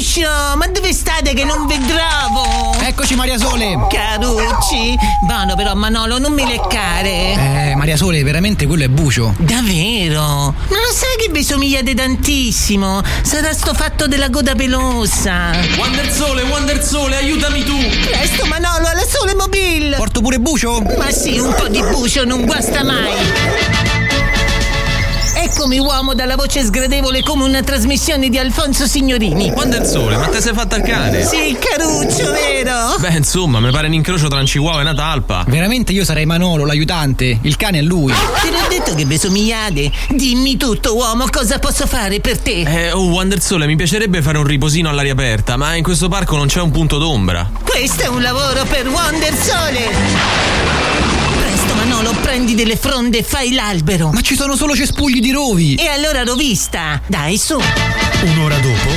Buscio, 0.09 0.57
ma 0.57 0.67
dove 0.69 0.91
state 0.95 1.35
che 1.35 1.45
non 1.45 1.67
vedravo? 1.67 2.73
Eccoci 2.81 3.15
Maria 3.15 3.37
Sole. 3.37 3.77
Carucci, 3.91 4.97
buono 5.27 5.55
però 5.55 5.75
Manolo, 5.75 6.17
non 6.17 6.33
mi 6.33 6.47
leccare. 6.47 7.35
Eh, 7.35 7.75
Maria 7.77 7.95
Sole, 7.95 8.23
veramente 8.23 8.67
quello 8.67 8.85
è 8.85 8.89
bucio. 8.89 9.35
Davvero? 9.37 10.17
Non 10.17 10.55
lo 10.81 10.93
sai 10.95 11.15
che 11.19 11.31
vi 11.31 11.45
somigliate 11.45 11.95
tantissimo? 11.95 13.03
Sarà 13.21 13.53
sto 13.53 13.75
fatto 13.75 14.07
della 14.07 14.31
coda 14.31 14.55
pelosa. 14.55 15.51
Wonder 15.77 16.11
Sole, 16.11 16.41
Wonder 16.41 16.83
Sole, 16.83 17.15
aiutami 17.17 17.63
tu. 17.65 17.77
Presto 17.77 18.47
Manolo, 18.47 18.87
alla 18.87 19.05
sole 19.07 19.35
mobile. 19.35 19.95
Porto 19.97 20.23
pure 20.23 20.41
bucio? 20.41 20.81
Ma 20.97 21.11
sì, 21.11 21.39
un 21.39 21.53
po' 21.55 21.69
di 21.69 21.83
bucio 21.83 22.25
non 22.25 22.47
guasta 22.47 22.83
mai. 22.83 23.88
Eccomi 25.51 25.79
uomo 25.79 26.13
dalla 26.13 26.37
voce 26.37 26.63
sgradevole 26.63 27.23
come 27.23 27.45
una 27.45 27.63
trasmissione 27.63 28.29
di 28.29 28.37
Alfonso 28.37 28.87
Signorini. 28.87 29.51
Wonder 29.57 29.83
Sole, 29.87 30.19
ma 30.19 30.27
te 30.27 30.43
sei 30.43 30.53
fatta 30.53 30.77
il 30.77 30.83
cane? 30.83 31.25
Sì, 31.25 31.57
caruccio, 31.59 32.31
vero? 32.33 32.97
Beh, 32.99 33.17
insomma, 33.17 33.59
mi 33.59 33.71
pare 33.71 33.87
un 33.87 33.95
incrocio 33.95 34.29
tra 34.29 34.41
un 34.41 34.45
chihuahua 34.45 34.81
e 34.81 34.83
una 34.83 34.95
talpa. 34.95 35.47
Veramente 35.49 35.93
io 35.93 36.05
sarei 36.05 36.27
Manolo, 36.27 36.67
l'aiutante. 36.67 37.39
Il 37.41 37.57
cane 37.57 37.79
è 37.79 37.83
lui. 37.83 38.13
Te 38.13 38.51
l'ho 38.51 38.69
detto 38.69 38.95
che 38.95 39.07
vi 39.07 39.17
somigliate. 39.17 39.91
Dimmi 40.11 40.59
tutto, 40.59 40.95
uomo, 40.95 41.25
cosa 41.31 41.59
posso 41.59 41.87
fare 41.87 42.21
per 42.21 42.39
te? 42.39 42.61
Eh, 42.61 42.93
oh, 42.93 43.07
Wonder 43.07 43.41
Sole, 43.41 43.65
mi 43.65 43.75
piacerebbe 43.75 44.21
fare 44.21 44.37
un 44.37 44.45
riposino 44.45 44.91
all'aria 44.91 45.13
aperta, 45.13 45.57
ma 45.57 45.75
in 45.77 45.83
questo 45.83 46.09
parco 46.09 46.37
non 46.37 46.49
c'è 46.49 46.61
un 46.61 46.71
punto 46.71 46.99
d'ombra. 46.99 47.51
Questo 47.65 48.03
è 48.03 48.09
un 48.09 48.21
lavoro 48.21 48.65
per 48.67 48.87
Wonder 48.87 49.35
Manolo, 51.99 52.17
prendi 52.21 52.55
delle 52.55 52.77
fronde 52.77 53.19
e 53.19 53.23
fai 53.25 53.53
l'albero. 53.53 54.11
Ma 54.13 54.21
ci 54.21 54.37
sono 54.37 54.55
solo 54.55 54.77
cespugli 54.77 55.19
di 55.19 55.33
rovi. 55.33 55.75
E 55.75 55.89
allora 55.89 56.23
rovista. 56.23 57.01
Dai, 57.09 57.37
su. 57.37 57.59
Un'ora 58.23 58.57
dopo, 58.59 58.89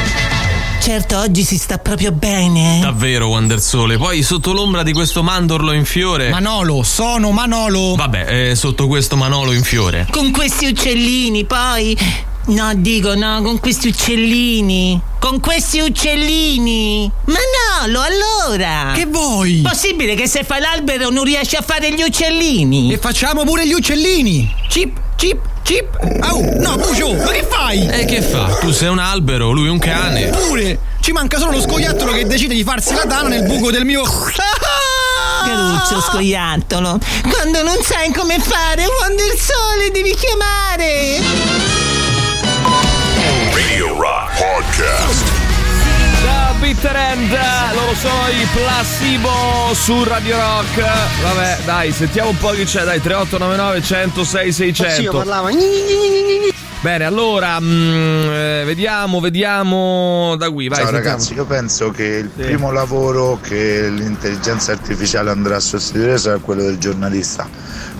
Certo, 0.80 1.18
oggi 1.18 1.43
si 1.43 1.58
sta 1.58 1.80
proprio 1.80 2.12
bene. 2.12 2.78
eh? 2.78 2.82
Davvero, 2.82 3.30
Wonder 3.30 3.60
Sole. 3.60 3.97
Poi 3.97 4.22
sotto 4.22 4.54
l'ombra 4.54 4.84
di 4.84 4.93
questo 4.93 5.24
mandorlo 5.24 5.72
in 5.72 5.84
fiore. 5.86 6.30
Manolo, 6.30 6.84
sono 6.84 7.32
Manolo. 7.32 7.95
Vabbè, 7.95 8.49
eh, 8.52 8.56
sotto 8.56 8.86
questo 8.86 9.16
manolo 9.16 9.52
in 9.52 9.64
fiore. 9.64 10.06
Con 10.12 10.30
questi 10.30 10.68
uccellini, 10.68 11.43
poi. 11.45 11.97
No, 12.47 12.72
dico 12.76 13.16
no, 13.16 13.41
con 13.41 13.60
questi 13.60 13.88
uccellini. 13.88 15.02
Con 15.22 15.39
questi 15.39 15.80
uccellini? 15.80 17.09
Manolo, 17.26 18.01
allora! 18.01 18.91
Che 18.95 19.05
vuoi? 19.05 19.61
Possibile 19.61 20.15
che 20.15 20.28
se 20.28 20.43
fai 20.43 20.59
l'albero 20.59 21.11
non 21.11 21.24
riesci 21.24 21.55
a 21.55 21.61
fare 21.61 21.93
gli 21.93 22.01
uccellini? 22.01 22.91
E 22.91 22.97
facciamo 22.97 23.43
pure 23.43 23.67
gli 23.67 23.72
uccellini! 23.72 24.51
Chip, 24.67 24.99
chip, 25.15 25.39
chip! 25.61 25.95
Au! 26.22 26.59
No, 26.59 26.76
Bucio, 26.76 27.13
ma 27.13 27.30
che 27.30 27.45
fai? 27.47 27.88
E 27.88 28.05
che 28.05 28.24
fa? 28.24 28.45
Tu 28.61 28.72
sei 28.72 28.88
un 28.88 28.97
albero, 28.97 29.51
lui 29.51 29.67
un 29.67 29.78
cane. 29.78 30.30
Pure! 30.30 30.80
Ci 30.99 31.11
manca 31.11 31.38
solo 31.38 31.51
lo 31.51 31.61
scoiattolo 31.61 32.13
che 32.13 32.26
decide 32.26 32.55
di 32.55 32.63
farsi 32.63 32.95
la 32.95 33.05
tana 33.05 33.30
nel 33.30 33.43
buco 33.43 33.69
del 33.69 33.86
mio. 33.86 34.01
Caruccio 35.45 36.01
scoiattolo, 36.01 36.97
quando 37.30 37.61
non 37.61 37.78
sai 37.84 38.11
come 38.11 38.39
fare, 38.39 38.88
quando 38.97 39.22
il 39.24 39.39
sole 39.39 39.91
devi 39.91 40.15
chiamare! 40.15 41.80
Rock 44.02 44.32
Podcast. 44.38 45.32
Da 46.24 46.54
Bitter 46.60 46.95
End, 46.95 47.30
loro 47.74 47.93
sono 47.93 48.28
i 48.30 48.47
Placebo 48.52 49.74
su 49.74 50.04
Radio 50.04 50.38
Rock. 50.38 50.82
Vabbè, 51.22 51.60
dai, 51.66 51.91
sentiamo 51.91 52.30
un 52.32 52.38
po' 52.38 52.49
chi 52.49 52.64
c'è. 52.64 52.84
Dai, 52.84 52.99
3899 52.99 53.82
106 53.84 54.52
Sì, 54.52 54.64
io 54.66 54.74
600. 54.74 55.12
parlava. 55.18 55.49
gni, 55.52 55.58
gni, 55.58 55.66
gni, 56.10 56.24
gni, 56.24 56.39
gni. 56.39 56.54
Bene, 56.82 57.04
allora, 57.04 57.60
mm, 57.60 58.30
eh, 58.32 58.64
vediamo, 58.66 59.20
vediamo 59.20 60.36
da 60.38 60.49
qui. 60.49 60.68
Vai, 60.68 60.80
Ciao 60.80 60.88
sentiamo. 60.89 61.10
ragazzi, 61.18 61.34
io 61.36 61.45
penso 61.45 61.91
che 61.91 62.04
il 62.06 62.30
primo 62.30 62.72
lavoro 62.72 63.38
che 63.39 63.88
l'intelligenza 63.89 64.72
artificiale 64.72 65.30
andrà 65.30 65.58
a 65.58 65.60
sostituire 65.60 66.18
sarà 66.18 66.39
quello 66.39 66.64
del 66.64 66.80
giornalista, 66.80 67.47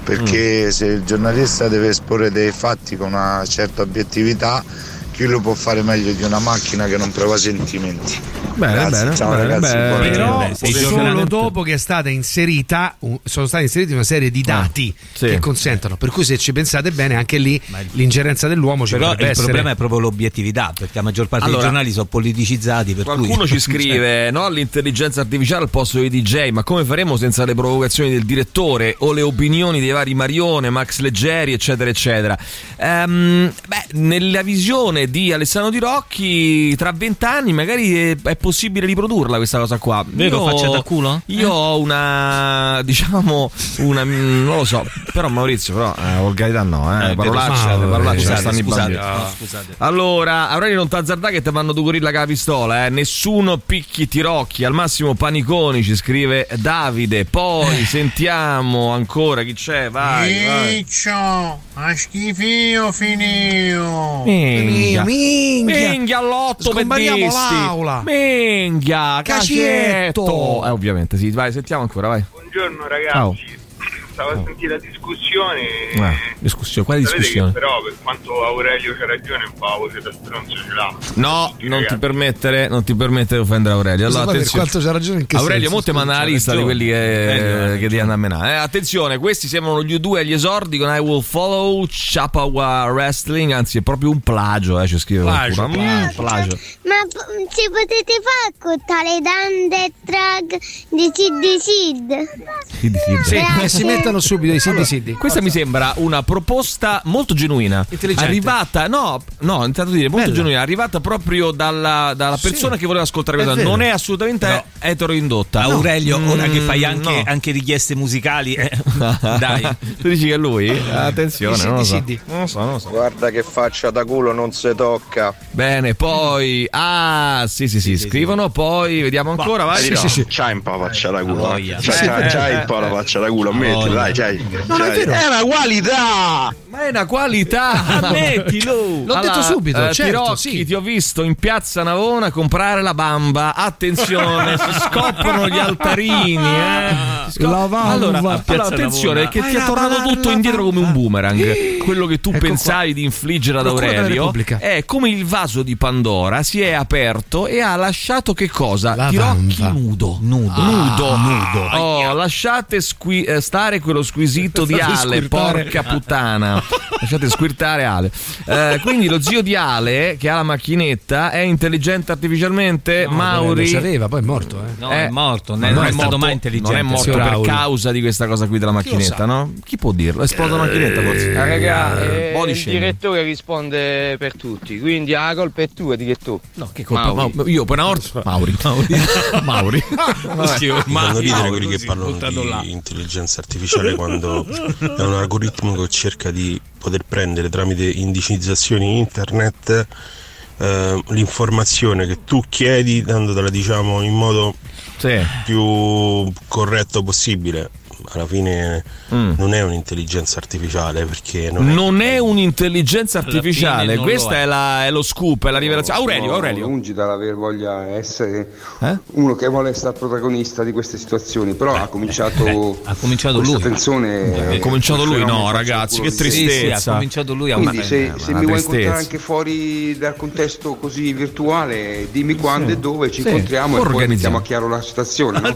perché 0.04 0.64
Mm. 0.66 0.70
se 0.70 0.86
il 0.88 1.04
giornalista 1.04 1.68
deve 1.68 1.89
esporre 1.89 2.32
dei 2.32 2.52
fatti 2.52 2.97
con 2.97 3.14
una 3.14 3.43
certa 3.47 3.84
obiettività, 3.84 4.64
chi 5.12 5.26
lo 5.26 5.39
può 5.39 5.53
fare 5.53 5.82
meglio 5.82 6.12
di 6.14 6.24
una 6.24 6.39
macchina 6.39 6.88
che 6.88 6.97
non 6.97 7.12
prova 7.12 7.38
sentimenti? 7.38 8.20
Bene, 8.55 8.74
Grazie, 8.74 9.03
bene, 9.03 9.16
ciao 9.16 9.30
bene, 9.30 9.41
ragazzi, 9.43 9.74
bene. 9.74 10.09
Però 10.09 10.49
sì, 10.53 10.74
solo 10.74 11.26
dopo 11.26 11.62
che 11.62 11.74
è 11.74 11.78
stata 11.78 12.09
inserita, 12.09 12.97
sono 13.24 13.45
stati 13.45 13.64
inseriti 13.64 13.93
una 13.93 14.03
serie 14.03 14.30
di 14.30 14.41
dati 14.41 14.93
sì. 15.14 15.28
che 15.28 15.39
consentono. 15.39 15.95
Per 15.95 16.09
cui 16.09 16.24
se 16.24 16.38
ci 16.38 16.51
pensate 16.51 16.91
bene, 16.91 17.16
anche 17.16 17.38
lì 17.38 17.59
l'ingerenza 17.91 18.47
dell'uomo 18.47 18.86
ci 18.86 18.93
Però 18.93 19.05
potrebbe 19.07 19.26
il 19.26 19.32
essere. 19.32 19.45
problema 19.45 19.72
è 19.72 19.76
proprio 19.76 19.99
l'obiettività, 19.99 20.74
perché 20.78 20.93
la 20.95 21.01
maggior 21.01 21.28
parte 21.28 21.45
Allora, 21.45 21.62
dei 21.62 21.70
giornali 21.70 21.91
sono 21.91 22.05
politicizzati. 22.05 22.93
Per 22.93 23.05
Qualcuno 23.05 23.38
cui, 23.38 23.47
ci 23.47 23.59
scrive, 23.62 24.32
no, 24.32 24.49
l'intelligenza 24.49 25.22
artificiale 25.22 25.64
al 25.64 25.70
posto 25.70 25.99
dei 25.99 26.09
DJ, 26.09 26.49
ma 26.49 26.64
come 26.64 26.84
faremo 26.84 27.16
senza 27.18 27.45
le 27.45 27.55
provocazioni 27.55 28.12
del 28.12 28.26
direttore 28.26 28.95
o 28.99 29.14
le 29.14 29.22
opinioni 29.22 29.80
dei 29.80 29.91
vari 29.91 30.14
Marione, 30.14 30.70
Max 30.70 30.99
Leggeri, 30.99 31.53
eccetera, 31.53 31.89
eccetera? 31.89 32.38
Ehm, 32.78 33.51
beh, 33.68 33.86
nella 33.93 34.41
visione 34.41 35.01
di 35.10 35.32
Alessandro 35.34 35.72
Di 35.72 35.80
Rocchi, 35.80 36.76
tra 36.76 36.91
vent'anni 36.91 37.54
magari 37.54 38.12
è, 38.12 38.16
è 38.22 38.36
possibile 38.36 38.86
riprodurla 38.86 39.38
questa 39.38 39.58
cosa 39.60 39.78
qua. 39.78 40.04
Vero, 40.08 40.45
faccia 40.45 40.70
da 40.70 40.82
culo? 40.82 41.22
Io 41.28 41.49
ho 41.49 41.80
una, 41.80 42.82
diciamo, 42.86 43.49
una, 43.80 44.04
mm, 44.06 44.43
non 44.45 44.58
lo 44.58 44.66
so, 44.66 44.86
però 45.14 45.28
Maurizio, 45.30 45.74
però, 45.74 45.93
eh, 45.97 46.20
volgarità 46.20 46.64
no, 46.64 47.02
eh, 47.02 47.12
Eh, 47.12 47.16
parolacce, 47.16 47.52
scusate, 47.56 47.86
parolacce, 47.86 48.20
scusate, 48.20 48.39
stanno 48.41 48.58
i 48.58 48.62
scusate, 48.62 48.93
bambini. 48.93 49.18
no, 49.18 49.30
scusate. 49.38 49.76
Allora, 49.78 50.49
Aurelio 50.49 50.76
non 50.76 50.88
t'azzardà 50.88 51.30
che 51.30 51.41
ti 51.41 51.49
fanno 51.52 51.74
tu 51.74 51.84
gorilla 51.84 52.12
con 52.12 52.20
la 52.20 52.26
pistola, 52.26 52.86
eh? 52.86 52.89
Nessuno 52.89 53.58
picchi 53.58 54.08
tirocchi, 54.08 54.64
al 54.64 54.74
massimo 54.74 55.14
paniconi, 55.16 55.84
ci 55.84 55.95
scrive 55.95 56.47
Davide. 56.56 57.26
Poi 57.26 57.86
sentiamo 57.86 58.91
ancora 58.91 59.43
chi 59.43 59.54
c'è, 59.54 59.89
vai, 59.89 60.45
vai. 60.45 60.86
Ciccio, 60.86 61.12
a 61.74 61.95
schifio 61.95 62.91
finio. 62.91 64.11
Minchia, 64.32 65.03
minchia. 65.03 65.89
minchia 65.89 66.17
all'otto 66.19 66.71
peddisti. 66.71 67.53
l'aula. 67.53 68.01
Minchia, 68.05 69.21
Cacietto. 69.23 70.23
cacetto. 70.23 70.65
Eh, 70.65 70.69
ovviamente, 70.69 71.17
sì, 71.17 71.32
vai, 71.32 71.51
sentiamo 71.51 71.82
ancora, 71.84 72.07
vai. 72.09 72.23
Buongiorno 72.32 72.88
ragazzi, 72.88 73.11
Ciao. 73.11 73.36
Stavo 74.22 74.41
a 74.41 74.43
sentire 74.45 74.74
la 74.76 74.80
discussione. 74.80 75.61
Eh, 75.93 76.17
discussione, 76.39 76.86
quale 76.86 77.01
discussione? 77.01 77.51
però 77.51 77.82
per 77.84 77.95
quanto 78.01 78.43
Aurelio 78.45 78.95
c'ha 78.95 79.05
ragione, 79.05 79.45
un 79.45 79.53
po' 79.57 79.78
voce 79.80 80.01
da 80.01 80.11
stronzo 80.11 80.55
ce 80.55 80.74
l'ha. 80.74 80.95
No, 81.15 81.55
non 81.61 81.86
ti 81.88 81.97
permettere, 81.97 82.67
non 82.67 82.84
ti 82.84 82.95
permettere 82.95 83.41
di 83.41 83.47
offendere 83.47 83.76
Aurelio. 83.76 84.07
Allora, 84.07 84.24
attenzione. 84.32 84.67
Quanto 84.67 84.80
c'ha 84.80 84.91
ragione 84.91 85.19
in 85.22 85.26
che 85.28 85.36
Aurelio, 85.38 85.61
senso? 85.69 85.76
mo 85.76 85.82
te 85.82 85.91
manda 85.91 86.13
la 86.13 86.19
C'ha 86.19 86.26
lista 86.26 86.55
di 86.55 86.63
quelli 86.63 86.86
che, 86.86 87.74
Eh, 87.74 87.80
che 87.80 87.88
devi 87.88 87.99
andare 87.99 88.17
a 88.17 88.22
menare. 88.22 88.51
Eh, 88.51 88.55
attenzione, 88.55 89.17
questi 89.17 89.47
sembrano 89.47 89.84
gli 89.84 89.95
U2 89.95 90.17
agli 90.17 90.34
esordi 90.34 90.78
con 90.78 90.93
I 90.93 90.99
Will 90.99 91.22
Follow 91.22 91.86
Chapawa 91.89 92.86
Wrestling. 92.91 93.51
Anzi, 93.51 93.80
è 93.80 93.82
proprio 93.82 94.09
un 94.09 94.19
plagio, 94.19 94.80
eh, 94.80 94.88
ci 94.88 94.99
scrive 94.99 95.24
Plagio, 95.24 95.55
qualcuno. 95.55 95.84
Mm, 95.84 96.07
plagio. 96.15 96.57
Ma 96.86 96.95
p- 97.07 97.53
ci 97.53 97.69
potete 97.69 98.13
fare 98.22 98.53
con 98.59 98.78
tale 98.86 99.19
dande 99.22 99.91
track 100.05 100.57
di 100.89 101.09
Sid 101.13 101.59
Sid? 101.59 102.30
Sì, 102.80 102.91
sì, 102.91 103.24
sì. 103.24 103.36
Sì, 104.12 104.18
mettano 104.18 104.20
subito 104.20 104.53
i 104.53 104.59
siti 104.59 104.70
Allora, 104.70 104.86
siti. 104.86 105.14
Questa 105.14 105.41
mi 105.41 105.49
sembra 105.49 105.93
una 105.97 106.24
proposta 106.24 107.01
molto 107.05 107.34
genuina. 107.34 107.86
Intelligente. 107.89 108.30
Arrivata, 108.30 108.88
no, 108.88 109.22
no, 109.39 109.66
intanto 109.66 109.91
dire, 109.91 110.09
molto 110.09 110.26
Bella. 110.26 110.36
genuina. 110.38 110.62
Arrivata 110.62 110.99
proprio 110.99 111.51
dalla, 111.51 112.14
dalla 112.16 112.38
persona 112.38 112.76
che 112.78 112.86
voleva 112.86 113.03
ascoltare 113.03 113.38
questa. 113.38 113.55
vero. 113.55 113.70
Non 113.70 113.82
è 113.82 113.89
assolutamente 113.89 114.47
No. 114.47 114.64
eteroindotta. 114.80 115.62
Aurelio, 115.62 116.18
No. 116.18 116.32
ora 116.32 116.43
che 116.43 116.59
fai 116.59 116.80
Mm, 116.80 116.84
anche, 116.84 117.09
no. 117.12 117.24
anche 117.26 117.51
richieste 117.51 117.95
musicali, 117.95 118.53
eh, 118.55 118.70
dai. 119.39 119.62
tu 119.99 120.07
dici 120.09 120.28
che 120.28 120.34
è 120.34 120.38
lui? 120.38 120.70
Attenzione, 120.70 121.55
Sì, 121.57 121.66
non 121.68 121.76
lo 121.78 121.84
sì, 121.84 121.89
so. 121.95 122.03
sì. 122.05 122.20
Non 122.26 122.39
lo 122.41 122.47
so, 122.47 122.59
non 122.59 122.72
lo 122.74 122.80
so. 122.80 122.89
Guarda 122.89 123.30
che 123.30 123.43
faccia 123.43 123.91
da 123.91 124.03
culo 124.05 124.32
non 124.34 124.51
si 124.51 124.70
tocca. 124.76 125.34
Bene, 125.51 125.93
poi. 125.95 126.68
Ah, 126.72 127.45
sì, 127.47 127.68
sì, 127.68 127.80
sì, 127.82 127.97
scrivono. 127.97 128.49
Poi 128.49 129.01
vediamo 129.01 129.32
ancora. 129.32 129.64
Vai. 129.66 129.82
Sì, 129.84 129.95
sì, 129.95 130.09
sì. 130.09 130.26
C'hai 130.28 130.53
un 130.53 130.62
po' 130.62 130.72
la 130.78 130.88
faccia 130.88 131.12
da 131.12 131.22
culo. 131.22 131.36
Voglia. 131.36 131.78
C'hai, 131.80 132.30
Sì, 132.30 132.38
eh. 132.38 132.55
un 132.55 132.64
po' 132.66 132.80
la 132.80 132.89
faccia 132.89 133.20
da 133.20 133.28
culo, 133.28 133.49
ammettilo, 133.51 134.01
dai, 134.02 134.14
c'hai. 134.14 134.45
Non 134.68 134.82
è 134.82 134.86
c'hai. 134.88 134.97
vero. 135.06 135.12
È 135.12 135.26
una 135.28 135.41
qualità! 135.43 136.56
Ma 136.70 136.86
è 136.86 136.89
una 136.89 137.06
qualità! 137.06 137.86
Ammettilo! 138.02 139.04
L'ho 139.06 139.20
detto 139.22 139.41
subito, 139.41 139.88
eh, 139.89 139.93
certo, 139.93 140.12
Tirocchi, 140.24 140.38
sì. 140.58 140.66
ti 140.66 140.74
ho 140.74 140.80
visto 140.82 141.24
in 141.24 141.36
piazza 141.36 141.84
Navona 141.84 142.32
comprare 142.32 142.82
la 142.82 142.93
bamba. 142.93 143.54
Attenzione, 143.56 144.58
si 144.58 144.80
scoprono 144.89 145.47
gli 145.49 145.58
altarini. 145.60 146.36
Eh. 146.38 146.95
Scop- 147.32 147.39
La 147.52 147.68
bamba. 147.68 147.82
Allora, 147.89 148.18
allora, 148.20 148.43
attenzione, 148.66 149.24
Navona. 149.24 149.30
che 149.30 149.41
ti 149.41 149.56
è 149.56 149.58
Vai, 149.58 149.66
tornato 149.66 149.97
vai, 149.97 150.08
tutto 150.08 150.28
vai, 150.28 150.34
indietro 150.36 150.64
vai. 150.64 150.74
come 150.74 150.86
un 150.86 150.93
boomerang. 150.93 151.78
Quello 151.84 152.06
che 152.06 152.20
tu 152.22 152.30
Ecco 152.30 152.39
pensavi 152.39 152.93
di 152.93 153.04
infliggere 153.04 153.60
ad 153.60 153.68
Aurelio 153.68 154.32
è 154.60 154.84
come 154.86 155.10
il 155.10 155.26
vaso 155.26 155.64
di 155.64 155.76
Pandora 155.76 156.41
si 156.43 156.62
è 156.62 156.72
aperto 156.72 157.47
e 157.47 157.60
ha 157.60 157.76
lasciato 157.76 158.34
che 158.34 158.49
cosa? 158.49 158.95
La 158.95 159.10
Tirocchi 159.10 159.56
bamba. 159.60 159.80
nudo. 159.80 160.18
Nudo. 160.22 160.62
nudo. 160.62 161.18
nudo. 161.18 161.60
Oh, 161.78 162.14
lasciate 162.14 162.80
squi- 162.82 163.24
eh, 163.24 163.41
stare 163.41 163.80
quello 163.82 164.01
squisito 164.03 164.65
di 164.65 164.75
Ale, 164.79 164.95
squirtare. 165.17 165.63
porca 165.63 165.84
puttana. 165.84 166.63
Lasciate 166.99 167.29
squirtare 167.29 167.84
Ale. 167.84 168.11
Eh, 168.45 168.79
quindi 168.84 169.07
lo 169.07 169.19
zio 169.21 169.41
di 169.41 169.55
Ale, 169.55 170.15
che 170.19 170.29
ha 170.29 170.36
la 170.36 170.43
macchinetta, 170.43 171.32
è 171.32 171.39
intelligente 171.39 172.11
artificialmente? 172.11 173.07
Mauri? 173.09 173.65
Lo 173.65 173.71
c'aveva, 173.77 174.07
poi 174.07 174.19
è 174.19 174.23
morto, 174.23 174.57
eh. 174.59 174.69
No, 174.79 174.91
Eh, 174.91 175.05
è 175.07 175.09
morto, 175.09 175.55
ma 175.55 175.69
non, 175.71 175.86
è, 175.86 175.88
morto- 175.88 175.93
stato 175.99 176.17
mai 176.17 176.34
intelligente. 176.34 176.71
Non 176.71 176.79
è 176.79 176.84
morto 176.84 177.11
per 177.11 177.19
Raul. 177.21 177.45
causa 177.45 177.91
di 177.91 178.01
questa 178.01 178.27
cosa 178.27 178.47
qui 178.47 178.59
della 178.59 178.71
macchinetta, 178.71 179.25
no? 179.25 179.53
Chi 179.63 179.77
può 179.77 179.91
dirlo? 179.91 180.23
Esploda 180.23 180.55
la 180.57 180.63
macchinetta 180.65 181.01
forse? 181.01 181.36
Ah, 181.36 181.45
raga, 181.45 182.01
eh, 182.01 182.32
Body 182.34 182.51
il 182.51 182.57
shaming. 182.57 182.79
direttore 182.79 183.23
risponde 183.23 184.17
per 184.17 184.36
tutti, 184.36 184.79
quindi 184.79 185.11
la 185.11 185.34
colpa 185.36 185.61
è 185.63 185.69
tua, 185.73 185.95
direttore. 185.95 186.41
No, 186.55 186.69
che 186.71 186.84
colpa? 186.84 187.13
Mauri. 187.13 187.32
Ma- 187.36 187.43
io 187.47 187.65
per 187.65 187.79
una 187.79 187.88
volta 187.88 188.21
Mauri. 188.25 188.55
Mauri. 189.43 189.84
Mi 190.86 190.93
fanno 190.93 191.19
ridere 191.19 191.47
quelli 191.49 191.65
che 191.67 191.73
così, 191.73 191.86
parlano 191.86 192.11
buttato 192.11 192.43
là. 192.43 192.59
di 192.61 192.71
intelligenza 192.71 193.41
artificiale 193.80 193.95
quando 193.95 194.45
è 194.45 195.01
un 195.01 195.13
algoritmo 195.13 195.74
che 195.74 195.88
cerca 195.88 196.32
di 196.32 196.59
poter 196.78 197.03
prendere 197.07 197.49
tramite 197.49 197.84
indicizzazioni 197.86 198.97
internet 198.99 199.88
eh, 200.57 201.03
l'informazione 201.09 202.05
che 202.05 202.24
tu 202.24 202.41
chiedi 202.47 203.01
dandotela 203.01 203.49
diciamo 203.49 204.01
in 204.01 204.13
modo 204.13 204.55
Sì. 204.97 205.19
più 205.45 206.32
corretto 206.47 207.01
possibile. 207.03 207.69
Alla 208.14 208.26
fine 208.26 208.84
Mm. 209.14 209.34
non 209.38 209.54
è 209.54 209.62
un'intelligenza 209.62 210.38
artificiale 210.39 211.06
perché 211.06 211.52
non 211.52 211.70
è 211.70 211.74
Non 211.74 212.02
è 212.02 212.18
un'intelligenza 212.18 213.20
Alla 213.20 213.28
artificiale, 213.28 213.95
lo 213.95 214.06
è. 214.08 214.41
è, 214.41 214.45
la- 214.45 214.86
è 214.86 214.91
lo 214.91 215.02
scoop, 215.02 215.47
è 215.47 215.52
la 215.52 215.58
rivelazione. 215.60 215.99
Aurelio, 215.99 216.34
Aurelio. 216.34 216.66
lungi 216.66 216.93
dall'aver 216.93 217.36
voglia 217.36 217.88
essere 217.88 218.49
Eh? 218.80 218.97
uno 219.14 219.36
che 219.36 219.47
vuole 219.47 219.70
essere 219.70 219.91
protagonista 219.93 220.64
di 220.64 220.72
queste 220.72 220.97
situazioni, 220.97 221.54
però 221.54 221.76
ha 221.76 221.88
cominciato, 221.88 222.80
Ha 222.84 222.95
cominciato 222.99 223.39
lui. 223.41 223.60
tensione. 223.62 224.56
Ha 224.56 224.60
cominciato 224.60 225.04
lui, 225.06 225.24
no, 225.26 225.52
ragazzi, 225.52 226.02
che 226.02 226.10
di- 226.10 226.16
Sì, 226.16 226.32
sì, 226.32 226.45
tristezza. 226.45 226.91
ha 226.91 226.93
cominciato 226.95 227.34
lui 227.34 227.52
a 227.52 227.56
Quindi 227.58 227.78
ma- 227.78 227.84
se, 227.84 228.14
se 228.18 228.30
una 228.32 228.39
mi 228.39 228.45
vuoi 228.45 228.58
tristezza. 228.58 228.76
incontrare 228.78 228.97
anche 228.99 229.18
fuori 229.20 229.97
dal 229.97 230.16
contesto 230.16 230.76
così 230.76 231.14
virtuale, 231.14 232.08
dimmi 232.12 232.36
quando 232.36 232.72
e 232.72 232.78
dove 232.78 233.12
ci 233.12 233.22
Sì. 233.22 233.28
incontriamo 233.28 233.76
e 233.78 233.80
poi 233.82 233.88
Organizziamo. 233.93 234.38
mettiamo 234.38 234.38
a 234.38 234.41
chiaro 234.41 234.68
la 234.68 234.82
situazione. 234.82 235.39
no? 235.39 235.56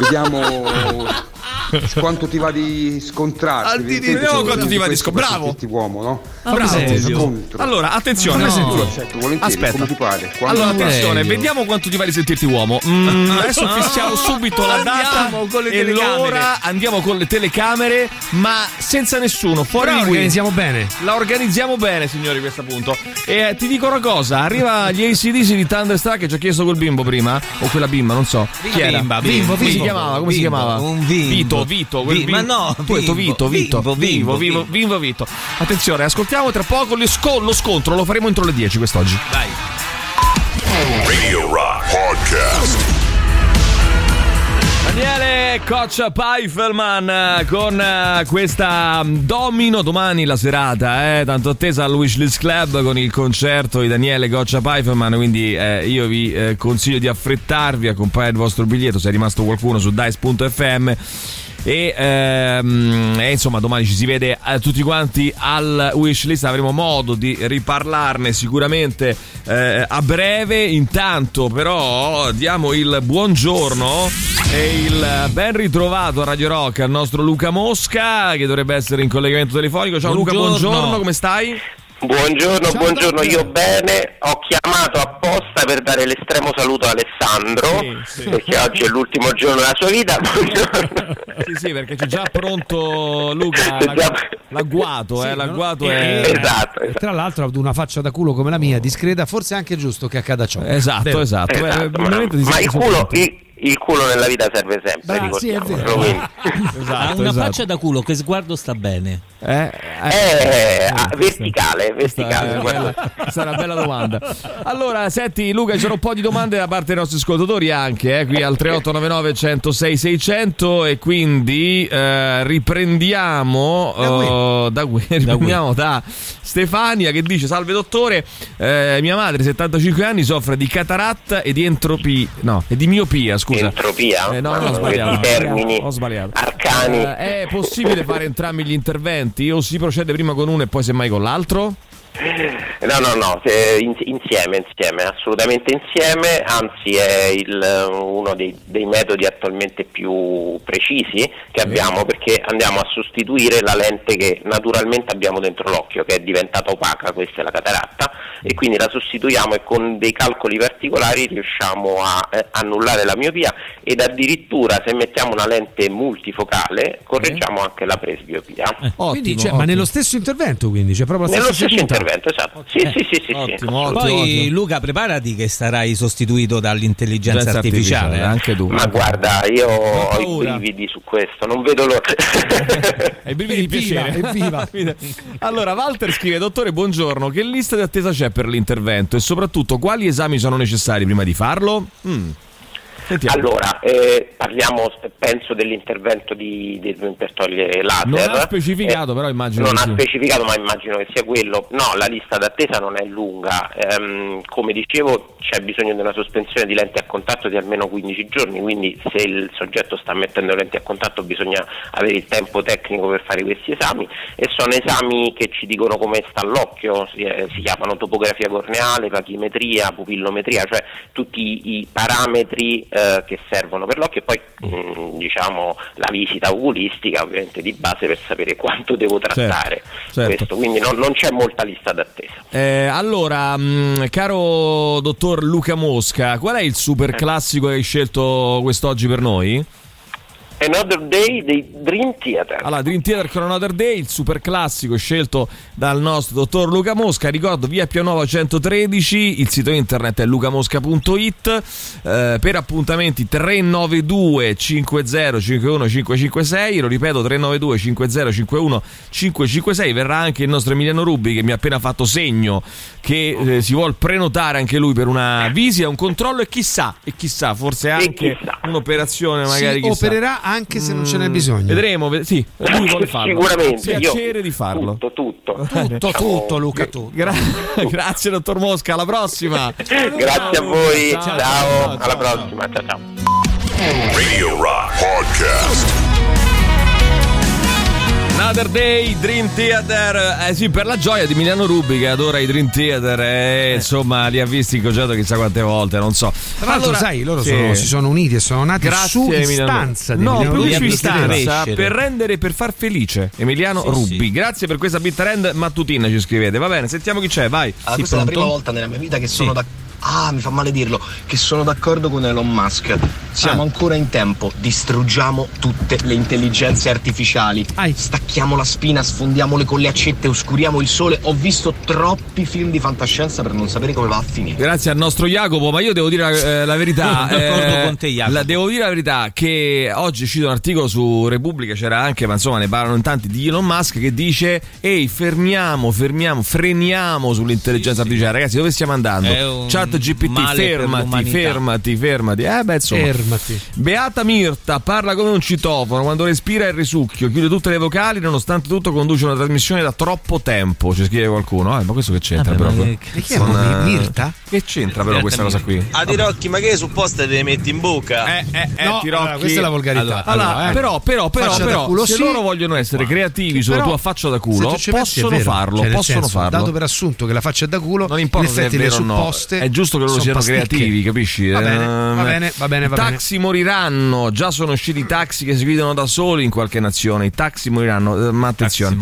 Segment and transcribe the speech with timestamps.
[0.00, 0.64] Vediamo
[1.98, 3.74] quanto ti va di scontrarti?
[3.82, 4.12] Addirittura.
[4.20, 5.56] Vediamo quanto ti va di scon- bravo.
[5.68, 6.22] uomo, no?
[6.42, 6.98] Bravo.
[6.98, 7.62] Scontro.
[7.62, 8.44] Allora, attenzione.
[8.46, 8.88] No,
[9.40, 9.84] Aspetta.
[10.44, 12.78] Allora, attenzione, vediamo quanto ti va di sentirti uomo.
[12.86, 16.16] Mm, adesso fissiamo subito la data Andiamo con le e telecamere.
[16.16, 16.60] l'ora.
[16.60, 20.10] Andiamo con le telecamere, ma senza nessuno, fuori Però di qui.
[20.12, 20.86] organizziamo bene.
[21.04, 22.96] La organizziamo bene, signori, questo punto.
[23.24, 26.64] E eh, ti dico una cosa: arriva gli ACDC di Thunderstruck che ci ha chiesto
[26.64, 28.46] col bimbo prima, o quella bimba, non so.
[28.72, 28.98] Chi era?
[28.98, 29.82] Bimba, Bimbo, bimbo, si bimbo.
[29.84, 30.18] chiamava?
[30.18, 30.80] Come si Bimbo, chiamava?
[30.80, 31.34] un bimbo.
[31.46, 32.04] Vito, Vito.
[32.04, 32.30] Vi- bimbo.
[32.32, 35.26] ma no, tu hai detto Vito, Vito, Vivo, vivo, vivo, Vito.
[35.58, 39.18] Attenzione, ascoltiamo tra poco lo scontro, lo faremo entro le 10 quest'oggi.
[39.30, 39.48] Dai.
[41.06, 42.95] Radio Rock Podcast.
[44.96, 51.92] Daniele Coach Pfeifferman con eh, questa mm, domino domani la serata, eh, tanto attesa al
[51.92, 56.98] Wishlist Club con il concerto di Daniele Goccia Pfeifferman, quindi eh, io vi eh, consiglio
[56.98, 60.92] di affrettarvi a comprare il vostro biglietto se è rimasto qualcuno su dice.fm
[61.62, 67.36] e, ehm, insomma domani ci si vede eh, tutti quanti al wishlist avremo modo di
[67.38, 70.64] riparlarne sicuramente eh, a breve.
[70.64, 77.50] Intanto però diamo il buongiorno e il ben ritrovato a Radio Rock al nostro Luca
[77.50, 80.68] Mosca che dovrebbe essere in collegamento telefonico ciao Luca Buongiorno.
[80.68, 81.60] buongiorno come stai?
[81.98, 88.82] Buongiorno, buongiorno, io bene, ho chiamato apposta per dare l'estremo saluto a Alessandro, perché oggi
[88.82, 91.14] è l'ultimo giorno della sua vita, buongiorno.
[91.46, 96.22] Sì sì perché c'è già pronto Luca l'aggu- l'agguato eh, l'agguato è...
[96.34, 99.58] Esatto, E Tra l'altro, ad una faccia da culo come la mia, discreta, forse è
[99.58, 100.60] anche giusto che accada ciò.
[100.62, 101.58] Esatto, esatto.
[101.60, 104.80] Beh, Esatto, ma, veramente ti ma sei il culo, il, il culo nella vita serve
[104.84, 106.00] sempre, Beh, sì, è vero.
[106.00, 106.30] ha
[106.78, 107.32] Esatto, una esatto.
[107.32, 109.20] faccia da culo, che sguardo sta bene.
[109.38, 109.70] Eh,
[110.10, 112.58] Eh, ah, verticale, verticale.
[112.58, 114.20] Questa è, una bella domanda.
[114.64, 118.26] Allora, senti Luca, c'erano un po' di domande da parte dei nostri ascoltatori anche, eh,
[118.26, 127.10] qui al 3899 106 600 e quindi eh, riprendiamo eh, da, qui, riprendiamo da Stefania
[127.10, 128.24] che dice "Salve dottore,
[128.56, 133.36] eh, mia madre 75 anni soffre di cataratta e di entropia, no, e di miopia,
[133.46, 133.66] scusa.
[133.66, 134.30] Entropia?
[134.36, 135.20] Eh, no, no, ho sbagliato.
[135.20, 136.30] termini Ho sbagliato.
[136.34, 136.98] arcani.
[136.98, 140.82] Eh, è possibile fare entrambi gli interventi o si procede prima con uno e poi
[140.82, 141.74] semmai con l'altro?
[142.18, 148.86] No, no, no, eh, in- insieme, insieme, assolutamente insieme, anzi è il- uno dei, dei
[148.86, 155.40] metodi attualmente più precisi che abbiamo perché andiamo a sostituire la lente che naturalmente abbiamo
[155.40, 158.10] dentro l'occhio, che è diventata opaca, questa è la cataratta,
[158.42, 163.52] e quindi la sostituiamo e con dei calcoli particolari riusciamo a eh, annullare la miopia
[163.82, 168.64] ed addirittura se mettiamo una lente multifocale correggiamo anche la presbiopia.
[169.10, 171.94] Quindi, cioè, ma nello stesso intervento, quindi, c'è proprio la Nello stessa stesso seduta.
[172.06, 172.64] Intervento, esatto.
[172.68, 173.64] Sì, sì, sì, sì, sì.
[173.64, 178.20] Poi Luca, preparati che sarai sostituito dall'intelligenza Intelligenza artificiale.
[178.20, 178.68] artificiale, anche tu.
[178.68, 182.00] Ma guarda, io ho i brividi su questo, non vedo l'ora.
[183.24, 184.14] Hai brividi di piacere.
[184.22, 184.68] evviva.
[185.38, 187.28] allora, Walter scrive: Dottore, buongiorno.
[187.28, 189.16] Che lista di attesa c'è per l'intervento?
[189.16, 191.86] E soprattutto, quali esami sono necessari prima di farlo?
[192.06, 192.30] Mm.
[193.06, 193.36] Sentiamo.
[193.38, 198.06] Allora, eh, parliamo, penso, dell'intervento di, di- per togliere laser.
[198.08, 199.90] Non ha specificato, Eh, però immagino Non ha sì.
[199.92, 201.68] specificato, ma immagino che sia quello.
[201.70, 203.70] No, la lista d'attesa non è lunga.
[203.74, 208.26] Ehm, come dicevo, c'è bisogno di una sospensione di lenti a contatto di almeno 15
[208.28, 213.06] giorni, quindi se il soggetto sta mettendo lenti a contatto bisogna avere il tempo tecnico
[213.08, 217.46] per fare questi esami e sono esami che ci dicono come sta l'occhio, si, eh,
[217.54, 220.82] si chiamano topografia corneale, pachimetria, pupillometria, cioè
[221.12, 227.22] tutti i parametri eh, che servono per l'occhio e poi mh, diciamo la visita oculistica
[227.22, 230.34] ovviamente di base per sapere quanto devo trattare certo.
[230.36, 232.34] questo, quindi non, non c'è molta lista d'attesa.
[232.50, 238.60] Eh, allora, mh, caro dottor Luca Mosca, qual è il super classico che hai scelto
[238.62, 239.64] quest'oggi per noi?
[240.58, 242.60] Another Day dei Dream Theater.
[242.62, 247.28] Allora, Dream Theater con Another Day, il super classico scelto dal nostro dottor Luca Mosca.
[247.28, 251.62] Ricordo via Pianova 113, il sito internet è lucamosca.it.
[252.02, 256.78] Eh, per appuntamenti 392 50 51 556.
[256.78, 259.92] Lo ripeto, 392 50 51 556.
[259.92, 262.62] Verrà anche il nostro Emiliano Rubi che mi ha appena fatto segno
[263.06, 267.12] che eh, si vuol prenotare anche lui per una visita, un controllo e chissà, e
[267.14, 270.06] chissà, forse anche un'operazione magari si chissà.
[270.06, 271.66] opererà anche se non ce n'è bisogno.
[271.66, 273.40] Vedremo, ve- sì, lui vuole farlo.
[273.40, 274.96] Sicuramente, io- Piacere di farlo.
[274.98, 275.66] Tutto, tutto.
[275.98, 277.10] Tutto, tutto, Luca, tutto.
[277.14, 277.32] Gra-
[277.88, 278.94] grazie, dottor Mosca.
[278.94, 279.72] Alla prossima.
[279.76, 282.16] Grazie a voi, Ciao, ciao, ciao, alla ciao.
[282.16, 283.00] prossima, ciao ciao.
[284.14, 286.05] Radio Rock Podcast.
[288.38, 290.46] Another Day, Dream Theater.
[290.48, 293.18] Eh sì, per la gioia di Emiliano Rubi che adora i Dream Theater.
[293.20, 296.32] E, insomma, li ha visti in concerto chissà quante volte, non so.
[296.58, 297.48] Tra l'altro, Allora, sai, loro sì.
[297.48, 299.50] sono- si sono uniti e sono nati Grazie, su Emiliano.
[299.52, 300.86] istanza di No, proprio Rubi.
[300.86, 304.30] istanza per rendere e per far felice Emiliano Sì, Rubi.
[304.30, 306.58] Grazie per questa bit trend mattutina, ci scrivete.
[306.58, 307.72] Va bene, sentiamo chi c'è, vai.
[307.84, 309.64] Ah, questa è la prima volta nella mia vita che sono da...
[310.00, 312.96] Ah, mi fa male dirlo, che sono d'accordo con Elon Musk.
[313.32, 313.64] Siamo Ah.
[313.64, 317.66] ancora in tempo, distruggiamo tutte le intelligenze artificiali.
[317.94, 321.18] Stacchiamo la spina, sfondiamole con le accette, oscuriamo il sole.
[321.22, 324.56] Ho visto troppi film di fantascienza per non sapere come va a finire.
[324.56, 327.26] Grazie al nostro Jacopo, ma io devo dire la, eh, la verità.
[327.28, 328.36] D'accordo eh, con te, Jacopo.
[328.36, 332.26] la- devo dire la verità che oggi è uscito un articolo su Repubblica, c'era anche,
[332.26, 337.32] ma insomma ne parlano in tanti di Elon Musk che dice ehi fermiamo, fermiamo, freniamo
[337.34, 338.32] sull'intelligenza artificiale.
[338.32, 339.28] Ragazzi, dove stiamo andando?
[339.28, 342.42] È un Chat GPT, fermati, fermati, fermati.
[342.42, 343.02] Eh beh, insomma.
[343.04, 343.60] Fermati.
[343.74, 348.68] Beata Mirta parla come un citofono, quando respira il risucchio, chiude tutte le vocali, nonostante
[348.68, 351.78] tutto conduce una trasmissione da troppo tempo, ci scrive qualcuno.
[351.80, 352.84] Eh, ma questo che c'entra Vabbè, però?
[352.84, 354.32] ma che- è, ma eh, Mirta?
[354.48, 355.84] Che c'entra però questa cosa qui?
[355.92, 358.38] A Tirocchi, ma che supposta te le metti in bocca?
[358.38, 359.08] Eh, eh, No, Tirocchi.
[359.08, 360.24] allora, questa è la volgarità.
[360.24, 360.72] Allora, Allora, eh.
[360.72, 362.20] però, però, però, però, culo, se sì.
[362.20, 366.28] loro vogliono essere creativi sulla Però, tua faccia da culo, possono farlo, Cioè, possono senso,
[366.38, 366.58] farlo.
[366.58, 368.82] Dato per assunto che la faccia è da culo, Non importa in se è effetti
[368.82, 370.66] le vero o no, supposte è giusto che loro sono siano pasticche.
[370.66, 371.48] creativi, capisci?
[371.50, 373.10] Va bene, Ehm, va bene, va bene, va I bene.
[373.10, 377.26] taxi moriranno, già sono usciti i taxi che si guidano da soli in qualche nazione.
[377.26, 378.96] I taxi moriranno, eh, ma attenzione.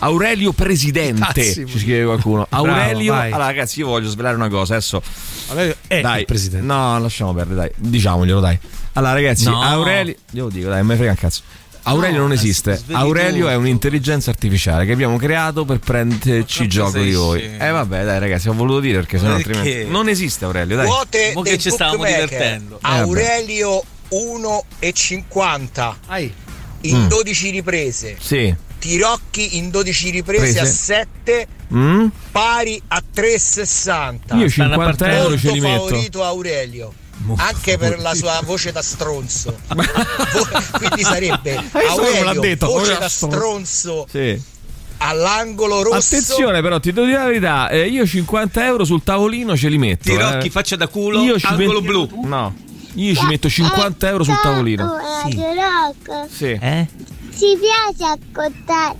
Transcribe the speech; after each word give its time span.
Aurelio 0.00 0.52
Presidente, 0.52 1.42
ci 1.42 1.78
scrive 1.78 2.04
qualcuno. 2.04 2.46
Bravo, 2.48 2.66
Aurelio, 2.66 3.12
vai. 3.14 3.32
allora 3.32 3.46
ragazzi, 3.46 3.80
io 3.80 3.86
voglio 3.86 4.08
svelare 4.10 4.36
una 4.36 4.48
cosa 4.48 4.74
adesso. 4.74 5.02
Aurelio 5.48 5.76
è 5.86 6.00
dai, 6.02 6.20
il 6.20 6.26
presidente. 6.26 6.66
No, 6.66 6.98
lasciamo 6.98 7.32
perdere, 7.32 7.56
dai. 7.56 7.70
Diciamoglielo, 7.76 8.40
dai. 8.40 8.58
Allora, 8.92 9.12
ragazzi, 9.14 9.44
No. 9.44 9.62
Aurelio. 9.62 10.14
Io 10.32 10.44
lo 10.44 10.50
dico, 10.50 10.68
dai, 10.68 10.82
me 10.84 10.94
frega 10.96 11.10
un 11.12 11.16
cazzo. 11.16 11.42
Aurelio 11.88 12.16
No, 12.18 12.22
non 12.24 12.32
esiste. 12.32 12.80
Aurelio 12.92 13.40
tutto. 13.40 13.48
è 13.50 13.54
un'intelligenza 13.54 14.30
artificiale 14.30 14.84
che 14.86 14.92
abbiamo 14.92 15.16
creato 15.16 15.64
per 15.64 15.78
prenderci 15.78 16.68
gioco 16.68 16.98
di 16.98 17.12
voi. 17.12 17.40
scemo. 17.40 17.64
Eh 17.64 17.70
vabbè, 17.70 18.04
dai, 18.04 18.18
ragazzi, 18.18 18.48
ho 18.48 18.52
voluto 18.54 18.80
dire 18.80 18.98
perché 18.98 19.18
sennò 19.18 19.34
Perché? 19.36 19.52
altrimenti 19.58 19.90
non 19.90 20.08
esiste 20.08 20.44
Aurelio, 20.44 20.76
dai. 20.76 20.86
Quote 20.86 21.32
Mo 21.34 21.42
che 21.42 21.50
del 21.50 21.58
ci 21.58 21.70
stavamo 21.70 21.96
bookmaker. 21.98 22.28
divertendo. 22.28 22.76
Eh. 22.76 22.78
Aurelio 22.82 23.82
1,50 24.10 25.94
Ai. 26.06 26.32
in 26.82 26.96
Mm. 26.96 27.08
12 27.08 27.50
riprese. 27.50 28.16
Sì. 28.20 28.54
Tirocchi 28.78 29.56
in 29.56 29.70
12 29.70 30.10
riprese 30.10 30.42
Prese. 30.42 30.60
a 30.60 30.64
7 30.64 31.46
Mm? 31.74 32.06
pari 32.30 32.80
a 32.88 33.02
3,60. 33.12 34.36
Io 34.36 34.48
Stanno 34.48 34.48
50 34.48 34.76
partendo. 34.78 35.14
euro 35.24 35.36
ce 35.36 35.46
Molto 35.48 35.52
li 35.52 35.60
metto. 35.60 35.86
favorito 35.88 36.24
Aurelio. 36.24 36.92
Anche 37.36 37.76
per 37.78 37.98
la 38.00 38.14
sua 38.14 38.40
voce 38.44 38.72
da 38.72 38.82
stronzo. 38.82 39.56
Quindi 40.78 41.02
sarebbe 41.02 41.56
Aurelio, 41.88 42.40
detto, 42.40 42.66
voce 42.66 42.96
da 42.98 43.08
stronzo 43.08 44.06
Sì. 44.10 44.40
all'angolo 44.98 45.82
rosso. 45.82 45.96
Attenzione, 46.16 46.62
però, 46.62 46.78
ti 46.80 46.92
devo 46.92 47.06
dire 47.06 47.18
la 47.18 47.24
verità. 47.26 47.68
eh, 47.68 47.86
io 47.88 48.06
50 48.06 48.64
euro 48.66 48.84
sul 48.84 49.02
tavolino 49.02 49.56
ce 49.56 49.68
li 49.68 49.78
metto. 49.78 50.10
Tirocchi, 50.10 50.46
eh. 50.46 50.50
faccia 50.50 50.76
da 50.76 50.88
culo, 50.88 51.22
Io 51.22 51.38
ci 51.38 51.46
angolo 51.46 51.80
metto- 51.80 52.06
blu. 52.06 52.26
No. 52.26 52.54
Io 52.94 53.14
ci 53.14 53.26
metto 53.26 53.48
50 53.48 54.08
euro 54.08 54.24
sul 54.24 54.38
tavolino. 54.42 54.84
Rock. 54.86 56.30
Sì. 56.34 56.46
Eh? 56.60 56.88
Ci 57.38 57.56
piace 57.60 58.18
ascoltare 58.34 58.96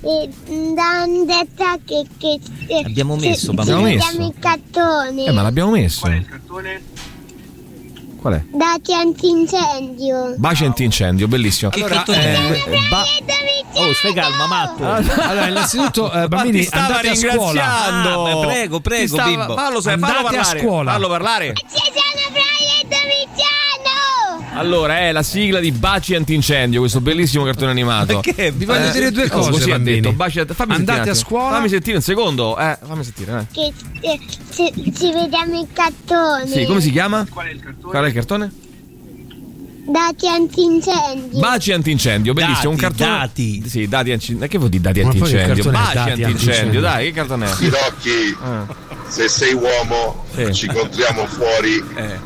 Dandetta 0.47 1.77
che, 1.85 2.05
che, 2.17 2.39
che 2.69 2.83
Abbiamo 2.85 3.17
messo, 3.17 3.53
bambino. 3.53 3.83
vediamo 3.83 4.27
i 4.29 4.35
cartoni 4.39 5.27
Eh, 5.27 5.33
ma 5.33 5.43
l'abbiamo 5.43 5.73
messo. 5.73 6.07
Qual 8.21 8.35
è? 8.35 8.43
dati 8.51 8.93
antincendio 8.95 10.35
Baci 10.39 10.65
antincendio, 10.65 11.29
bellissimo. 11.29 11.71
Che 11.71 11.79
Allora, 11.79 11.95
cartone 11.97 12.19
è? 12.21 12.69
eh, 12.69 12.79
ba- 12.91 13.05
Oh, 13.75 13.93
stai 13.93 14.13
calma, 14.13 14.47
matto. 14.47 14.85
Allora, 14.85 15.47
innanzitutto, 15.47 16.11
eh, 16.11 16.27
bambini, 16.27 16.67
andate 16.73 17.11
a 17.11 17.15
scuola. 17.15 17.85
Ah, 17.85 18.41
prego, 18.45 18.81
prego, 18.81 19.15
stava- 19.15 19.29
bimbo. 19.29 19.55
Fallo, 19.55 19.81
sai, 19.81 19.99
fallo 19.99 20.17
Andate 20.17 20.37
a 20.37 20.41
parlare. 20.41 20.59
scuola. 20.61 20.91
Fallo 20.93 21.09
parlare. 21.09 21.53
ci 21.55 21.63
sono 21.69 22.31
Brian 22.33 22.81
e 22.81 22.83
Domiziano 22.83 23.68
Allora, 24.59 24.99
è 24.99 25.13
la 25.13 25.23
sigla 25.23 25.61
di 25.61 25.71
Baci 25.73 26.15
antincendio, 26.15 26.81
questo 26.81 27.01
bellissimo 27.01 27.45
cartone 27.45 27.71
animato. 27.71 28.21
Perché? 28.21 28.51
Vi 28.51 28.65
voglio 28.65 28.89
Eh, 28.89 28.93
dire 28.93 29.11
due 29.13 29.25
oh, 29.25 29.29
cose, 29.29 29.51
Così 29.51 29.71
ha 29.71 29.79
detto, 29.79 30.13
baci, 30.13 30.39
fammi 30.39 30.47
sentire 30.55 30.75
Andate 30.75 31.01
un 31.03 31.09
a 31.09 31.15
scuola. 31.15 31.57
Fammi 31.57 31.69
sentire 31.69 31.97
un 31.97 32.03
secondo. 32.03 32.59
Eh, 32.59 32.79
fammi 32.87 33.05
sentire. 33.05 33.47
eh. 33.51 33.53
che 33.53 33.73
eh, 34.01 34.19
ci, 34.53 34.93
ci 34.97 35.13
vediamo 35.13 35.61
i 35.61 35.67
cartoni 35.73 36.49
Sì, 36.51 36.65
come 36.65 36.81
si 36.81 36.91
chiama? 36.91 37.27
Qual 37.31 37.47
è 37.47 37.51
il 37.51 37.61
cartone? 37.61 37.91
Qual 37.93 38.05
è 38.05 38.07
il 38.09 38.13
cartone? 38.15 38.53
dati 39.91 40.29
antincendio 40.29 41.39
Baci 41.41 41.73
antincendio, 41.73 42.35
bellissimo. 42.35 42.71
un 42.73 42.77
Dati, 42.77 42.95
cartone. 42.97 43.19
dati. 43.21 43.69
Sì, 43.69 43.89
dati 43.89 44.11
antincendio. 44.13 44.47
Che 44.49 44.59
vuol 44.59 44.71
dire 44.71 44.83
dati 44.83 44.99
il 44.99 45.05
antincendio? 45.07 45.55
cartone 45.55 45.79
Baci 45.79 45.95
dati 45.95 46.11
antincendio, 46.11 46.27
antincendio. 46.27 46.81
dai, 46.81 47.05
che 47.07 47.13
cartone 47.13 47.47
è? 47.51 47.55
Tirocchi, 47.57 48.37
se 49.09 49.29
sei 49.29 49.55
uomo, 49.55 50.25
Sì. 50.35 50.53
ci 50.55 50.67
incontriamo 50.67 51.27
fuori 51.27 51.83
Eh. 51.97 52.19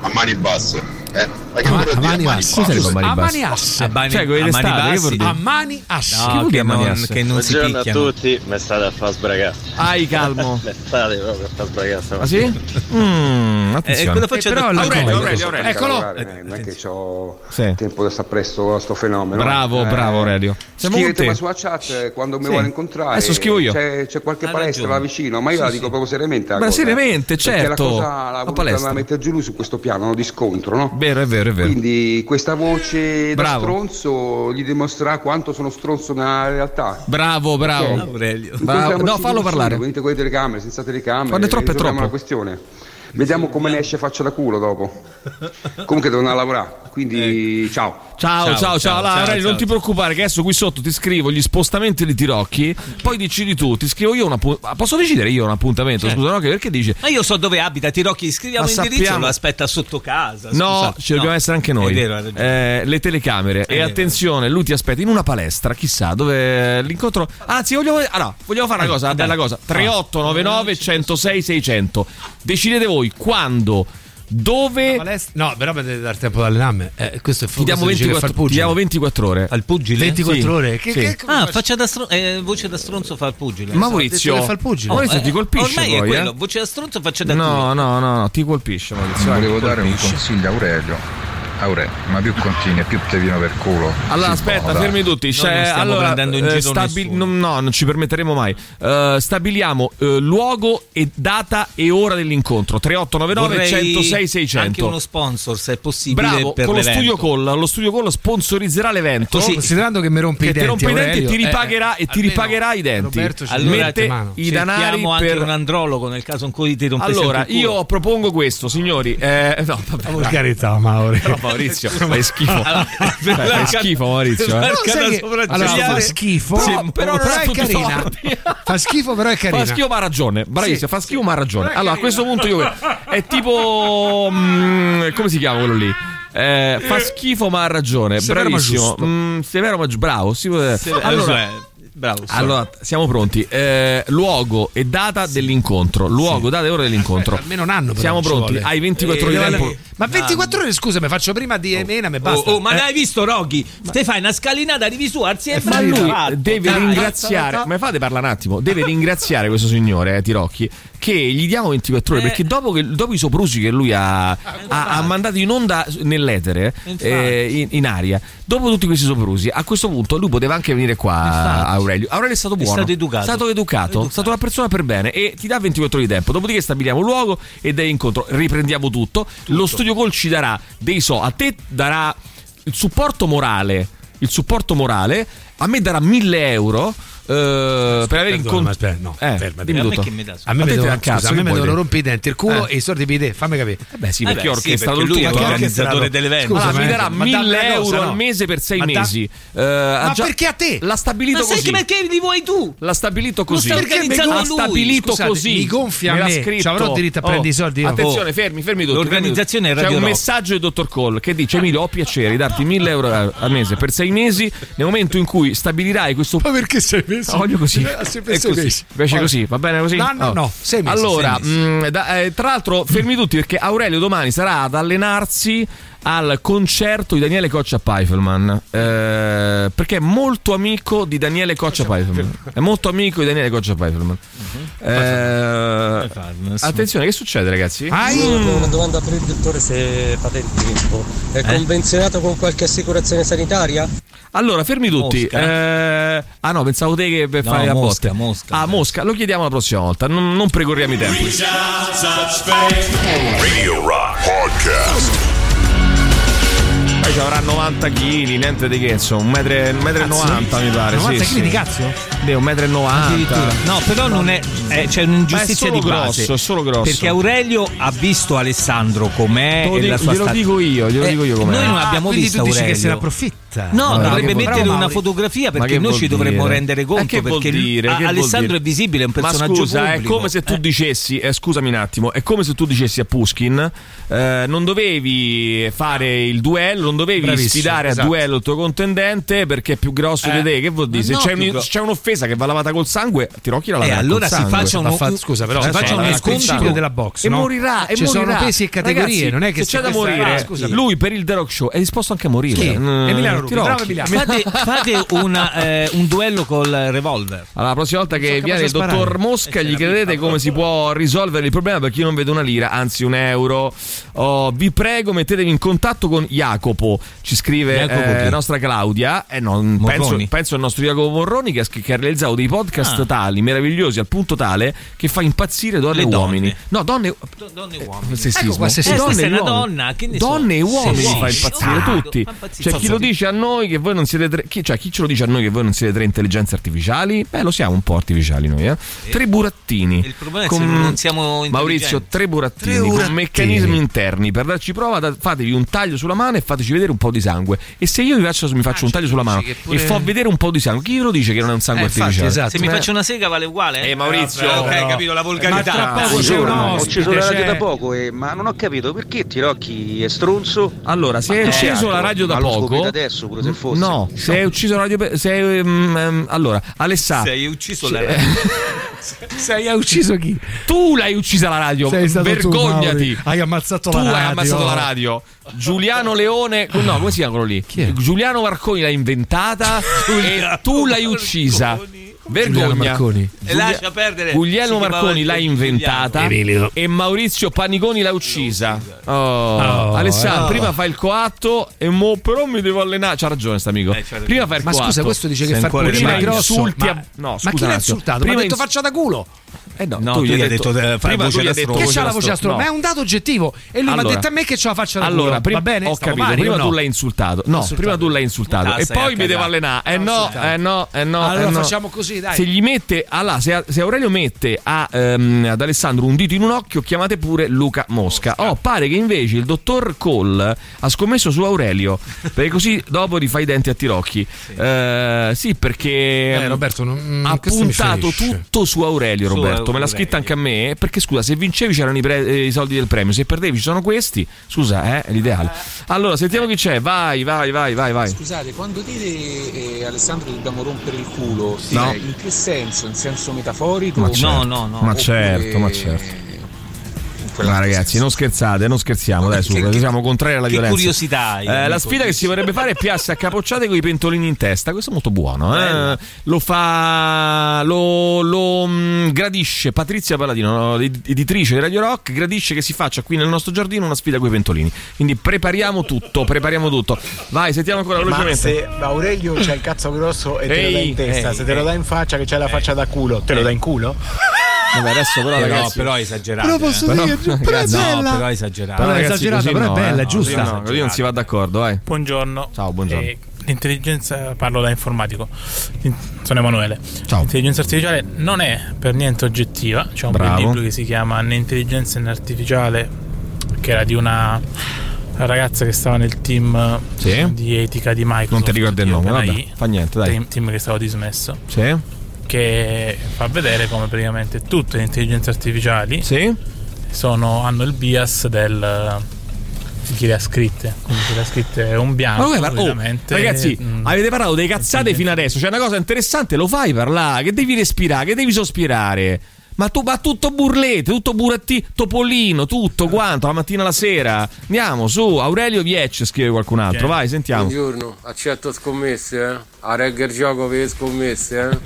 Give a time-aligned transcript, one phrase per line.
[0.00, 0.82] a mani basse.
[1.12, 1.28] Eh?
[1.52, 3.84] Ma che Ma- vuol a mani a mani A mani asse.
[3.84, 5.16] A mani- Cioè, a mani bassi.
[5.16, 5.16] vuol?
[5.28, 6.14] A mani asse.
[6.16, 7.12] Che vuol No, dire che non, asse?
[7.14, 8.06] che non si Buongiorno a picchiano.
[8.12, 9.54] tutti, mi state a far sbragare.
[9.74, 10.60] Ai, calmo.
[10.64, 12.62] Mi state proprio a far sbragare Ah sì?
[12.94, 13.49] Mm, Eh,
[13.80, 14.18] attenzione.
[14.24, 15.68] Eh, però da la Aurelio, Aurelio, Aurelio.
[15.70, 16.14] Eccolo.
[16.14, 17.74] Eh, non è che ho Sì.
[17.76, 19.42] tempo di stare presto a sto fenomeno.
[19.42, 20.56] Bravo, Eh, bravo Aurelio.
[20.76, 21.34] Siamo con Scrivetemi te.
[21.34, 22.50] sulla chat eh, quando mi Sì.
[22.50, 23.10] vuole incontrare.
[23.16, 23.72] Adesso scrivo io.
[23.72, 25.00] C'è, c'è qualche Ha palestra ragione.
[25.00, 26.52] là vicino, ma io la dico proprio seriamente.
[26.52, 27.36] la Ma cosa, seriamente, eh.
[27.36, 27.68] Perché certo.
[27.84, 28.92] la cosa La voluta palestra.
[28.92, 30.92] mettere giù lui su questo piano no, di scontro, no?
[30.94, 31.68] Vero, è vero, è vero.
[31.68, 33.60] Quindi questa voce da Bravo.
[33.60, 37.02] stronzo gli dimostrerà quanto sono stronzo nella realtà.
[37.06, 37.98] Bravo, bravo.
[38.00, 38.56] Aurelio.
[38.60, 39.76] No, fallo parlare.
[39.76, 41.28] Venite con le telecamere, senza telecamere.
[41.28, 42.00] Quando è troppo, è troppo.
[42.00, 42.58] la questione.
[43.12, 45.02] Vediamo come ne esce faccia da culo dopo.
[45.84, 48.08] Comunque devo andare a lavorare, quindi ciao.
[48.16, 49.56] Ciao, ciao, ciao, ciao, Allora, ciao, Aurelio, non ciao.
[49.58, 53.76] ti preoccupare, che adesso qui sotto ti scrivo gli spostamenti di tirocchi, poi decidi tu,
[53.76, 54.76] ti scrivo io un appuntamento.
[54.76, 56.06] Posso decidere io un appuntamento?
[56.06, 56.20] Certo.
[56.20, 56.38] Scusa, no?
[56.38, 56.94] Che perché dici?
[57.00, 60.50] Ma io so dove abita Tirocchi, scriviamo Ma l'indirizzo sappiamo- lo aspetta sotto casa.
[60.52, 61.00] No, scusate.
[61.00, 61.36] ci dobbiamo No.
[61.36, 61.90] essere anche noi.
[61.92, 62.30] È vero.
[62.34, 63.64] Eh, le telecamere.
[63.66, 67.26] e attenzione, lui ti aspetta in una palestra, chissà, dove l'incontro.
[67.46, 69.58] Anzi, vogliamo, ah, no, vogliamo fare una cosa, una bella cosa.
[69.64, 72.06] 3899 106 600.
[72.42, 73.86] Decidete voi quando,
[74.28, 74.94] dove.
[74.96, 76.88] Palestra- No, però potete dar tempo ad allenarmi.
[76.94, 79.46] Eh, questo è Ti diamo, questo dice che 24, fa il ti diamo 24 ore.
[79.50, 79.98] Al pugile?
[80.04, 80.46] 24 Sì.
[80.48, 80.78] ore?
[80.78, 80.98] Che, Sì.
[81.00, 83.74] che- Ah, faccia da stronzo, eh, voce da stronzo fa il pugile.
[83.74, 84.92] Maurizio, detto che fa il pugile.
[84.92, 86.34] Maurizio eh, ti colpisce Ormai poi, è quello, eh?
[86.36, 89.32] voce da stronzo faccia da No, no, no, no, ti colpisce Maurizio.
[89.32, 90.96] Volevo ti dare un consiglio a Aurelio.
[91.60, 93.92] Aure, ma più continui e più te viene per culo.
[94.08, 94.82] Allora, aspetta, dai.
[94.82, 95.30] fermi tutti.
[95.30, 97.24] Cioè, non stiamo allora, prendendo in eh, giro nessuno.
[97.24, 98.56] no, no, non ci permetteremo mai.
[98.78, 102.80] Eh, stabiliamo eh, luogo e data e ora dell'incontro.
[102.80, 104.66] 3899 Vorrei 106 600.
[104.66, 106.28] Anche uno sponsor, se è possibile.
[106.28, 109.38] Bravo, per con lo studio Call, lo studio Call sponsorizzerà l'evento.
[109.38, 111.46] Così, considerando che mi rompi che i ti denti, rompe i denti e ti eh,
[111.46, 113.18] ripagherà, e ti ripagherà i denti.
[113.18, 114.32] Roberto ci Allora, Mette mano.
[114.36, 117.84] i danari Cerchiamo anche per un andrologo nel caso in cui ti rompesse Allora, io
[117.84, 119.14] propongo questo, signori.
[119.18, 121.18] Eh, no, vabbè, Per carità, Mauro.
[121.50, 122.62] Maurizio, fai schifo.
[122.62, 122.86] Fai,
[123.34, 124.60] fai schifo, Maurizio.
[124.60, 124.70] eh.
[124.84, 128.00] Che- allora, fa schifo, Sì, però, però è carina.
[128.02, 128.38] torti.
[128.64, 129.64] Fa schifo, però è carina.
[129.64, 131.72] Fa schifo ma ha ragione, bravissimo, Sì, fa schifo ma ha ragione.
[131.74, 132.72] Allora a questo punto io
[133.08, 135.92] è tipo mm, come si chiama quello lì?
[136.32, 138.78] Eh, fa schifo ma ha ragione, Severo ma bravissimo.
[138.78, 139.04] giusto.
[139.04, 140.32] Mm, severo ma bravo.
[140.32, 140.78] sì, eh.
[141.02, 141.48] Allora, eh,
[142.00, 142.24] bravo.
[142.26, 142.34] sì.
[142.34, 143.46] allora, siamo pronti.
[143.48, 146.06] Eh, luogo e data dell'incontro.
[146.08, 147.36] Luogo, data e ora dell'incontro.
[147.36, 148.52] Almeno un anno però Siamo pronti.
[148.52, 148.62] vuole.
[148.66, 149.74] Hai 24 ore Eh, di tempo.
[149.96, 152.50] Ma 24 ore, scusa, mi faccio prima di Emena Oh, basta.
[152.52, 153.64] oh, ma Eh, l'hai visto Roghi?
[153.92, 156.34] Te fai una scalinata, arrivi su, alzi e Ma lui fatto.
[156.36, 156.78] deve Dai.
[156.80, 160.68] ringraziare, ma fate parlare un attimo, deve ringraziare questo signore, eh, Tirocchi,
[161.00, 162.26] che gli diamo 24 ore, Eh.
[162.28, 164.38] perché dopo, che, dopo i soprusi che lui ha, ha,
[164.68, 169.88] ha mandato in onda nell'etere, eh, in, in aria, dopo tutti questi soprusi, a questo
[169.88, 171.70] punto lui poteva anche venire qua, Infatti.
[171.70, 172.06] Aurelio.
[172.10, 173.22] Aurelio è stato È buono, stato educato.
[173.24, 176.12] è stato educato, è stata una persona per bene e ti dà 24 ore di
[176.12, 179.26] tempo, dopodiché stabiliamo luogo e dai incontro, riprendiamo tutto.
[179.46, 182.14] Lo studio call ci darà dei so, a te darà
[182.64, 183.88] il supporto morale,
[184.18, 185.26] il supporto morale,
[185.56, 186.94] a me darà 1000 euro.
[187.30, 189.70] Eh, per ma aspetta, no, eh, fermati.
[189.70, 190.36] A me che mi dà?
[190.44, 192.72] A me, devono, cazzo, a me mi devono rompere i denti il culo Eh.
[192.74, 193.78] e i soldi per te, fammi capire.
[193.92, 196.08] Eh beh, sì, Eh perché beh, sì, lui è Ma che organizzatore orchestrato?
[196.08, 196.54] dell'evento.
[196.54, 198.10] Allora, Scusa, mi darà ma dammi 1000 una cosa, euro no.
[198.10, 199.22] al mese per 6 Ma da- mesi.
[199.22, 199.28] Eh,
[199.62, 200.78] Ma già- perché a te?
[200.80, 201.66] L'ha stabilito Ma sai così.
[201.66, 202.74] che perché li vuoi tu?
[202.78, 203.68] L'ha stabilito così.
[203.68, 204.46] sta organizzando ha lui.
[204.58, 205.52] stabilito Scusate, così.
[205.54, 206.42] mi gonfia l'ha me.
[206.42, 206.68] scritto.
[206.68, 207.88] Avrò diritto a prendere i soldi io?
[207.88, 208.32] Attenzione, Oh.
[208.32, 208.94] fermi, fermi tutti.
[208.96, 209.82] L'organizzazione è tutti.
[209.84, 212.90] C'è Radio un messaggio del dottor Cole che dice: Emilio, ho piacere di darti 1000
[212.90, 214.50] euro al mese per 6 mesi.
[214.74, 216.40] Nel momento in cui stabilirai questo.
[216.42, 217.18] Ma perché sei mesi?
[217.26, 217.82] Ah, Voglio così.
[217.82, 218.84] Eh, sempre È così.
[218.94, 219.20] piace Vabbè.
[219.20, 219.96] così, va bene così?
[219.96, 220.32] No, no, Oh.
[220.32, 220.52] no,
[220.82, 225.66] mesi, Allora, mh, da- eh, tra l'altro, fermi tutti perché Aurelio domani sarà ad allenarsi
[226.02, 228.60] al concerto di Daniele Coccia Pfeifferman.
[228.70, 232.32] eh, perché è molto amico di Daniele Coccia Pfeifferman.
[232.54, 234.16] È molto amico di Daniele Coccia Pfeifferman.
[234.82, 236.08] Eh,
[236.60, 237.86] attenzione, che succede, ragazzi?
[237.86, 241.04] Una domanda per il dottore se fate il tempo.
[241.32, 241.42] È Eh?
[241.42, 243.88] convenzionato con qualche assicurazione sanitaria?
[244.32, 245.26] Allora, fermi tutti.
[245.26, 248.22] Eh, ah no, pensavo te che per No, fare la Mosca, botte.
[248.22, 248.54] Mosca.
[248.60, 250.06] Ah, Mosca, lo chiediamo la prossima volta.
[250.06, 251.28] Non, non precorriamo i tempi.
[253.40, 255.39] Radio Rock Podcast.
[257.10, 258.02] Poi ci avrà 90 kg,
[258.38, 260.24] niente di che, insomma, un metro, un metro e Cazzo?
[260.26, 260.96] 90 mi pare.
[260.96, 261.40] 90 sì, chili sì.
[261.40, 261.92] di cazzo?
[262.22, 263.06] Beh, un metro e 90.
[263.06, 263.52] Addirittura.
[263.64, 264.40] No, però non è.
[264.68, 266.02] eh, c'è un'ingiustizia è di solo base.
[266.14, 266.82] grosso, è solo grosso.
[266.82, 269.64] Perché Aurelio ha visto Alessandro com'è.
[269.66, 271.52] Lo e dico- la sua glielo dico io, glielo dico io com'è.
[271.52, 273.39] Noi non Ah, abbiamo quindi visto tu dici che se ne approfitta.
[273.72, 274.92] No, Ma dovrebbe mettere una Mauri.
[274.92, 276.54] fotografia Ma perché noi ci dovremmo dire?
[276.54, 277.04] rendere Eh, conto.
[277.06, 277.88] che vuol perché dire?
[277.88, 278.58] a- Che vuol Alessandro dire?
[278.58, 280.14] è visibile, è un Ma personaggio scusa, è pubblico.
[280.16, 280.60] come se tu Eh.
[280.60, 283.72] dicessi, eh, scusami un attimo, è come se tu dicessi a Pushkin,
[284.08, 288.06] eh, non dovevi fare il duello, non dovevi Bravissimo, sfidare esatto.
[288.06, 290.60] a duello il tuo contendente perché è più grosso Eh, di te.
[290.60, 291.02] Che vuol dire?
[291.02, 293.76] Se no, c'è, un- gro- c'è un'offesa che va lavata col sangue, ti rocchi la
[293.78, 295.98] Eh, lavata allora si faccia un- Ma fa- scusa, però Eh, si faccia sì, un
[295.98, 296.72] lavata col principio sangue.
[296.72, 297.24] della box.
[297.24, 297.36] E no?
[297.38, 298.38] morirà, e Ci sono morirà.
[298.44, 300.38] pesi e categorie, non è che se c'è da morire.
[300.46, 300.68] Scusa.
[300.68, 302.78] Lui per il The Rock Show è disposto anche a morire.
[302.78, 303.68] Mm, Emiliano Rubi, Tirocchi.
[303.68, 304.08] bravo Emiliano.
[304.18, 307.46] Fate, fate una, eh, un duello col revolver.
[307.54, 309.18] Allora, la prossima volta che viene il dottor.
[309.18, 312.70] Mosca, gli chiedete come si può risolvere il problema perché io non vedo una lira,
[312.70, 313.72] anzi un euro.
[314.12, 316.98] Oh, vi prego, mettetevi in contatto con Jacopo.
[317.22, 319.26] Ci scrive Jacopo eh, nostra Claudia.
[319.28, 320.26] Eh, no, penso, Morroni.
[320.28, 323.04] penso al nostro Jacopo Morroni che ha, che ha realizzato dei podcast Ah.
[323.06, 326.54] tali, meravigliosi, al punto tale che fa impazzire donne e uomini.
[326.68, 327.14] No, donne.
[327.52, 328.16] Donne e uomini.
[328.16, 328.48] Sessismo.
[328.50, 329.08] Ecco qua, sessismo.
[329.08, 329.94] Eh, Eh, e una donna.
[330.12, 332.18] Donne e uomini Sì, fa impazzire tutti.
[332.26, 332.70] impazzire.
[332.70, 334.44] Cioè, chi lo dice a noi che voi non siete tre.
[334.46, 337.24] Chi, cioè, chi ce lo dice a noi che voi non siete tre intelligenze artificiali?
[337.28, 338.76] Beh, lo siamo un po' artificiali noi, eh.
[339.10, 339.98] Tre burattini.
[340.04, 343.14] Il problema è che non siamo Maurizio, tre burattini, Tre con burattini.
[343.14, 344.30] meccanismi interni.
[344.32, 347.20] Per darci prova, da- fatevi un taglio sulla mano e fateci vedere un po' di
[347.20, 347.58] sangue.
[347.78, 350.28] E se io vi faccio, mi faccio un taglio sulla mano pure- e fa vedere
[350.28, 352.02] un po' di sangue, chi ve lo dice che non è un sangue Eh, infatti,
[352.02, 352.28] artificiale?
[352.30, 352.50] esatto.
[352.50, 352.70] Se mi Eh.
[352.70, 353.88] faccio una sega vale uguale?
[353.88, 354.86] Eh, Maurizio, Vabbè, ok, però.
[354.88, 355.72] capito la Ma volgarità.
[355.72, 358.54] tra poco c'è un Buongiorno, ho acceso la radio da poco, e- ma non ho
[358.54, 360.72] capito perché Tirocchi è stronzo.
[360.84, 362.66] Allora, se hai Ma acceso la radio da ma poco.
[362.66, 363.78] scoprite adesso pure se fosse.
[363.80, 364.96] No, se hai ucciso la radio.
[364.96, 367.22] per- Se hai, ehm, ehm, allora, Alessà.
[367.22, 368.24] Se hai ucciso la radio.
[369.36, 370.36] Sei hai ucciso chi?
[370.66, 371.88] Tu l'hai uccisa la radio.
[371.88, 372.84] Sei stato tu, Vergognati.
[372.86, 373.18] Mauri.
[373.24, 374.28] Hai ammazzato tu la hai radio.
[374.30, 375.22] ammazzato la radio.
[375.54, 376.68] Giuliano Leone.
[376.72, 377.64] No, come si chiama quello lì?
[377.64, 377.92] Chi è?
[377.92, 381.78] Giuliano Marconi l'ha inventata e tu l'hai uccisa.
[382.30, 382.96] Vergogna.
[383.44, 384.32] E lascia perdere.
[384.32, 386.70] Guglielmo Marconi l'ha inventata Emilio.
[386.72, 388.80] e Maurizio Paniconi l'ha uccisa.
[389.04, 390.48] Oh, Oh, Alessandro, eh.
[390.50, 393.16] prima fa il coatto e mo però mi devo allenare.
[393.16, 393.92] C'ha ragione sta amico.
[393.92, 394.86] Eh, prima fa il Ma coatto.
[394.86, 396.62] scusa, questo dice che far in cuore grosso.
[396.76, 398.18] ma, a- no, ma chi l'ha insultato?
[398.20, 399.26] Prima Ma ha detto ins- faccia da culo.
[399.80, 401.54] Eh no, No, tu tu gli hai detto, detto, eh, prima voce tu gli hai
[401.54, 401.72] detto.
[401.72, 402.58] Che c'ha la voce stronzo?
[402.58, 403.54] Ma è un dato oggettivo.
[403.70, 405.06] E lui mi ha Allora- detto a me che c'ha la faccia da.
[405.06, 405.86] Allora, prima, Va bene?
[405.86, 406.68] ho capito, o prima no?
[406.68, 407.42] tu l'hai insultato.
[407.46, 407.80] No, Insultato.
[407.80, 408.68] prima tu l'hai insultato.
[408.72, 409.94] Ah, e poi mi devo allenare.
[409.94, 411.26] Eh No, eh no, eh no.
[411.26, 412.34] Allora eh facciamo così, dai.
[412.34, 416.42] Se gli mette, allora, se, se Aurelio mette a, ehm, ad Alessandro un dito in
[416.42, 418.34] un occhio, chiamate pure Luca Mosca.
[418.36, 421.98] Oh, pare che invece il dottor Cole ha scommesso su Aurelio.
[422.34, 424.26] Perché così dopo rifai i denti a tirocchi.
[424.56, 429.28] Eh, sì, perché Eh, Roberto, non- mm, ha puntato tutto su Aurelio.
[429.28, 429.34] Su
[429.70, 430.74] Roberto, me l'ha scritta anche a me.
[430.78, 433.62] Perché scusa, se vincevi c'erano i, pre- eh, i soldi del premio, se perdevi ci
[433.62, 434.26] sono questi.
[434.46, 435.50] Scusa, eh, è l'ideale.
[435.88, 436.80] Allora, sentiamo chi c'è.
[436.80, 438.08] Vai, vai, vai, vai, vai.
[438.08, 441.92] Scusate, quando dite eh, Alessandro dobbiamo rompere il culo, No.
[441.92, 442.86] eh, in che senso?
[442.86, 444.00] In senso metaforico?
[444.00, 444.68] Ma certo, no, no.
[444.68, 446.28] Ma oppure certo, ma certo.
[447.38, 450.74] Ma ragazzi, non scherzate, non scherziamo, dai, su, Che- siamo contrari alla che violenza.
[450.76, 454.26] curiosità Eh, la sfida che si vorrebbe fare è piazza a capocciate con i pentolini
[454.28, 454.72] in testa.
[454.72, 455.56] Questo è molto buono.
[455.58, 455.96] eh.
[456.24, 457.62] Lo fa.
[457.64, 462.12] Lo, lo, mh, gradisce Patrizia Paladino, no, ed- editrice di Radio Rock.
[462.12, 464.70] Gradisce che si faccia qui nel nostro giardino una sfida con i pentolini.
[464.96, 466.98] Quindi prepariamo tutto, prepariamo tutto.
[467.28, 468.36] Vai, sentiamo ancora Ma velocemente.
[468.40, 471.44] se Aurelio c'ha il cazzo grosso e te lo Ehi, dà in testa, ehi, se
[471.44, 471.66] te lo ehi.
[471.66, 473.94] dà in faccia che c'hai la faccia da culo, te lo dà in culo?
[474.74, 475.76] Vabbè, adesso però, Eh, no, ragazzi.
[475.78, 476.46] però è esagerato.
[476.46, 476.94] Però posso eh.
[476.94, 478.10] dire, però è no, bella.
[478.12, 478.80] però è esagerato.
[478.82, 480.04] Però è ragazzi, esagerata, però no, è bella, eh.
[480.04, 480.40] è giusta.
[480.40, 481.78] Così no, così non si va d'accordo, vai.
[481.84, 482.50] Buongiorno.
[482.54, 483.04] Ciao, buongiorno.
[483.06, 485.28] Eh, l'intelligenza, parlo da informatico,
[485.82, 486.78] In- sono Emanuele.
[487.06, 487.20] Ciao.
[487.20, 490.38] L'intelligenza artificiale non è per niente oggettiva, c'è un bel Bravo.
[490.40, 492.88] libro che si chiama Né intelligenza né artificiale,
[493.60, 494.40] che era di una
[495.16, 497.32] ragazza che stava nel team Sì.
[497.34, 498.30] di etica di Microsoft.
[498.32, 500.10] Non ti ricordo il nome, vabbè, fa niente, dai.
[500.10, 501.36] Team, team che stava dismesso.
[501.46, 501.76] Sì?
[502.30, 506.32] Che fa vedere come praticamente tutte le intelligenze artificiali Sì?
[506.88, 508.98] sono- hanno il bias del
[509.96, 510.72] chi le ha scritte.
[510.82, 512.28] Quindi chi le ha scritte è un bianco.
[512.28, 512.76] Ma par- oh,
[513.08, 515.40] ragazzi, mm, avete parlato dei cazzate fino adesso.
[515.40, 519.20] C'è una cosa interessante, lo fai parlare, che devi respirare, che devi sospirare.
[519.60, 524.26] Ma tu ma tutto burlete, tutto buratti, topolino, tutto quanto, la mattina alla sera.
[524.44, 527.42] Andiamo su, Aurelio Viec scrive qualcun altro, vai, sentiamo.
[527.42, 529.38] Buongiorno, accetto scommesse, eh?
[529.60, 531.58] A regger gioco per le scommesse, eh?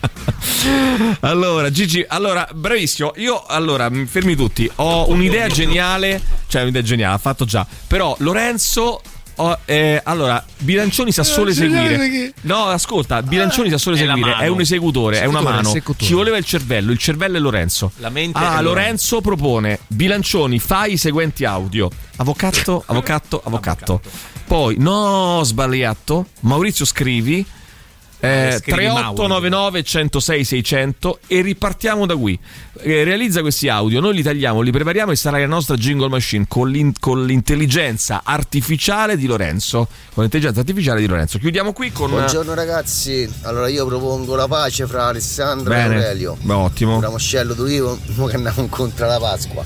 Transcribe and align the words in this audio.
Allora, 1.20 1.70
Gigi, 1.70 2.02
allora, 2.08 2.48
bravissimo. 2.50 3.12
Io, 3.16 3.44
allora, 3.44 3.90
mi 3.90 4.06
fermi 4.06 4.34
tutti. 4.34 4.70
Ho 4.76 5.10
un'idea 5.10 5.48
geniale, 5.48 6.22
cioè 6.46 6.62
un'idea 6.62 6.80
geniale, 6.80 7.16
ha 7.16 7.18
fatto 7.18 7.44
già. 7.44 7.66
Però 7.86 8.16
Lorenzo 8.20 9.02
ho- 9.36 9.58
eh, 9.64 10.00
allora, 10.04 10.44
Bilancioni 10.58 11.12
sa 11.12 11.22
solo 11.22 11.50
eseguire. 11.50 12.32
No, 12.42 12.64
ascolta, 12.66 13.22
Bilancioni 13.22 13.70
sa 13.70 13.78
solo 13.78 13.96
È 13.96 13.98
la 14.04 14.12
eseguire. 14.12 14.30
mano. 14.30 14.42
È 14.42 14.48
un 14.48 14.60
esecutore, 14.60 15.20
è 15.20 15.24
una 15.26 15.40
mano. 15.40 15.72
Ci 15.96 16.12
voleva 16.14 16.36
il 16.36 16.44
cervello. 16.44 16.92
Il 16.92 16.98
cervello 16.98 17.36
è 17.36 17.40
Lorenzo. 17.40 17.92
La 17.98 18.10
mente 18.10 18.38
Ah, 18.38 18.58
è 18.58 18.62
Lorenzo 18.62 19.20
propone: 19.20 19.80
Bilancioni, 19.86 20.58
fai 20.58 20.92
i 20.94 20.96
seguenti 20.96 21.44
audio: 21.44 21.90
avvocato, 22.16 22.82
avvocato, 22.86 23.40
avvocato. 23.44 24.00
Poi, 24.46 24.76
no, 24.78 25.40
sbagliato. 25.44 26.26
Maurizio 26.40 26.84
scrivi. 26.84 27.44
Eh, 28.24 28.50
scrivi 28.58 28.78
3899 28.78 29.82
106 29.82 30.44
600 30.44 31.18
e 31.26 31.40
ripartiamo 31.40 32.06
da 32.06 32.16
qui. 32.16 32.38
Eh, 32.80 33.04
realizza 33.04 33.40
questi 33.40 33.68
audio, 33.68 34.00
noi 34.00 34.14
li 34.14 34.22
tagliamo, 34.22 34.60
li 34.60 34.70
prepariamo 34.70 35.12
e 35.12 35.16
sarà 35.16 35.38
la 35.38 35.46
nostra 35.46 35.76
jingle 35.76 36.08
machine 36.08 36.46
con, 36.48 36.68
l'in- 36.70 36.92
con 36.98 37.24
l'intelligenza 37.24 38.22
artificiale 38.24 39.16
di 39.16 39.26
Lorenzo. 39.26 39.88
Con 40.12 40.22
l'intelligenza 40.22 40.60
artificiale 40.60 41.00
di 41.00 41.06
Lorenzo. 41.06 41.38
Chiudiamo 41.38 41.72
qui 41.72 41.92
con. 41.92 42.10
Buongiorno 42.10 42.54
ragazzi, 42.54 43.28
allora 43.42 43.68
io 43.68 43.86
propongo 43.86 44.34
la 44.34 44.48
pace 44.48 44.86
fra 44.86 45.06
Alessandro 45.06 45.70
Bene. 45.72 45.94
e 45.94 45.96
Aurelio. 45.98 46.36
Beh, 46.40 46.52
ottimo. 46.52 47.00
Ramoscello 47.00 47.54
d'ulivo, 47.54 47.98
mo 48.16 48.26
che 48.26 48.36
andiamo 48.36 48.62
incontro 48.62 49.04
alla 49.04 49.18
Pasqua. 49.18 49.64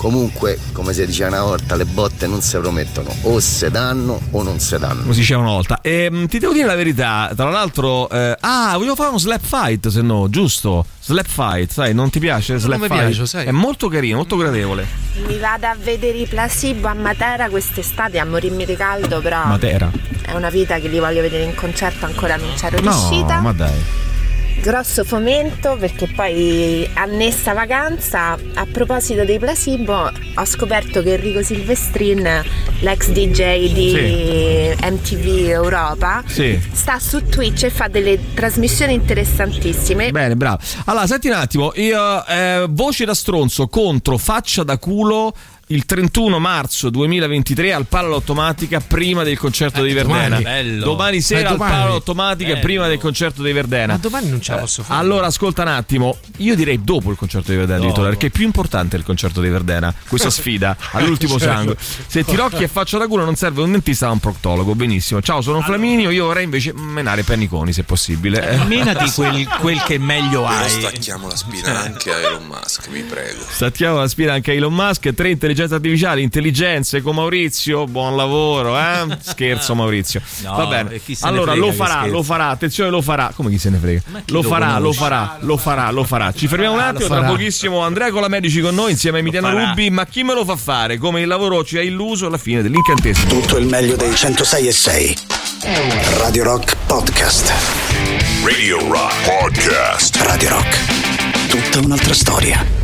Comunque, 0.00 0.58
come 0.72 0.94
si 0.94 1.04
diceva 1.04 1.28
una 1.28 1.42
volta, 1.42 1.76
le 1.76 1.84
botte 1.84 2.26
non 2.26 2.40
si 2.40 2.56
promettono, 2.56 3.14
o 3.24 3.38
se 3.38 3.70
danno 3.70 4.18
o 4.30 4.42
non 4.42 4.58
se 4.58 4.78
danno. 4.78 5.02
Come 5.02 5.12
si 5.12 5.20
diceva 5.20 5.42
una 5.42 5.50
volta. 5.50 5.80
Ehm, 5.82 6.26
ti 6.26 6.38
devo 6.38 6.54
dire 6.54 6.64
la 6.64 6.74
verità, 6.74 7.30
tra 7.36 7.50
l'altro. 7.50 8.08
eh, 8.08 8.34
ah, 8.40 8.72
volevo 8.78 8.94
fare 8.94 9.10
uno 9.10 9.18
slap 9.18 9.42
fight, 9.44 9.88
se 9.88 10.00
no, 10.00 10.30
giusto? 10.30 10.86
Slap 11.02 11.26
fight, 11.26 11.70
sai, 11.70 11.92
non 11.92 12.08
ti 12.08 12.18
piace? 12.18 12.56
Slap 12.56 12.80
mi 12.80 12.86
fight? 12.86 12.98
piace, 13.08 13.26
sai. 13.26 13.44
È 13.44 13.50
molto 13.50 13.88
carino, 13.88 14.16
molto 14.16 14.36
gradevole. 14.38 14.86
Mi 15.26 15.36
vado 15.38 15.66
a 15.66 15.76
vedere 15.78 16.16
i 16.16 16.26
placebo 16.26 16.88
a 16.88 16.94
Matera 16.94 17.50
quest'estate 17.50 18.18
a 18.18 18.24
morirmi 18.24 18.64
di 18.64 18.76
caldo, 18.76 19.20
però 19.20 19.44
Matera. 19.44 19.90
è 20.22 20.32
una 20.32 20.48
vita 20.48 20.78
che 20.78 20.88
li 20.88 20.98
voglio 20.98 21.20
vedere 21.20 21.42
in 21.44 21.54
concerto, 21.54 22.06
ancora 22.06 22.36
non 22.36 22.48
c'ero 22.56 22.80
No, 22.80 22.90
riuscita. 22.90 23.40
ma 23.40 23.52
dai. 23.52 24.08
Grosso 24.58 25.04
fomento 25.04 25.76
perché 25.78 26.06
poi 26.14 26.86
annessa 26.92 27.54
vacanza. 27.54 28.32
A 28.54 28.66
proposito 28.70 29.24
dei 29.24 29.38
placebo, 29.38 29.94
ho 30.34 30.44
scoperto 30.44 31.02
che 31.02 31.14
Enrico 31.14 31.42
Silvestrin, 31.42 32.42
l'ex 32.80 33.08
DJ 33.08 33.72
di 33.72 34.74
MTV 34.82 35.48
Europa, 35.48 36.22
Sì. 36.26 36.60
sta 36.72 36.98
su 36.98 37.24
Twitch 37.26 37.62
e 37.64 37.70
fa 37.70 37.88
delle 37.88 38.18
trasmissioni 38.34 38.92
interessantissime. 38.92 40.10
Bene, 40.10 40.36
bravo. 40.36 40.58
Allora, 40.84 41.06
senti 41.06 41.28
un 41.28 41.34
attimo, 41.34 41.72
io, 41.76 42.26
eh, 42.26 42.66
voce 42.68 43.06
da 43.06 43.14
stronzo 43.14 43.66
contro 43.68 44.18
faccia 44.18 44.62
da 44.62 44.76
culo 44.76 45.32
il 45.72 45.86
31 45.86 46.40
marzo 46.40 46.90
2023 46.90 47.72
al 47.72 47.86
Palo 47.86 48.14
Automatica 48.14 48.80
prima 48.80 49.22
del 49.22 49.38
concerto 49.38 49.82
dei 49.82 49.92
Verdena. 49.92 50.24
domani. 50.38 50.42
Bello. 50.42 50.84
Domani 50.84 51.20
sera 51.20 51.40
Eh, 51.40 51.44
al 51.44 51.56
domani. 51.56 51.72
Palo 51.72 51.92
Automatica 51.92 52.48
Bello. 52.50 52.60
prima 52.60 52.88
del 52.88 52.98
concerto 52.98 53.40
dei 53.42 53.52
Verdena. 53.52 53.92
Ma 53.92 53.98
domani 54.00 54.28
non 54.30 54.40
ce 54.40 54.50
la 54.52 54.58
posso 54.58 54.82
fare. 54.82 54.98
Allora, 55.00 55.26
ascolta 55.26 55.62
un 55.62 55.68
attimo. 55.68 56.18
Io 56.38 56.56
direi 56.56 56.82
dopo 56.82 57.12
il 57.12 57.16
concerto 57.16 57.52
di 57.52 57.56
Verdena, 57.56 57.78
addirittura, 57.78 58.08
perché 58.08 58.26
è 58.26 58.30
più 58.30 58.44
importante 58.44 58.96
il 58.96 59.04
concerto 59.04 59.40
di 59.40 59.48
Verdena. 59.48 59.94
Questa 60.08 60.28
sfida 60.30 60.76
all'ultimo 60.92 61.38
Certo. 61.38 61.54
sangue. 61.54 61.76
Se 61.78 62.24
ti 62.24 62.34
rocchi 62.34 62.64
e 62.64 62.68
faccio 62.68 62.98
da 62.98 63.06
culo, 63.06 63.24
non 63.24 63.36
serve 63.36 63.62
un 63.62 63.70
dentista, 63.70 64.06
ma 64.06 64.12
un 64.12 64.18
proctologo. 64.18 64.74
Benissimo. 64.74 65.22
Ciao, 65.22 65.40
sono 65.40 65.60
Flaminio. 65.62 66.10
Io 66.10 66.24
vorrei 66.26 66.44
invece 66.44 66.72
menare 66.74 67.22
penniconi, 67.22 67.72
se 67.72 67.84
possibile. 67.84 68.50
Eh. 68.60 68.64
Menati 68.64 69.08
quel, 69.12 69.46
quel 69.60 69.80
che 69.84 69.98
meglio 69.98 70.46
hai. 70.48 70.68
stacchiamo 70.68 71.28
la 71.28 71.36
spina 71.36 71.78
anche 71.80 72.12
a 72.12 72.18
Elon 72.18 72.44
Musk, 72.46 72.90
vi 72.90 73.02
prego. 73.02 73.44
Stacchiamo 73.48 73.98
la 73.98 74.08
spina 74.08 74.32
anche 74.32 74.50
a 74.50 74.54
Elon 74.54 74.74
Musk. 74.74 75.14
Tre 75.14 75.30
intelligenze 75.60 75.74
artificiali, 75.74 76.22
intelligenze 76.22 77.02
con 77.02 77.14
Maurizio. 77.14 77.86
Buon 77.86 78.16
lavoro, 78.16 78.78
eh? 78.78 79.18
Scherzo, 79.20 79.74
Maurizio. 79.74 80.20
No, 80.42 80.54
Va 80.56 80.66
bene. 80.66 81.00
Allora 81.20 81.52
frega 81.52 81.66
lo 81.66 81.72
farà, 81.72 81.90
scherzo. 81.92 82.10
lo 82.12 82.22
farà. 82.22 82.48
Attenzione, 82.48 82.90
lo 82.90 83.02
farà. 83.02 83.32
Come 83.34 83.50
chi 83.50 83.58
se 83.58 83.70
ne 83.70 83.78
frega? 83.78 84.02
Lo 84.26 84.42
farà, 84.42 84.78
lo 84.78 84.92
farà, 84.92 85.36
lo 85.40 85.56
farà, 85.56 85.90
lo 85.90 86.04
farà. 86.04 86.32
Ci 86.32 86.46
fermiamo 86.48 86.74
un 86.74 86.80
attimo. 86.80 87.08
Tra 87.08 87.22
pochissimo 87.22 87.80
Andrea 87.80 88.10
Colamedici 88.10 88.60
con 88.60 88.74
noi 88.74 88.92
insieme 88.92 89.18
a 89.18 89.20
Emiliano. 89.20 89.50
Rubbi. 89.50 89.90
Ma 89.90 90.06
chi 90.06 90.22
me 90.22 90.34
lo 90.34 90.44
fa 90.44 90.56
fare? 90.56 90.98
Come 90.98 91.20
il 91.20 91.26
lavoro 91.26 91.64
ci 91.64 91.76
ha 91.76 91.82
illuso 91.82 92.26
alla 92.26 92.38
fine 92.38 92.62
dell'incantesimo. 92.62 93.28
Tutto 93.28 93.56
il 93.56 93.66
meglio 93.66 93.96
dei 93.96 94.14
106 94.14 94.66
e 94.66 94.72
6. 94.72 95.16
Radio 96.18 96.44
Rock 96.44 96.76
Podcast. 96.86 97.52
Radio 98.44 98.78
Rock 98.88 99.24
Podcast. 99.24 100.16
Radio 100.22 100.48
Rock. 100.48 101.48
Tutta 101.48 101.84
un'altra 101.84 102.14
storia. 102.14 102.79